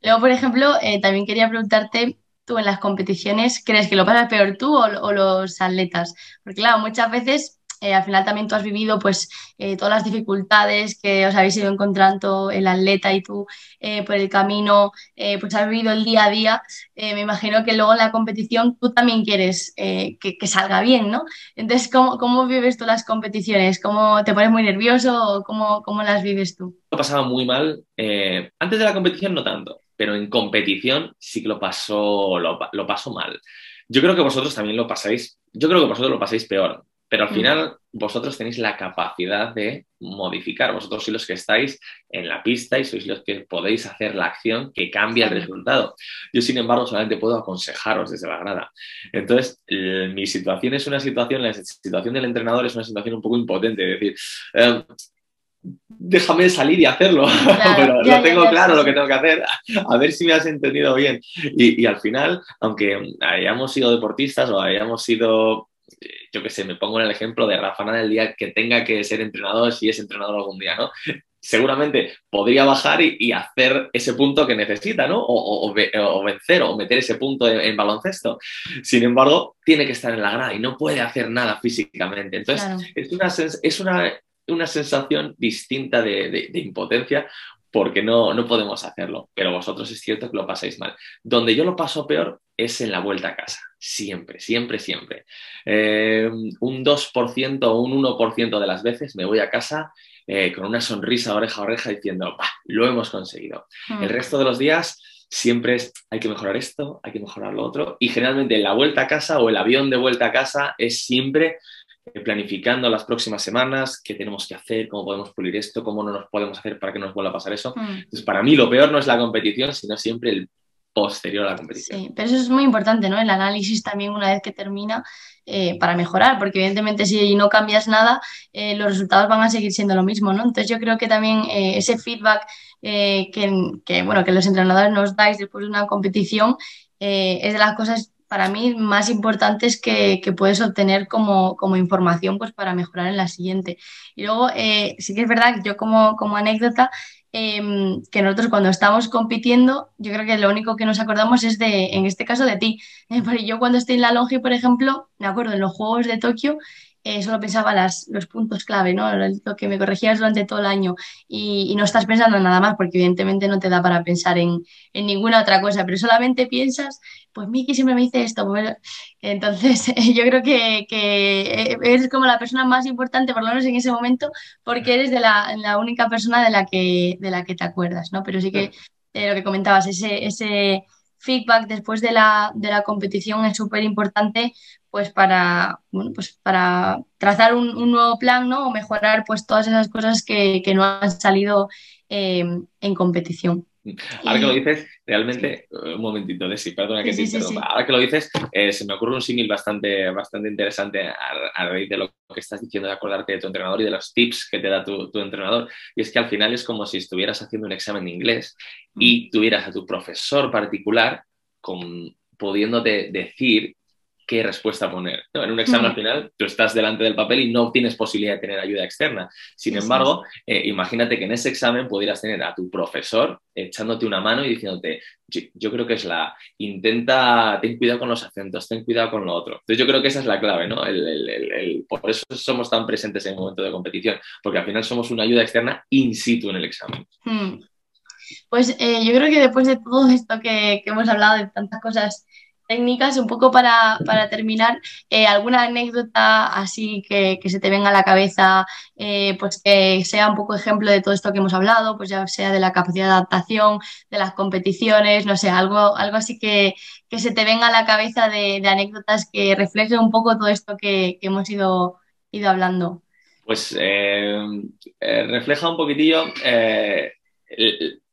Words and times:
Luego, 0.03 0.21
por 0.21 0.31
ejemplo, 0.31 0.75
eh, 0.83 1.01
también 1.01 1.27
quería 1.27 1.49
preguntarte, 1.49 2.19
tú 2.45 2.59
en 2.59 2.65
las 2.65 2.79
competiciones, 2.79 3.63
¿crees 3.65 3.89
que 3.89 3.97
lo 3.97 4.05
pasas 4.05 4.29
peor 4.29 4.57
tú 4.59 4.77
o 4.77 5.13
los 5.13 5.61
atletas? 5.61 6.15
Porque 6.43 6.61
claro, 6.61 6.79
muchas 6.79 7.11
veces 7.11 7.61
eh, 7.81 7.95
al 7.95 8.05
final 8.05 8.25
también 8.25 8.49
tú 8.49 8.55
has 8.55 8.63
vivido 8.63 8.99
pues 8.99 9.29
eh, 9.59 9.77
todas 9.77 9.95
las 9.95 10.05
dificultades 10.05 11.01
que 11.01 11.27
os 11.27 11.35
habéis 11.35 11.57
ido 11.57 11.71
encontrando 11.71 12.51
el 12.51 12.67
atleta 12.67 13.13
y 13.13 13.23
tú 13.23 13.47
eh, 13.81 14.03
por 14.05 14.17
el 14.17 14.29
camino, 14.29 14.93
pues 15.41 15.55
has 15.55 15.69
vivido 15.69 15.93
el 15.93 16.05
día 16.05 16.25
a 16.25 16.31
día. 16.31 16.63
me 16.95 17.21
imagino 17.21 17.65
que 17.65 17.75
luego 17.77 17.93
en 17.93 17.99
la 17.99 18.13
competición 18.13 18.77
tú 18.79 18.93
también 18.93 19.25
quieres 19.25 19.75
que, 19.77 20.37
salga 20.47 20.81
bien, 20.81 21.11
¿no? 21.11 21.25
Entonces, 21.57 21.91
¿cómo, 21.91 22.19
¿cómo, 22.19 22.47
vives 22.47 22.77
tú 22.77 22.85
las 22.87 23.05
competiciones? 23.05 23.81
¿Cómo 23.81 24.23
te 24.25 24.33
pones 24.33 24.51
muy 24.51 24.63
nervioso 24.63 25.43
cómo, 25.47 25.83
cómo 25.83 26.03
las 26.03 26.23
vives 26.23 26.57
tú? 26.57 26.79
Lo 26.91 26.99
pasaba 26.99 27.23
muy 27.23 27.45
mal. 27.45 27.85
antes 28.59 28.79
de 28.79 28.85
la 28.85 28.95
competición 28.95 29.35
no 29.35 29.43
tanto, 29.43 29.81
pero 29.97 30.15
en 30.15 30.29
competición 30.29 31.15
sí 31.19 31.43
que 31.43 31.49
lo 31.49 31.59
paso, 31.59 32.39
lo, 32.39 32.59
lo 32.73 32.87
paso 32.87 33.13
mal. 33.13 33.41
Yo 33.89 34.01
creo 34.01 34.15
que 34.17 34.23
vosotros 34.23 34.55
también 34.55 34.77
lo 34.77 34.87
pasáis, 34.87 35.39
yo 35.53 35.69
creo 35.69 35.81
que 35.81 35.89
vosotros 35.89 36.11
lo 36.11 36.19
pasáis 36.19 36.47
peor. 36.47 36.85
Pero 37.09 37.25
al 37.25 37.31
final 37.31 37.77
vosotros 37.93 38.37
tenéis 38.37 38.59
la 38.59 38.77
capacidad 38.77 39.55
de 39.55 39.87
modificar. 40.01 40.73
Vosotros 40.73 41.05
sois 41.05 41.13
los 41.13 41.27
que 41.27 41.35
estáis 41.35 41.79
en 42.11 42.29
la 42.29 42.43
pista 42.43 42.79
y 42.79 42.85
sois 42.85 43.07
los 43.07 43.23
que 43.23 43.47
podéis 43.49 43.87
hacer 43.87 44.15
la 44.15 44.27
acción 44.27 44.73
que 44.75 44.91
cambia 44.91 45.27
el 45.27 45.41
resultado. 45.41 45.95
Yo, 46.33 46.43
sin 46.43 46.59
embargo, 46.59 46.87
solamente 46.87 47.17
puedo 47.17 47.37
aconsejaros 47.37 48.11
desde 48.11 48.29
la 48.29 48.39
grada. 48.39 48.73
Entonces, 49.13 49.63
mi 49.69 50.27
situación 50.27 50.75
es 50.75 50.87
una 50.87 51.01
situación, 51.01 51.43
la 51.43 51.55
situación 51.55 52.15
del 52.15 52.25
entrenador 52.25 52.67
es 52.67 52.75
una 52.75 52.85
situación 52.85 53.15
un 53.17 53.23
poco 53.23 53.39
impotente. 53.39 53.95
Es 53.95 54.01
decir, 54.01 54.17
em, 54.55 54.85
déjame 55.89 56.49
salir 56.51 56.81
y 56.81 56.85
hacerlo, 56.85 57.27
pero 57.77 58.03
lo 58.03 58.23
tengo 58.23 58.49
claro 58.51 58.75
lo 58.75 58.85
que 58.85 58.93
tengo 58.93 59.07
que 59.07 59.13
hacer, 59.13 59.45
a 59.89 59.97
ver 59.97 60.13
si 60.13 60.27
me 60.27 60.33
has 60.33 60.47
entendido 60.47 60.95
bien. 60.95 61.21
Y, 61.35 61.83
y, 61.83 61.87
al 61.87 62.01
final, 62.01 62.43
aunque 62.61 63.15
hayamos 63.21 63.73
sido 63.73 63.91
deportistas 63.91 64.51
o 64.51 64.61
hayamos 64.61 65.03
sido 65.03 65.69
yo 66.33 66.43
qué 66.43 66.51
sé, 66.51 66.65
me 66.65 66.77
pongo 66.77 67.01
en 67.01 67.07
el 67.07 67.13
ejemplo 67.13 67.47
de 67.47 67.57
Rafa 67.57 67.85
Nadal 67.85 68.05
el 68.05 68.11
día 68.11 68.35
que 68.35 68.49
tenga 68.49 68.85
que 68.85 69.03
ser 69.05 69.21
entrenador, 69.21 69.73
si 69.73 69.89
es 69.89 69.99
entrenador 69.99 70.37
algún 70.37 70.59
día, 70.59 70.77
¿no? 70.77 70.91
Seguramente 71.41 72.17
podría 72.29 72.65
bajar 72.65 73.01
y, 73.01 73.31
hacer 73.31 73.89
ese 73.93 74.15
punto 74.15 74.47
que 74.47 74.57
necesita, 74.57 75.07
¿no? 75.07 75.25
O, 75.27 75.73
vencer 75.73 76.63
o 76.63 76.77
meter 76.77 76.99
ese 76.99 77.15
punto 77.15 77.49
en, 77.49 77.77
baloncesto. 77.77 78.39
Sin 78.83 79.05
embargo, 79.05 79.57
tiene 79.65 79.87
que 79.87 79.93
estar 79.93 80.13
en 80.13 80.23
la 80.23 80.33
grada 80.33 80.55
y 80.55 80.59
no 80.59 80.77
puede 80.77 81.01
hacer 81.01 81.31
nada 81.31 81.61
físicamente. 81.61 82.39
Entonces, 82.39 82.93
es, 82.97 83.13
una, 83.13 83.33
es 83.63 83.81
una, 83.81 84.13
una 84.49 84.67
sensación 84.67 85.35
distinta 85.39 86.03
de, 86.03 86.31
de, 86.53 86.59
impotencia 86.59 87.29
porque 87.77 88.03
no, 88.03 88.33
no 88.33 88.47
podemos 88.47 88.83
hacerlo. 88.87 89.29
Pero 89.35 89.53
vosotros 89.53 89.91
es 89.91 90.01
cierto 90.01 90.31
que 90.31 90.37
lo 90.39 90.47
pasáis 90.47 90.79
mal. 90.79 90.97
Donde 91.23 91.55
yo 91.55 91.63
lo 91.63 91.77
paso 91.77 92.07
peor 92.07 92.41
es 92.57 92.81
en 92.81 92.91
la 92.91 93.01
vuelta 93.01 93.29
a 93.29 93.37
casa. 93.37 93.61
Siempre, 93.79 94.41
siempre, 94.41 94.79
siempre. 94.79 95.27
Eh, 95.67 96.27
un 96.61 96.83
2% 96.83 97.65
o 97.65 97.81
un 97.83 98.03
1% 98.03 98.59
de 98.59 98.67
las 98.67 98.83
veces 98.83 99.15
me 99.15 99.27
voy 99.27 99.41
a 99.41 99.51
casa 99.51 99.93
eh, 100.27 100.55
con 100.55 100.65
una 100.65 100.81
sonrisa 100.81 101.35
oreja 101.35 101.61
a 101.61 101.65
oreja 101.65 101.91
diciendo, 101.91 102.35
lo 102.65 102.87
hemos 102.89 103.11
conseguido. 103.11 103.67
Hmm. 103.89 104.05
El 104.05 104.09
resto 104.09 104.39
de 104.39 104.45
los 104.45 104.59
días 104.59 105.27
siempre 105.29 105.75
es, 105.75 105.93
hay 106.09 106.19
que 106.19 106.31
mejorar 106.31 106.57
esto, 106.57 107.01
hay 107.03 107.13
que 107.13 107.21
mejorar 107.21 107.53
lo 107.53 107.63
otro. 107.63 107.99
Y 108.01 108.09
generalmente 108.09 108.57
la 108.57 108.73
vuelta 108.73 109.03
a 109.03 109.07
casa 109.07 109.39
o 109.39 109.51
el 109.51 109.57
avión 109.59 109.91
de 109.91 109.99
vuelta 109.99 110.25
a 110.25 110.33
casa 110.33 110.75
es 110.79 111.05
siempre 111.05 111.59
planificando 112.25 112.89
las 112.89 113.05
próximas 113.05 113.43
semanas, 113.43 114.01
qué 114.03 114.15
tenemos 114.15 114.47
que 114.47 114.55
hacer, 114.55 114.89
cómo 114.89 115.05
podemos 115.05 115.33
pulir 115.33 115.57
esto, 115.57 115.83
cómo 115.83 116.03
no 116.03 116.13
nos 116.13 116.29
podemos 116.31 116.59
hacer 116.59 116.79
para 116.79 116.93
que 116.93 116.99
nos 116.99 117.15
vuelva 117.15 117.31
a 117.31 117.35
pasar 117.35 117.53
eso. 117.53 117.75
Hmm. 117.77 117.99
Entonces, 117.99 118.23
para 118.23 118.43
mí 118.43 118.55
lo 118.57 118.71
peor 118.71 118.91
no 118.93 118.99
es 118.99 119.07
la 119.07 119.19
competición, 119.19 119.75
sino 119.75 119.97
siempre 119.97 120.31
el 120.31 120.49
posterior 120.93 121.47
a 121.47 121.51
la 121.51 121.57
competición. 121.57 122.01
Sí, 122.01 122.13
pero 122.17 122.29
eso 122.29 122.37
es 122.37 122.49
muy 122.49 122.65
importante, 122.65 123.11
¿no? 123.11 123.21
El 123.21 123.29
análisis 123.29 123.83
también 123.83 124.13
una 124.13 124.33
vez 124.33 124.41
que 124.43 124.53
termina 124.53 125.05
eh, 125.45 125.79
para 125.79 125.95
mejorar, 125.95 126.39
porque 126.39 126.59
evidentemente 126.59 127.05
si 127.05 127.35
no 127.35 127.51
cambias 127.51 127.87
nada, 127.87 128.21
eh, 128.53 128.77
los 128.77 128.89
resultados 128.89 129.29
van 129.29 129.43
a 129.43 129.51
seguir 129.51 129.73
siendo 129.73 129.95
lo 129.95 130.03
mismo, 130.03 130.33
¿no? 130.33 130.45
Entonces 130.45 130.71
yo 130.71 130.79
creo 130.79 130.97
que 130.97 131.07
también 131.07 131.43
eh, 131.51 131.77
ese 131.77 131.99
feedback 131.99 132.47
que, 132.81 134.03
bueno, 134.05 134.25
que 134.25 134.33
los 134.33 134.47
entrenadores 134.47 134.93
nos 134.93 135.17
dais 135.17 135.39
después 135.39 135.63
de 135.63 135.69
una 135.69 135.87
competición 135.87 136.57
es 136.99 137.53
de 137.53 137.59
las 137.59 137.75
cosas 137.75 138.13
para 138.29 138.49
mí 138.49 138.75
más 138.75 139.09
importantes 139.11 139.81
que, 139.81 140.21
que 140.23 140.33
puedes 140.33 140.61
obtener 140.61 141.09
como, 141.09 141.57
como, 141.57 141.77
información 141.77 142.39
pues, 142.39 142.53
para 142.53 142.75
mejorar 142.75 143.09
en 143.09 143.17
la 143.17 143.29
siguiente. 143.29 143.79
Y 144.15 144.25
luego, 144.25 144.49
sí 144.99 145.15
que 145.15 145.23
es 145.23 145.29
verdad 145.29 145.57
yo 145.65 145.77
como, 145.77 146.17
como 146.17 146.37
anécdota, 146.37 146.91
Em, 147.39 148.03
que 148.11 148.23
nosotros 148.23 148.49
cuando 148.49 148.71
estamos 148.71 149.09
compitiendo, 149.09 149.91
yo 149.99 150.11
creo 150.11 150.25
que 150.25 150.39
lo 150.39 150.49
único 150.49 150.75
que 150.75 150.87
nos 150.87 151.01
acordamos 151.01 151.45
es 151.45 151.59
de, 151.59 151.89
en 151.93 152.07
este 152.07 152.25
caso, 152.25 152.47
de 152.47 152.57
ti. 152.57 152.81
Eh, 153.11 153.21
porque 153.25 153.45
yo 153.45 153.59
cuando 153.59 153.77
estoy 153.77 153.97
en 153.97 154.01
la 154.03 154.13
longe, 154.13 154.41
por 154.41 154.53
ejemplo, 154.55 155.11
me 155.19 155.27
acuerdo 155.27 155.53
en 155.53 155.61
los 155.61 155.73
Juegos 155.73 156.07
de 156.07 156.17
Tokio, 156.17 156.57
eh, 157.05 157.23
solo 157.23 157.39
pensaba 157.39 157.75
las, 157.75 158.09
los 158.11 158.27
puntos 158.27 158.65
clave, 158.65 158.95
¿no? 158.95 159.05
Lo 159.15 159.55
que 159.55 159.69
me 159.69 159.79
corregías 159.79 160.19
durante 160.19 160.47
todo 160.47 160.61
el 160.61 160.67
año 160.67 160.95
y, 161.29 161.75
no 161.77 161.85
estás 161.85 162.07
pensando 162.07 162.39
en 162.39 162.43
nada 162.43 162.59
más 162.61 162.75
porque 162.77 162.97
evidentemente 162.99 163.49
no 163.49 163.59
te 163.59 163.69
da 163.69 163.83
para 163.83 164.03
pensar 164.03 164.39
en, 164.39 164.65
en 164.95 165.07
ninguna 165.07 165.43
otra 165.43 165.61
cosa, 165.61 165.85
pero 165.85 165.99
solamente 165.99 166.47
piensas, 166.47 167.01
pues 167.37 167.49
Miki 167.49 167.75
siempre 167.75 167.95
me 167.95 168.01
dice 168.01 168.23
esto. 168.23 168.47
Pues, 168.47 168.77
entonces 169.21 169.85
yo 170.15 170.25
creo 170.25 170.43
que, 170.43 170.87
que, 170.89 171.77
eres 171.83 172.09
como 172.09 172.25
la 172.25 172.39
persona 172.39 172.65
más 172.65 172.87
importante, 172.87 173.35
por 173.35 173.43
lo 173.43 173.51
menos 173.51 173.67
en 173.67 173.77
ese 173.77 173.93
momento, 173.93 174.33
porque 174.65 174.95
eres 174.95 175.11
de 175.11 175.21
la, 175.21 175.55
la 175.59 175.77
única 175.77 176.09
persona 176.09 176.43
de 176.43 176.51
la, 176.51 176.65
que, 176.65 177.19
de 177.21 177.31
la 177.31 177.45
que 177.45 177.55
te 177.55 177.65
acuerdas, 177.65 178.11
¿no? 178.11 178.23
Pero 178.23 178.41
sí 178.41 178.51
que 178.51 178.71
eh, 179.13 179.29
lo 179.29 179.35
que 179.35 179.45
comentabas, 179.45 179.87
ese, 179.87 180.25
ese 180.25 180.85
feedback 181.19 181.67
después 181.67 182.01
de 182.01 182.13
la, 182.13 182.53
de 182.55 182.71
la 182.71 182.83
competición 182.83 183.45
es 183.45 183.59
súper 183.59 183.83
importante 183.83 184.55
pues 184.91 185.11
para, 185.11 185.81
bueno, 185.91 186.13
pues 186.15 186.39
para 186.43 187.01
trazar 187.19 187.55
un, 187.55 187.91
nuevo 187.91 188.19
plan 188.19 188.49
¿no? 188.49 188.67
o 188.67 188.71
mejorar 188.71 189.25
pues 189.27 189.45
todas 189.47 189.67
esas 189.67 189.91
cosas 189.91 190.25
que, 190.25 190.63
no 190.75 190.85
han 190.85 191.11
salido 191.11 191.69
eh, 192.09 192.47
en 192.81 192.95
competición. 192.95 193.67
Ahora 194.25 194.41
que 194.41 194.47
lo 194.47 194.55
dices, 194.55 194.87
realmente, 195.07 195.69
un 195.71 196.01
momentito, 196.01 196.49
de 196.49 196.57
sí, 196.57 196.73
perdona 196.73 197.03
que 197.03 197.13
sí, 197.13 197.39
Ahora 197.63 197.87
que 197.87 197.93
lo 197.93 197.99
dices, 197.99 198.31
eh, 198.51 198.73
se 198.73 198.85
me 198.85 198.95
ocurre 198.95 199.15
un 199.15 199.23
símil 199.23 199.47
bastante, 199.47 200.11
bastante 200.11 200.49
interesante 200.49 201.07
a, 201.07 201.69
raíz 201.69 201.89
de 201.89 201.97
lo 201.97 202.09
que 202.09 202.41
estás 202.41 202.61
diciendo, 202.61 202.89
de 202.89 202.95
acordarte 202.95 203.33
de 203.33 203.39
tu 203.39 203.47
entrenador 203.47 203.81
y 203.81 203.85
de 203.85 203.91
los 203.91 204.13
tips 204.13 204.49
que 204.51 204.59
te 204.59 204.69
da 204.69 204.85
tu, 204.85 205.11
tu, 205.11 205.21
entrenador. 205.21 205.69
Y 205.95 206.03
es 206.03 206.11
que 206.11 206.19
al 206.19 206.29
final 206.29 206.53
es 206.53 206.65
como 206.65 206.85
si 206.87 206.99
estuvieras 206.99 207.41
haciendo 207.41 207.67
un 207.67 207.73
examen 207.73 208.05
de 208.05 208.11
inglés 208.11 208.57
y 208.97 209.27
mm. 209.27 209.31
tuvieras 209.31 209.69
a 209.69 209.73
tu 209.73 209.87
profesor 209.87 210.51
particular 210.51 211.23
con, 211.61 212.15
pudiéndote 212.37 213.11
decir 213.13 213.77
qué 214.27 214.43
respuesta 214.43 214.91
poner. 214.91 215.25
En 215.33 215.53
un 215.53 215.61
examen 215.61 215.87
al 215.87 215.95
final 215.95 216.33
tú 216.37 216.45
estás 216.45 216.75
delante 216.75 217.05
del 217.05 217.15
papel 217.15 217.41
y 217.41 217.53
no 217.53 217.71
tienes 217.71 217.95
posibilidad 217.95 218.35
de 218.35 218.41
tener 218.41 218.59
ayuda 218.59 218.85
externa. 218.85 219.29
Sin 219.57 219.77
embargo, 219.77 220.25
eh, 220.45 220.63
imagínate 220.67 221.19
que 221.19 221.25
en 221.25 221.33
ese 221.33 221.49
examen 221.49 221.87
pudieras 221.87 222.21
tener 222.21 222.43
a 222.43 222.55
tu 222.55 222.69
profesor 222.69 223.41
echándote 223.55 224.05
una 224.05 224.21
mano 224.21 224.45
y 224.45 224.51
diciéndote, 224.51 225.01
yo, 225.29 225.71
creo 225.71 225.87
que 225.87 225.95
es 225.95 226.05
la, 226.05 226.37
intenta, 226.59 227.59
ten 227.63 227.79
cuidado 227.79 228.01
con 228.01 228.09
los 228.09 228.23
acentos, 228.23 228.69
ten 228.69 228.85
cuidado 228.85 229.11
con 229.11 229.25
lo 229.25 229.33
otro. 229.33 229.55
Entonces 229.55 229.79
yo 229.79 229.87
creo 229.87 230.03
que 230.03 230.09
esa 230.09 230.21
es 230.21 230.27
la 230.27 230.41
clave, 230.41 230.69
¿no? 230.69 230.83
por 231.89 232.11
eso 232.11 232.25
somos 232.31 232.69
tan 232.69 232.87
presentes 232.87 233.25
en 233.27 233.33
el 233.33 233.39
momento 233.39 233.63
de 233.63 233.71
competición, 233.71 234.17
porque 234.43 234.59
al 234.59 234.67
final 234.67 234.85
somos 234.85 235.11
una 235.11 235.23
ayuda 235.23 235.43
externa 235.43 235.85
in 235.91 236.15
situ 236.15 236.51
en 236.51 236.57
el 236.57 236.65
examen. 236.65 237.07
Hmm. 237.25 237.61
Pues 238.49 238.77
eh, 238.81 239.05
yo 239.05 239.13
creo 239.15 239.31
que 239.31 239.41
después 239.41 239.69
de 239.69 239.77
todo 239.77 240.09
esto 240.11 240.41
que, 240.41 240.83
que 240.85 240.91
hemos 240.91 241.09
hablado 241.09 241.39
de 241.39 241.47
tantas 241.49 241.81
cosas 241.81 242.27
técnicas, 242.67 243.17
un 243.19 243.27
poco 243.27 243.51
para, 243.51 243.99
terminar, 244.31 244.81
eh, 245.11 245.27
alguna 245.27 245.63
anécdota 245.63 246.47
así 246.47 247.03
que, 247.09 247.39
se 247.47 247.61
te 247.61 247.71
venga 247.71 247.91
a 247.91 247.93
la 247.93 248.03
cabeza, 248.03 248.67
eh, 248.97 249.37
pues 249.39 249.61
que 249.63 250.05
sea 250.05 250.29
un 250.29 250.37
poco 250.37 250.55
ejemplo 250.55 250.91
de 250.91 251.01
todo 251.01 251.15
esto 251.15 251.33
que 251.33 251.39
hemos 251.39 251.55
hablado, 251.55 251.97
pues 251.97 252.09
ya 252.09 252.27
sea 252.27 252.53
de 252.53 252.61
la 252.61 252.73
capacidad 252.73 253.07
de 253.07 253.13
adaptación, 253.13 253.79
de 254.11 254.19
las 254.19 254.35
competiciones, 254.35 255.27
no 255.27 255.37
sé, 255.37 255.51
algo, 255.51 255.97
algo 255.97 256.17
así 256.17 256.39
que, 256.39 256.75
se 257.17 257.33
te 257.33 257.45
venga 257.45 257.69
a 257.69 257.73
la 257.73 257.87
cabeza 257.87 258.29
de, 258.29 258.63
anécdotas 258.67 259.29
que 259.33 259.55
reflejen 259.55 260.01
un 260.01 260.11
poco 260.11 260.37
todo 260.37 260.49
esto 260.49 260.77
que, 260.77 261.19
hemos 261.23 261.49
ido, 261.49 261.99
ido 262.31 262.51
hablando. 262.51 263.03
Pues 263.45 263.77
eh, 263.79 264.45
refleja 265.01 265.71
un 265.71 265.77
poquitillo 265.77 266.25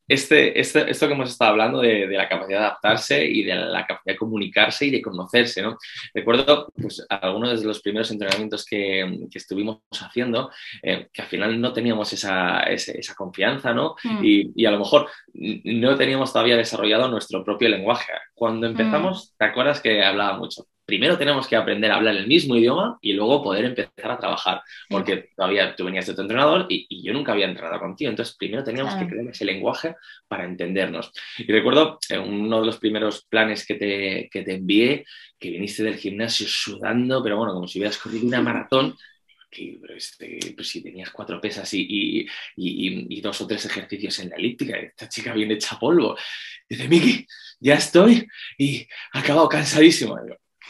este, 0.06 0.58
este, 0.60 0.90
esto 0.90 1.06
que 1.06 1.14
hemos 1.14 1.30
estado 1.30 1.52
hablando 1.52 1.80
de, 1.80 2.06
la 2.06 2.28
capacidad 2.28 2.58
de 2.58 2.64
adaptarse 2.66 3.24
y 3.24 3.42
de 3.42 3.54
la 3.54 3.86
capacidad 3.86 4.14
de 4.14 4.18
comunicarse 4.18 4.86
y 4.86 4.90
de 4.90 5.02
conocerse, 5.02 5.62
¿no? 5.62 5.78
Recuerdo 6.12 6.72
pues, 6.80 7.04
algunos 7.08 7.60
de 7.60 7.66
los 7.66 7.80
primeros 7.80 8.10
entrenamientos 8.10 8.64
que, 8.64 9.26
que 9.30 9.38
estuvimos 9.38 9.78
haciendo, 9.92 10.50
eh, 10.82 11.08
que 11.12 11.22
al 11.22 11.28
final 11.28 11.60
no 11.60 11.72
teníamos 11.72 12.12
esa, 12.12 12.60
esa, 12.64 13.14
confianza, 13.14 13.72
¿no? 13.72 13.96
Mm. 14.04 14.24
Y, 14.24 14.52
y, 14.54 14.66
a 14.66 14.70
lo 14.70 14.78
mejor 14.78 15.08
no 15.32 15.96
teníamos 15.96 16.32
todavía 16.32 16.56
desarrollado 16.56 17.08
nuestro 17.08 17.44
propio 17.44 17.68
lenguaje. 17.68 18.12
Cuando 18.34 18.66
empezamos, 18.66 19.32
mm. 19.32 19.36
¿te 19.38 19.44
acuerdas 19.44 19.80
que 19.80 20.04
hablaba 20.04 20.36
mucho? 20.36 20.66
Primero 20.84 21.16
tenemos 21.16 21.46
que 21.46 21.56
aprender 21.56 21.90
a 21.90 21.96
hablar 21.96 22.16
el 22.16 22.26
mismo 22.26 22.56
idioma 22.56 22.98
y 23.00 23.12
luego 23.12 23.42
poder 23.42 23.64
empezar 23.64 24.10
a 24.10 24.18
trabajar, 24.18 24.62
porque 24.88 25.30
todavía 25.36 25.74
tú 25.74 25.84
venías 25.84 26.06
de 26.06 26.14
tu 26.14 26.22
entrenador 26.22 26.66
y, 26.68 27.02
yo 27.04 27.12
nunca 27.12 27.32
había 27.32 27.46
entrenado 27.46 27.78
contigo, 27.80 28.10
entonces 28.10 28.36
primero 28.36 28.64
teníamos 28.64 28.94
que 28.94 29.06
crear 29.06 29.26
ese 29.26 29.44
lenguaje 29.44 29.94
para 30.28 30.44
entendernos. 30.44 31.12
Y 31.38 31.50
recuerdo 31.50 31.98
en 32.08 32.20
uno 32.20 32.60
de 32.60 32.66
los 32.66 32.78
primeros 32.78 33.24
planes 33.24 33.66
que 33.66 33.74
te, 33.74 34.28
que 34.30 34.42
te 34.42 34.54
envié, 34.54 35.04
que 35.38 35.50
viniste 35.50 35.82
del 35.82 35.96
gimnasio 35.96 36.46
sudando, 36.48 37.22
pero 37.22 37.36
bueno, 37.36 37.52
como 37.52 37.68
si 37.68 37.78
hubieras 37.78 37.98
corrido 37.98 38.26
una 38.26 38.40
maratón, 38.40 38.96
que, 39.50 39.78
pero, 39.80 39.94
este, 39.94 40.38
pues 40.56 40.68
si 40.68 40.82
tenías 40.82 41.10
cuatro 41.10 41.40
pesas 41.40 41.72
y, 41.74 41.86
y, 41.88 42.26
y, 42.56 43.20
dos 43.20 43.40
o 43.40 43.46
tres 43.46 43.64
ejercicios 43.66 44.18
en 44.18 44.30
la 44.30 44.36
elíptica, 44.36 44.76
esta 44.76 45.08
chica 45.08 45.32
viene 45.32 45.54
hecha 45.54 45.78
polvo. 45.78 46.16
Dice, 46.68 46.88
Miki, 46.88 47.26
ya 47.60 47.74
estoy 47.74 48.26
y 48.58 48.86
acabado 49.12 49.48
cansadísimo. 49.48 50.18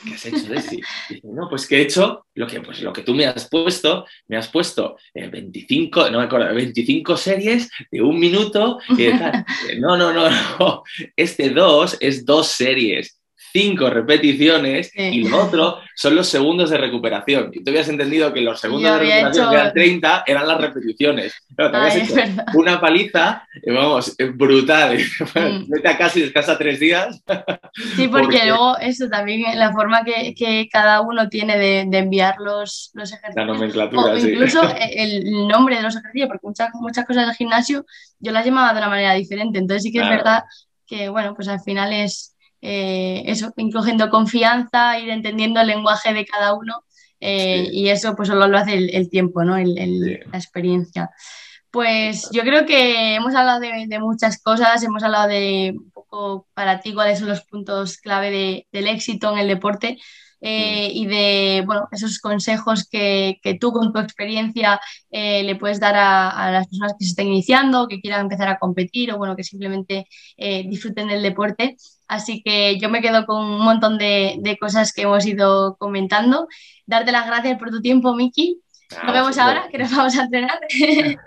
¿Qué 0.03 0.15
has 0.15 0.27
hecho, 0.27 0.47
Desi? 0.49 0.81
Dice, 1.09 1.29
no, 1.29 1.49
pues 1.49 1.67
que 1.67 1.77
he 1.77 1.83
hecho 1.83 2.27
lo 2.35 2.47
que, 2.47 2.61
pues, 2.61 2.81
lo 2.83 2.93
que 2.93 3.03
tú 3.03 3.15
me 3.15 3.27
has 3.27 3.49
puesto, 3.49 4.07
me 4.29 4.37
has 4.37 4.49
puesto 4.49 4.97
25, 5.15 6.11
no 6.11 6.19
me 6.19 6.25
acuerdo, 6.25 6.55
25 6.55 7.17
series 7.17 7.71
de 7.91 8.03
un 8.03 8.19
minuto 8.19 8.79
y 8.91 9.09
tal. 9.11 9.45
No, 9.79 9.97
no, 9.97 10.13
no, 10.13 10.31
no, 10.31 10.83
este 11.17 11.51
2 11.51 11.99
es 12.01 12.25
dos 12.25 12.49
series 12.49 13.21
cinco 13.55 13.89
repeticiones 13.89 14.91
y 14.97 15.29
lo 15.29 15.45
otro 15.45 15.79
son 15.95 16.17
los 16.17 16.29
segundos 16.29 16.71
de 16.71 16.79
recuperación. 16.79 17.51
Y 17.53 17.63
tú 17.63 17.71
habías 17.71 17.89
entendido 17.89 18.33
que 18.33 18.41
los 18.41 18.61
segundos 18.61 18.93
de 18.93 18.99
recuperación, 18.99 19.49
que 19.49 19.55
eran 19.55 19.73
30, 19.73 20.25
eran 20.27 20.49
las 20.49 20.61
repeticiones. 20.61 21.35
Te 21.57 21.63
habías 21.63 21.97
hecho 21.97 22.21
una 22.55 22.81
paliza, 22.81 23.47
eh, 23.63 23.73
vamos, 23.73 24.15
eh, 24.19 24.25
brutal. 24.25 24.99
Mm. 25.35 25.69
Vete 25.69 25.89
a 25.89 25.99
casa 25.99 26.19
y 26.19 26.23
descansa 26.23 26.57
tres 26.57 26.79
días. 26.79 27.21
Sí, 27.97 28.09
porque, 28.13 28.47
luego 28.47 28.79
eso 28.79 29.09
también, 29.09 29.59
la 29.59 29.73
forma 29.73 30.05
que, 30.05 30.35
que 30.35 30.69
cada 30.71 31.01
uno 31.01 31.29
tiene 31.29 31.59
de, 31.59 31.85
de, 31.89 31.99
enviar 31.99 32.37
los, 32.39 32.91
los 32.95 33.13
ejercicios. 33.13 33.47
La 33.47 33.53
nomenclatura, 33.53 34.21
sí. 34.21 34.31
Incluso 34.31 34.61
el 34.91 35.49
nombre 35.49 35.77
de 35.77 35.83
los 35.83 35.97
ejercicios, 35.97 36.29
porque 36.29 36.47
muchas, 36.47 36.69
muchas 36.75 37.05
cosas 37.05 37.27
del 37.27 37.35
gimnasio 37.35 37.85
yo 38.21 38.33
las 38.33 38.47
llamaba 38.47 38.73
de 38.73 38.79
una 38.79 38.89
manera 38.89 39.15
diferente. 39.15 39.59
Entonces 39.59 39.83
sí 39.83 39.93
que 39.93 40.01
es 40.01 40.09
verdad 40.09 40.45
que, 40.87 41.09
bueno, 41.09 41.35
pues 41.35 41.49
al 41.49 41.61
final 41.61 41.93
es 41.93 42.34
eh, 42.67 43.23
eso, 43.27 43.53
incluyendo 43.59 44.09
confianza, 44.09 44.99
ir 44.99 45.11
entendiendo 45.11 45.61
el 45.61 45.67
lenguaje 45.67 46.15
de 46.15 46.25
cada 46.25 46.55
uno 46.55 46.83
eh, 47.21 47.69
y 47.71 47.91
eso 47.91 48.17
pues 48.17 48.29
solo 48.29 48.49
lo 48.49 48.57
hace 48.57 48.75
el, 48.75 49.11
tiempo, 49.11 49.45
¿no? 49.45 49.59
la 49.59 50.39
experiencia. 50.39 51.11
Pues 51.71 52.31
yo 52.33 52.41
creo 52.41 52.65
que 52.65 53.17
hemos 53.17 53.35
hablado 53.35 53.61
de, 53.61 53.99
muchas 53.99 54.41
cosas, 54.43 54.83
hemos 54.83 55.03
hablado 55.03 55.29
de 55.29 55.75
un 55.77 55.91
poco 55.91 56.47
para 56.55 56.81
ti 56.81 56.95
cuáles 56.95 57.19
son 57.19 57.29
los 57.29 57.43
puntos 57.43 57.99
clave 57.99 58.67
del 58.73 58.89
éxito 58.89 59.31
en 59.31 59.41
el 59.41 59.49
deporte. 59.49 59.99
Eh, 60.47 60.91
y 60.93 61.07
de 61.07 61.63
bueno, 61.65 61.89
esos 61.91 62.19
consejos 62.19 62.87
que, 62.87 63.39
que 63.43 63.55
tú 63.55 63.73
con 63.73 63.95
tu 63.95 63.99
experiencia 63.99 64.79
eh, 65.11 65.43
le 65.43 65.57
puedes 65.57 65.81
dar 65.81 65.95
a, 65.97 66.51
las 66.53 66.67
personas 66.67 66.93
que 66.99 67.07
se 67.07 67.13
estén 67.13 67.29
iniciando, 67.29 67.89
que 67.89 67.99
quieran 67.99 68.21
empezar 68.21 68.49
a 68.49 68.59
competir 68.59 69.11
o 69.11 69.17
bueno, 69.17 69.37
que 69.37 69.43
simplemente 69.43 70.07
eh, 70.37 70.65
disfruten 70.69 71.09
del 71.09 71.23
deporte. 71.23 71.79
Así 72.09 72.43
que 72.43 72.79
yo 72.79 72.91
me 72.91 73.01
quedo 73.01 73.25
con 73.25 73.43
un 73.43 73.65
montón 73.65 73.97
de, 73.97 74.37
de, 74.39 74.59
cosas 74.59 74.93
que 74.93 75.03
hemos 75.03 75.25
ido 75.25 75.77
comentando. 75.79 76.47
Darte 76.85 77.11
las 77.11 77.27
gracias 77.27 77.59
por 77.59 77.71
tu 77.71 77.81
tiempo, 77.81 78.15
Miki. 78.15 78.61
Nos 78.91 79.03
ah, 79.03 79.13
vemos 79.13 79.39
ahora, 79.39 79.69
que 79.71 79.79
nos 79.79 79.91
vamos 79.97 80.15
a 80.19 80.25
entrenar. 80.25 80.61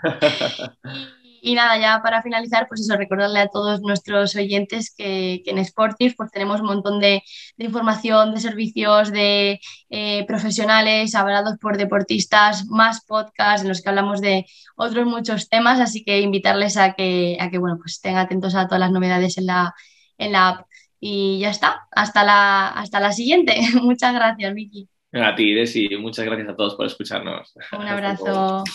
Y 1.48 1.56
nada, 1.56 1.78
ya 1.80 2.02
para 2.04 2.22
finalizar, 2.22 2.68
pues 2.68 2.82
eso, 2.82 2.98
recordarle 2.98 3.40
a 3.40 3.48
todos 3.48 3.80
nuestros 3.80 4.36
oyentes 4.36 4.94
que, 4.94 5.42
en 5.46 5.64
Sportif 5.64 6.14
pues 6.18 6.30
tenemos 6.30 6.60
un 6.60 6.68
montón 6.68 7.00
de, 7.00 7.24
información, 7.58 8.34
de 8.34 8.42
servicios, 8.42 9.14
de 9.14 9.62
eh, 9.90 10.26
profesionales 10.28 11.16
hablados 11.16 11.58
por 11.62 11.78
deportistas, 11.78 12.66
más 12.68 13.06
podcasts 13.06 13.62
en 13.62 13.70
los 13.70 13.82
que 13.82 13.88
hablamos 13.88 14.20
de 14.20 14.46
otros 14.76 15.06
muchos 15.06 15.48
temas, 15.48 15.80
así 15.80 16.04
que 16.04 16.20
invitarles 16.20 16.76
a 16.76 16.96
que, 16.96 17.38
a 17.40 17.50
que 17.50 17.60
bueno, 17.60 17.78
pues 17.78 17.94
estén 17.94 18.18
atentos 18.18 18.54
a 18.54 18.66
todas 18.66 18.82
las 18.82 18.92
novedades 18.92 19.38
en 19.38 19.46
la, 19.46 19.74
en 20.18 20.34
la 20.34 20.50
app. 20.50 20.68
y 21.00 21.40
ya 21.40 21.50
está. 21.52 21.88
Hasta 21.92 22.26
la, 22.26 22.68
hasta 22.72 23.00
la 23.00 23.14
siguiente. 23.14 23.56
Muchas 23.82 24.14
gracias, 24.14 24.54
Vicky. 24.54 24.90
A 25.14 25.34
ti, 25.34 25.54
Desi, 25.54 25.88
muchas 25.96 26.26
gracias 26.26 26.50
a 26.50 26.56
todos 26.58 26.76
por 26.76 26.86
escucharnos. 26.86 27.54
Un 27.72 27.88
abrazo. 27.88 28.66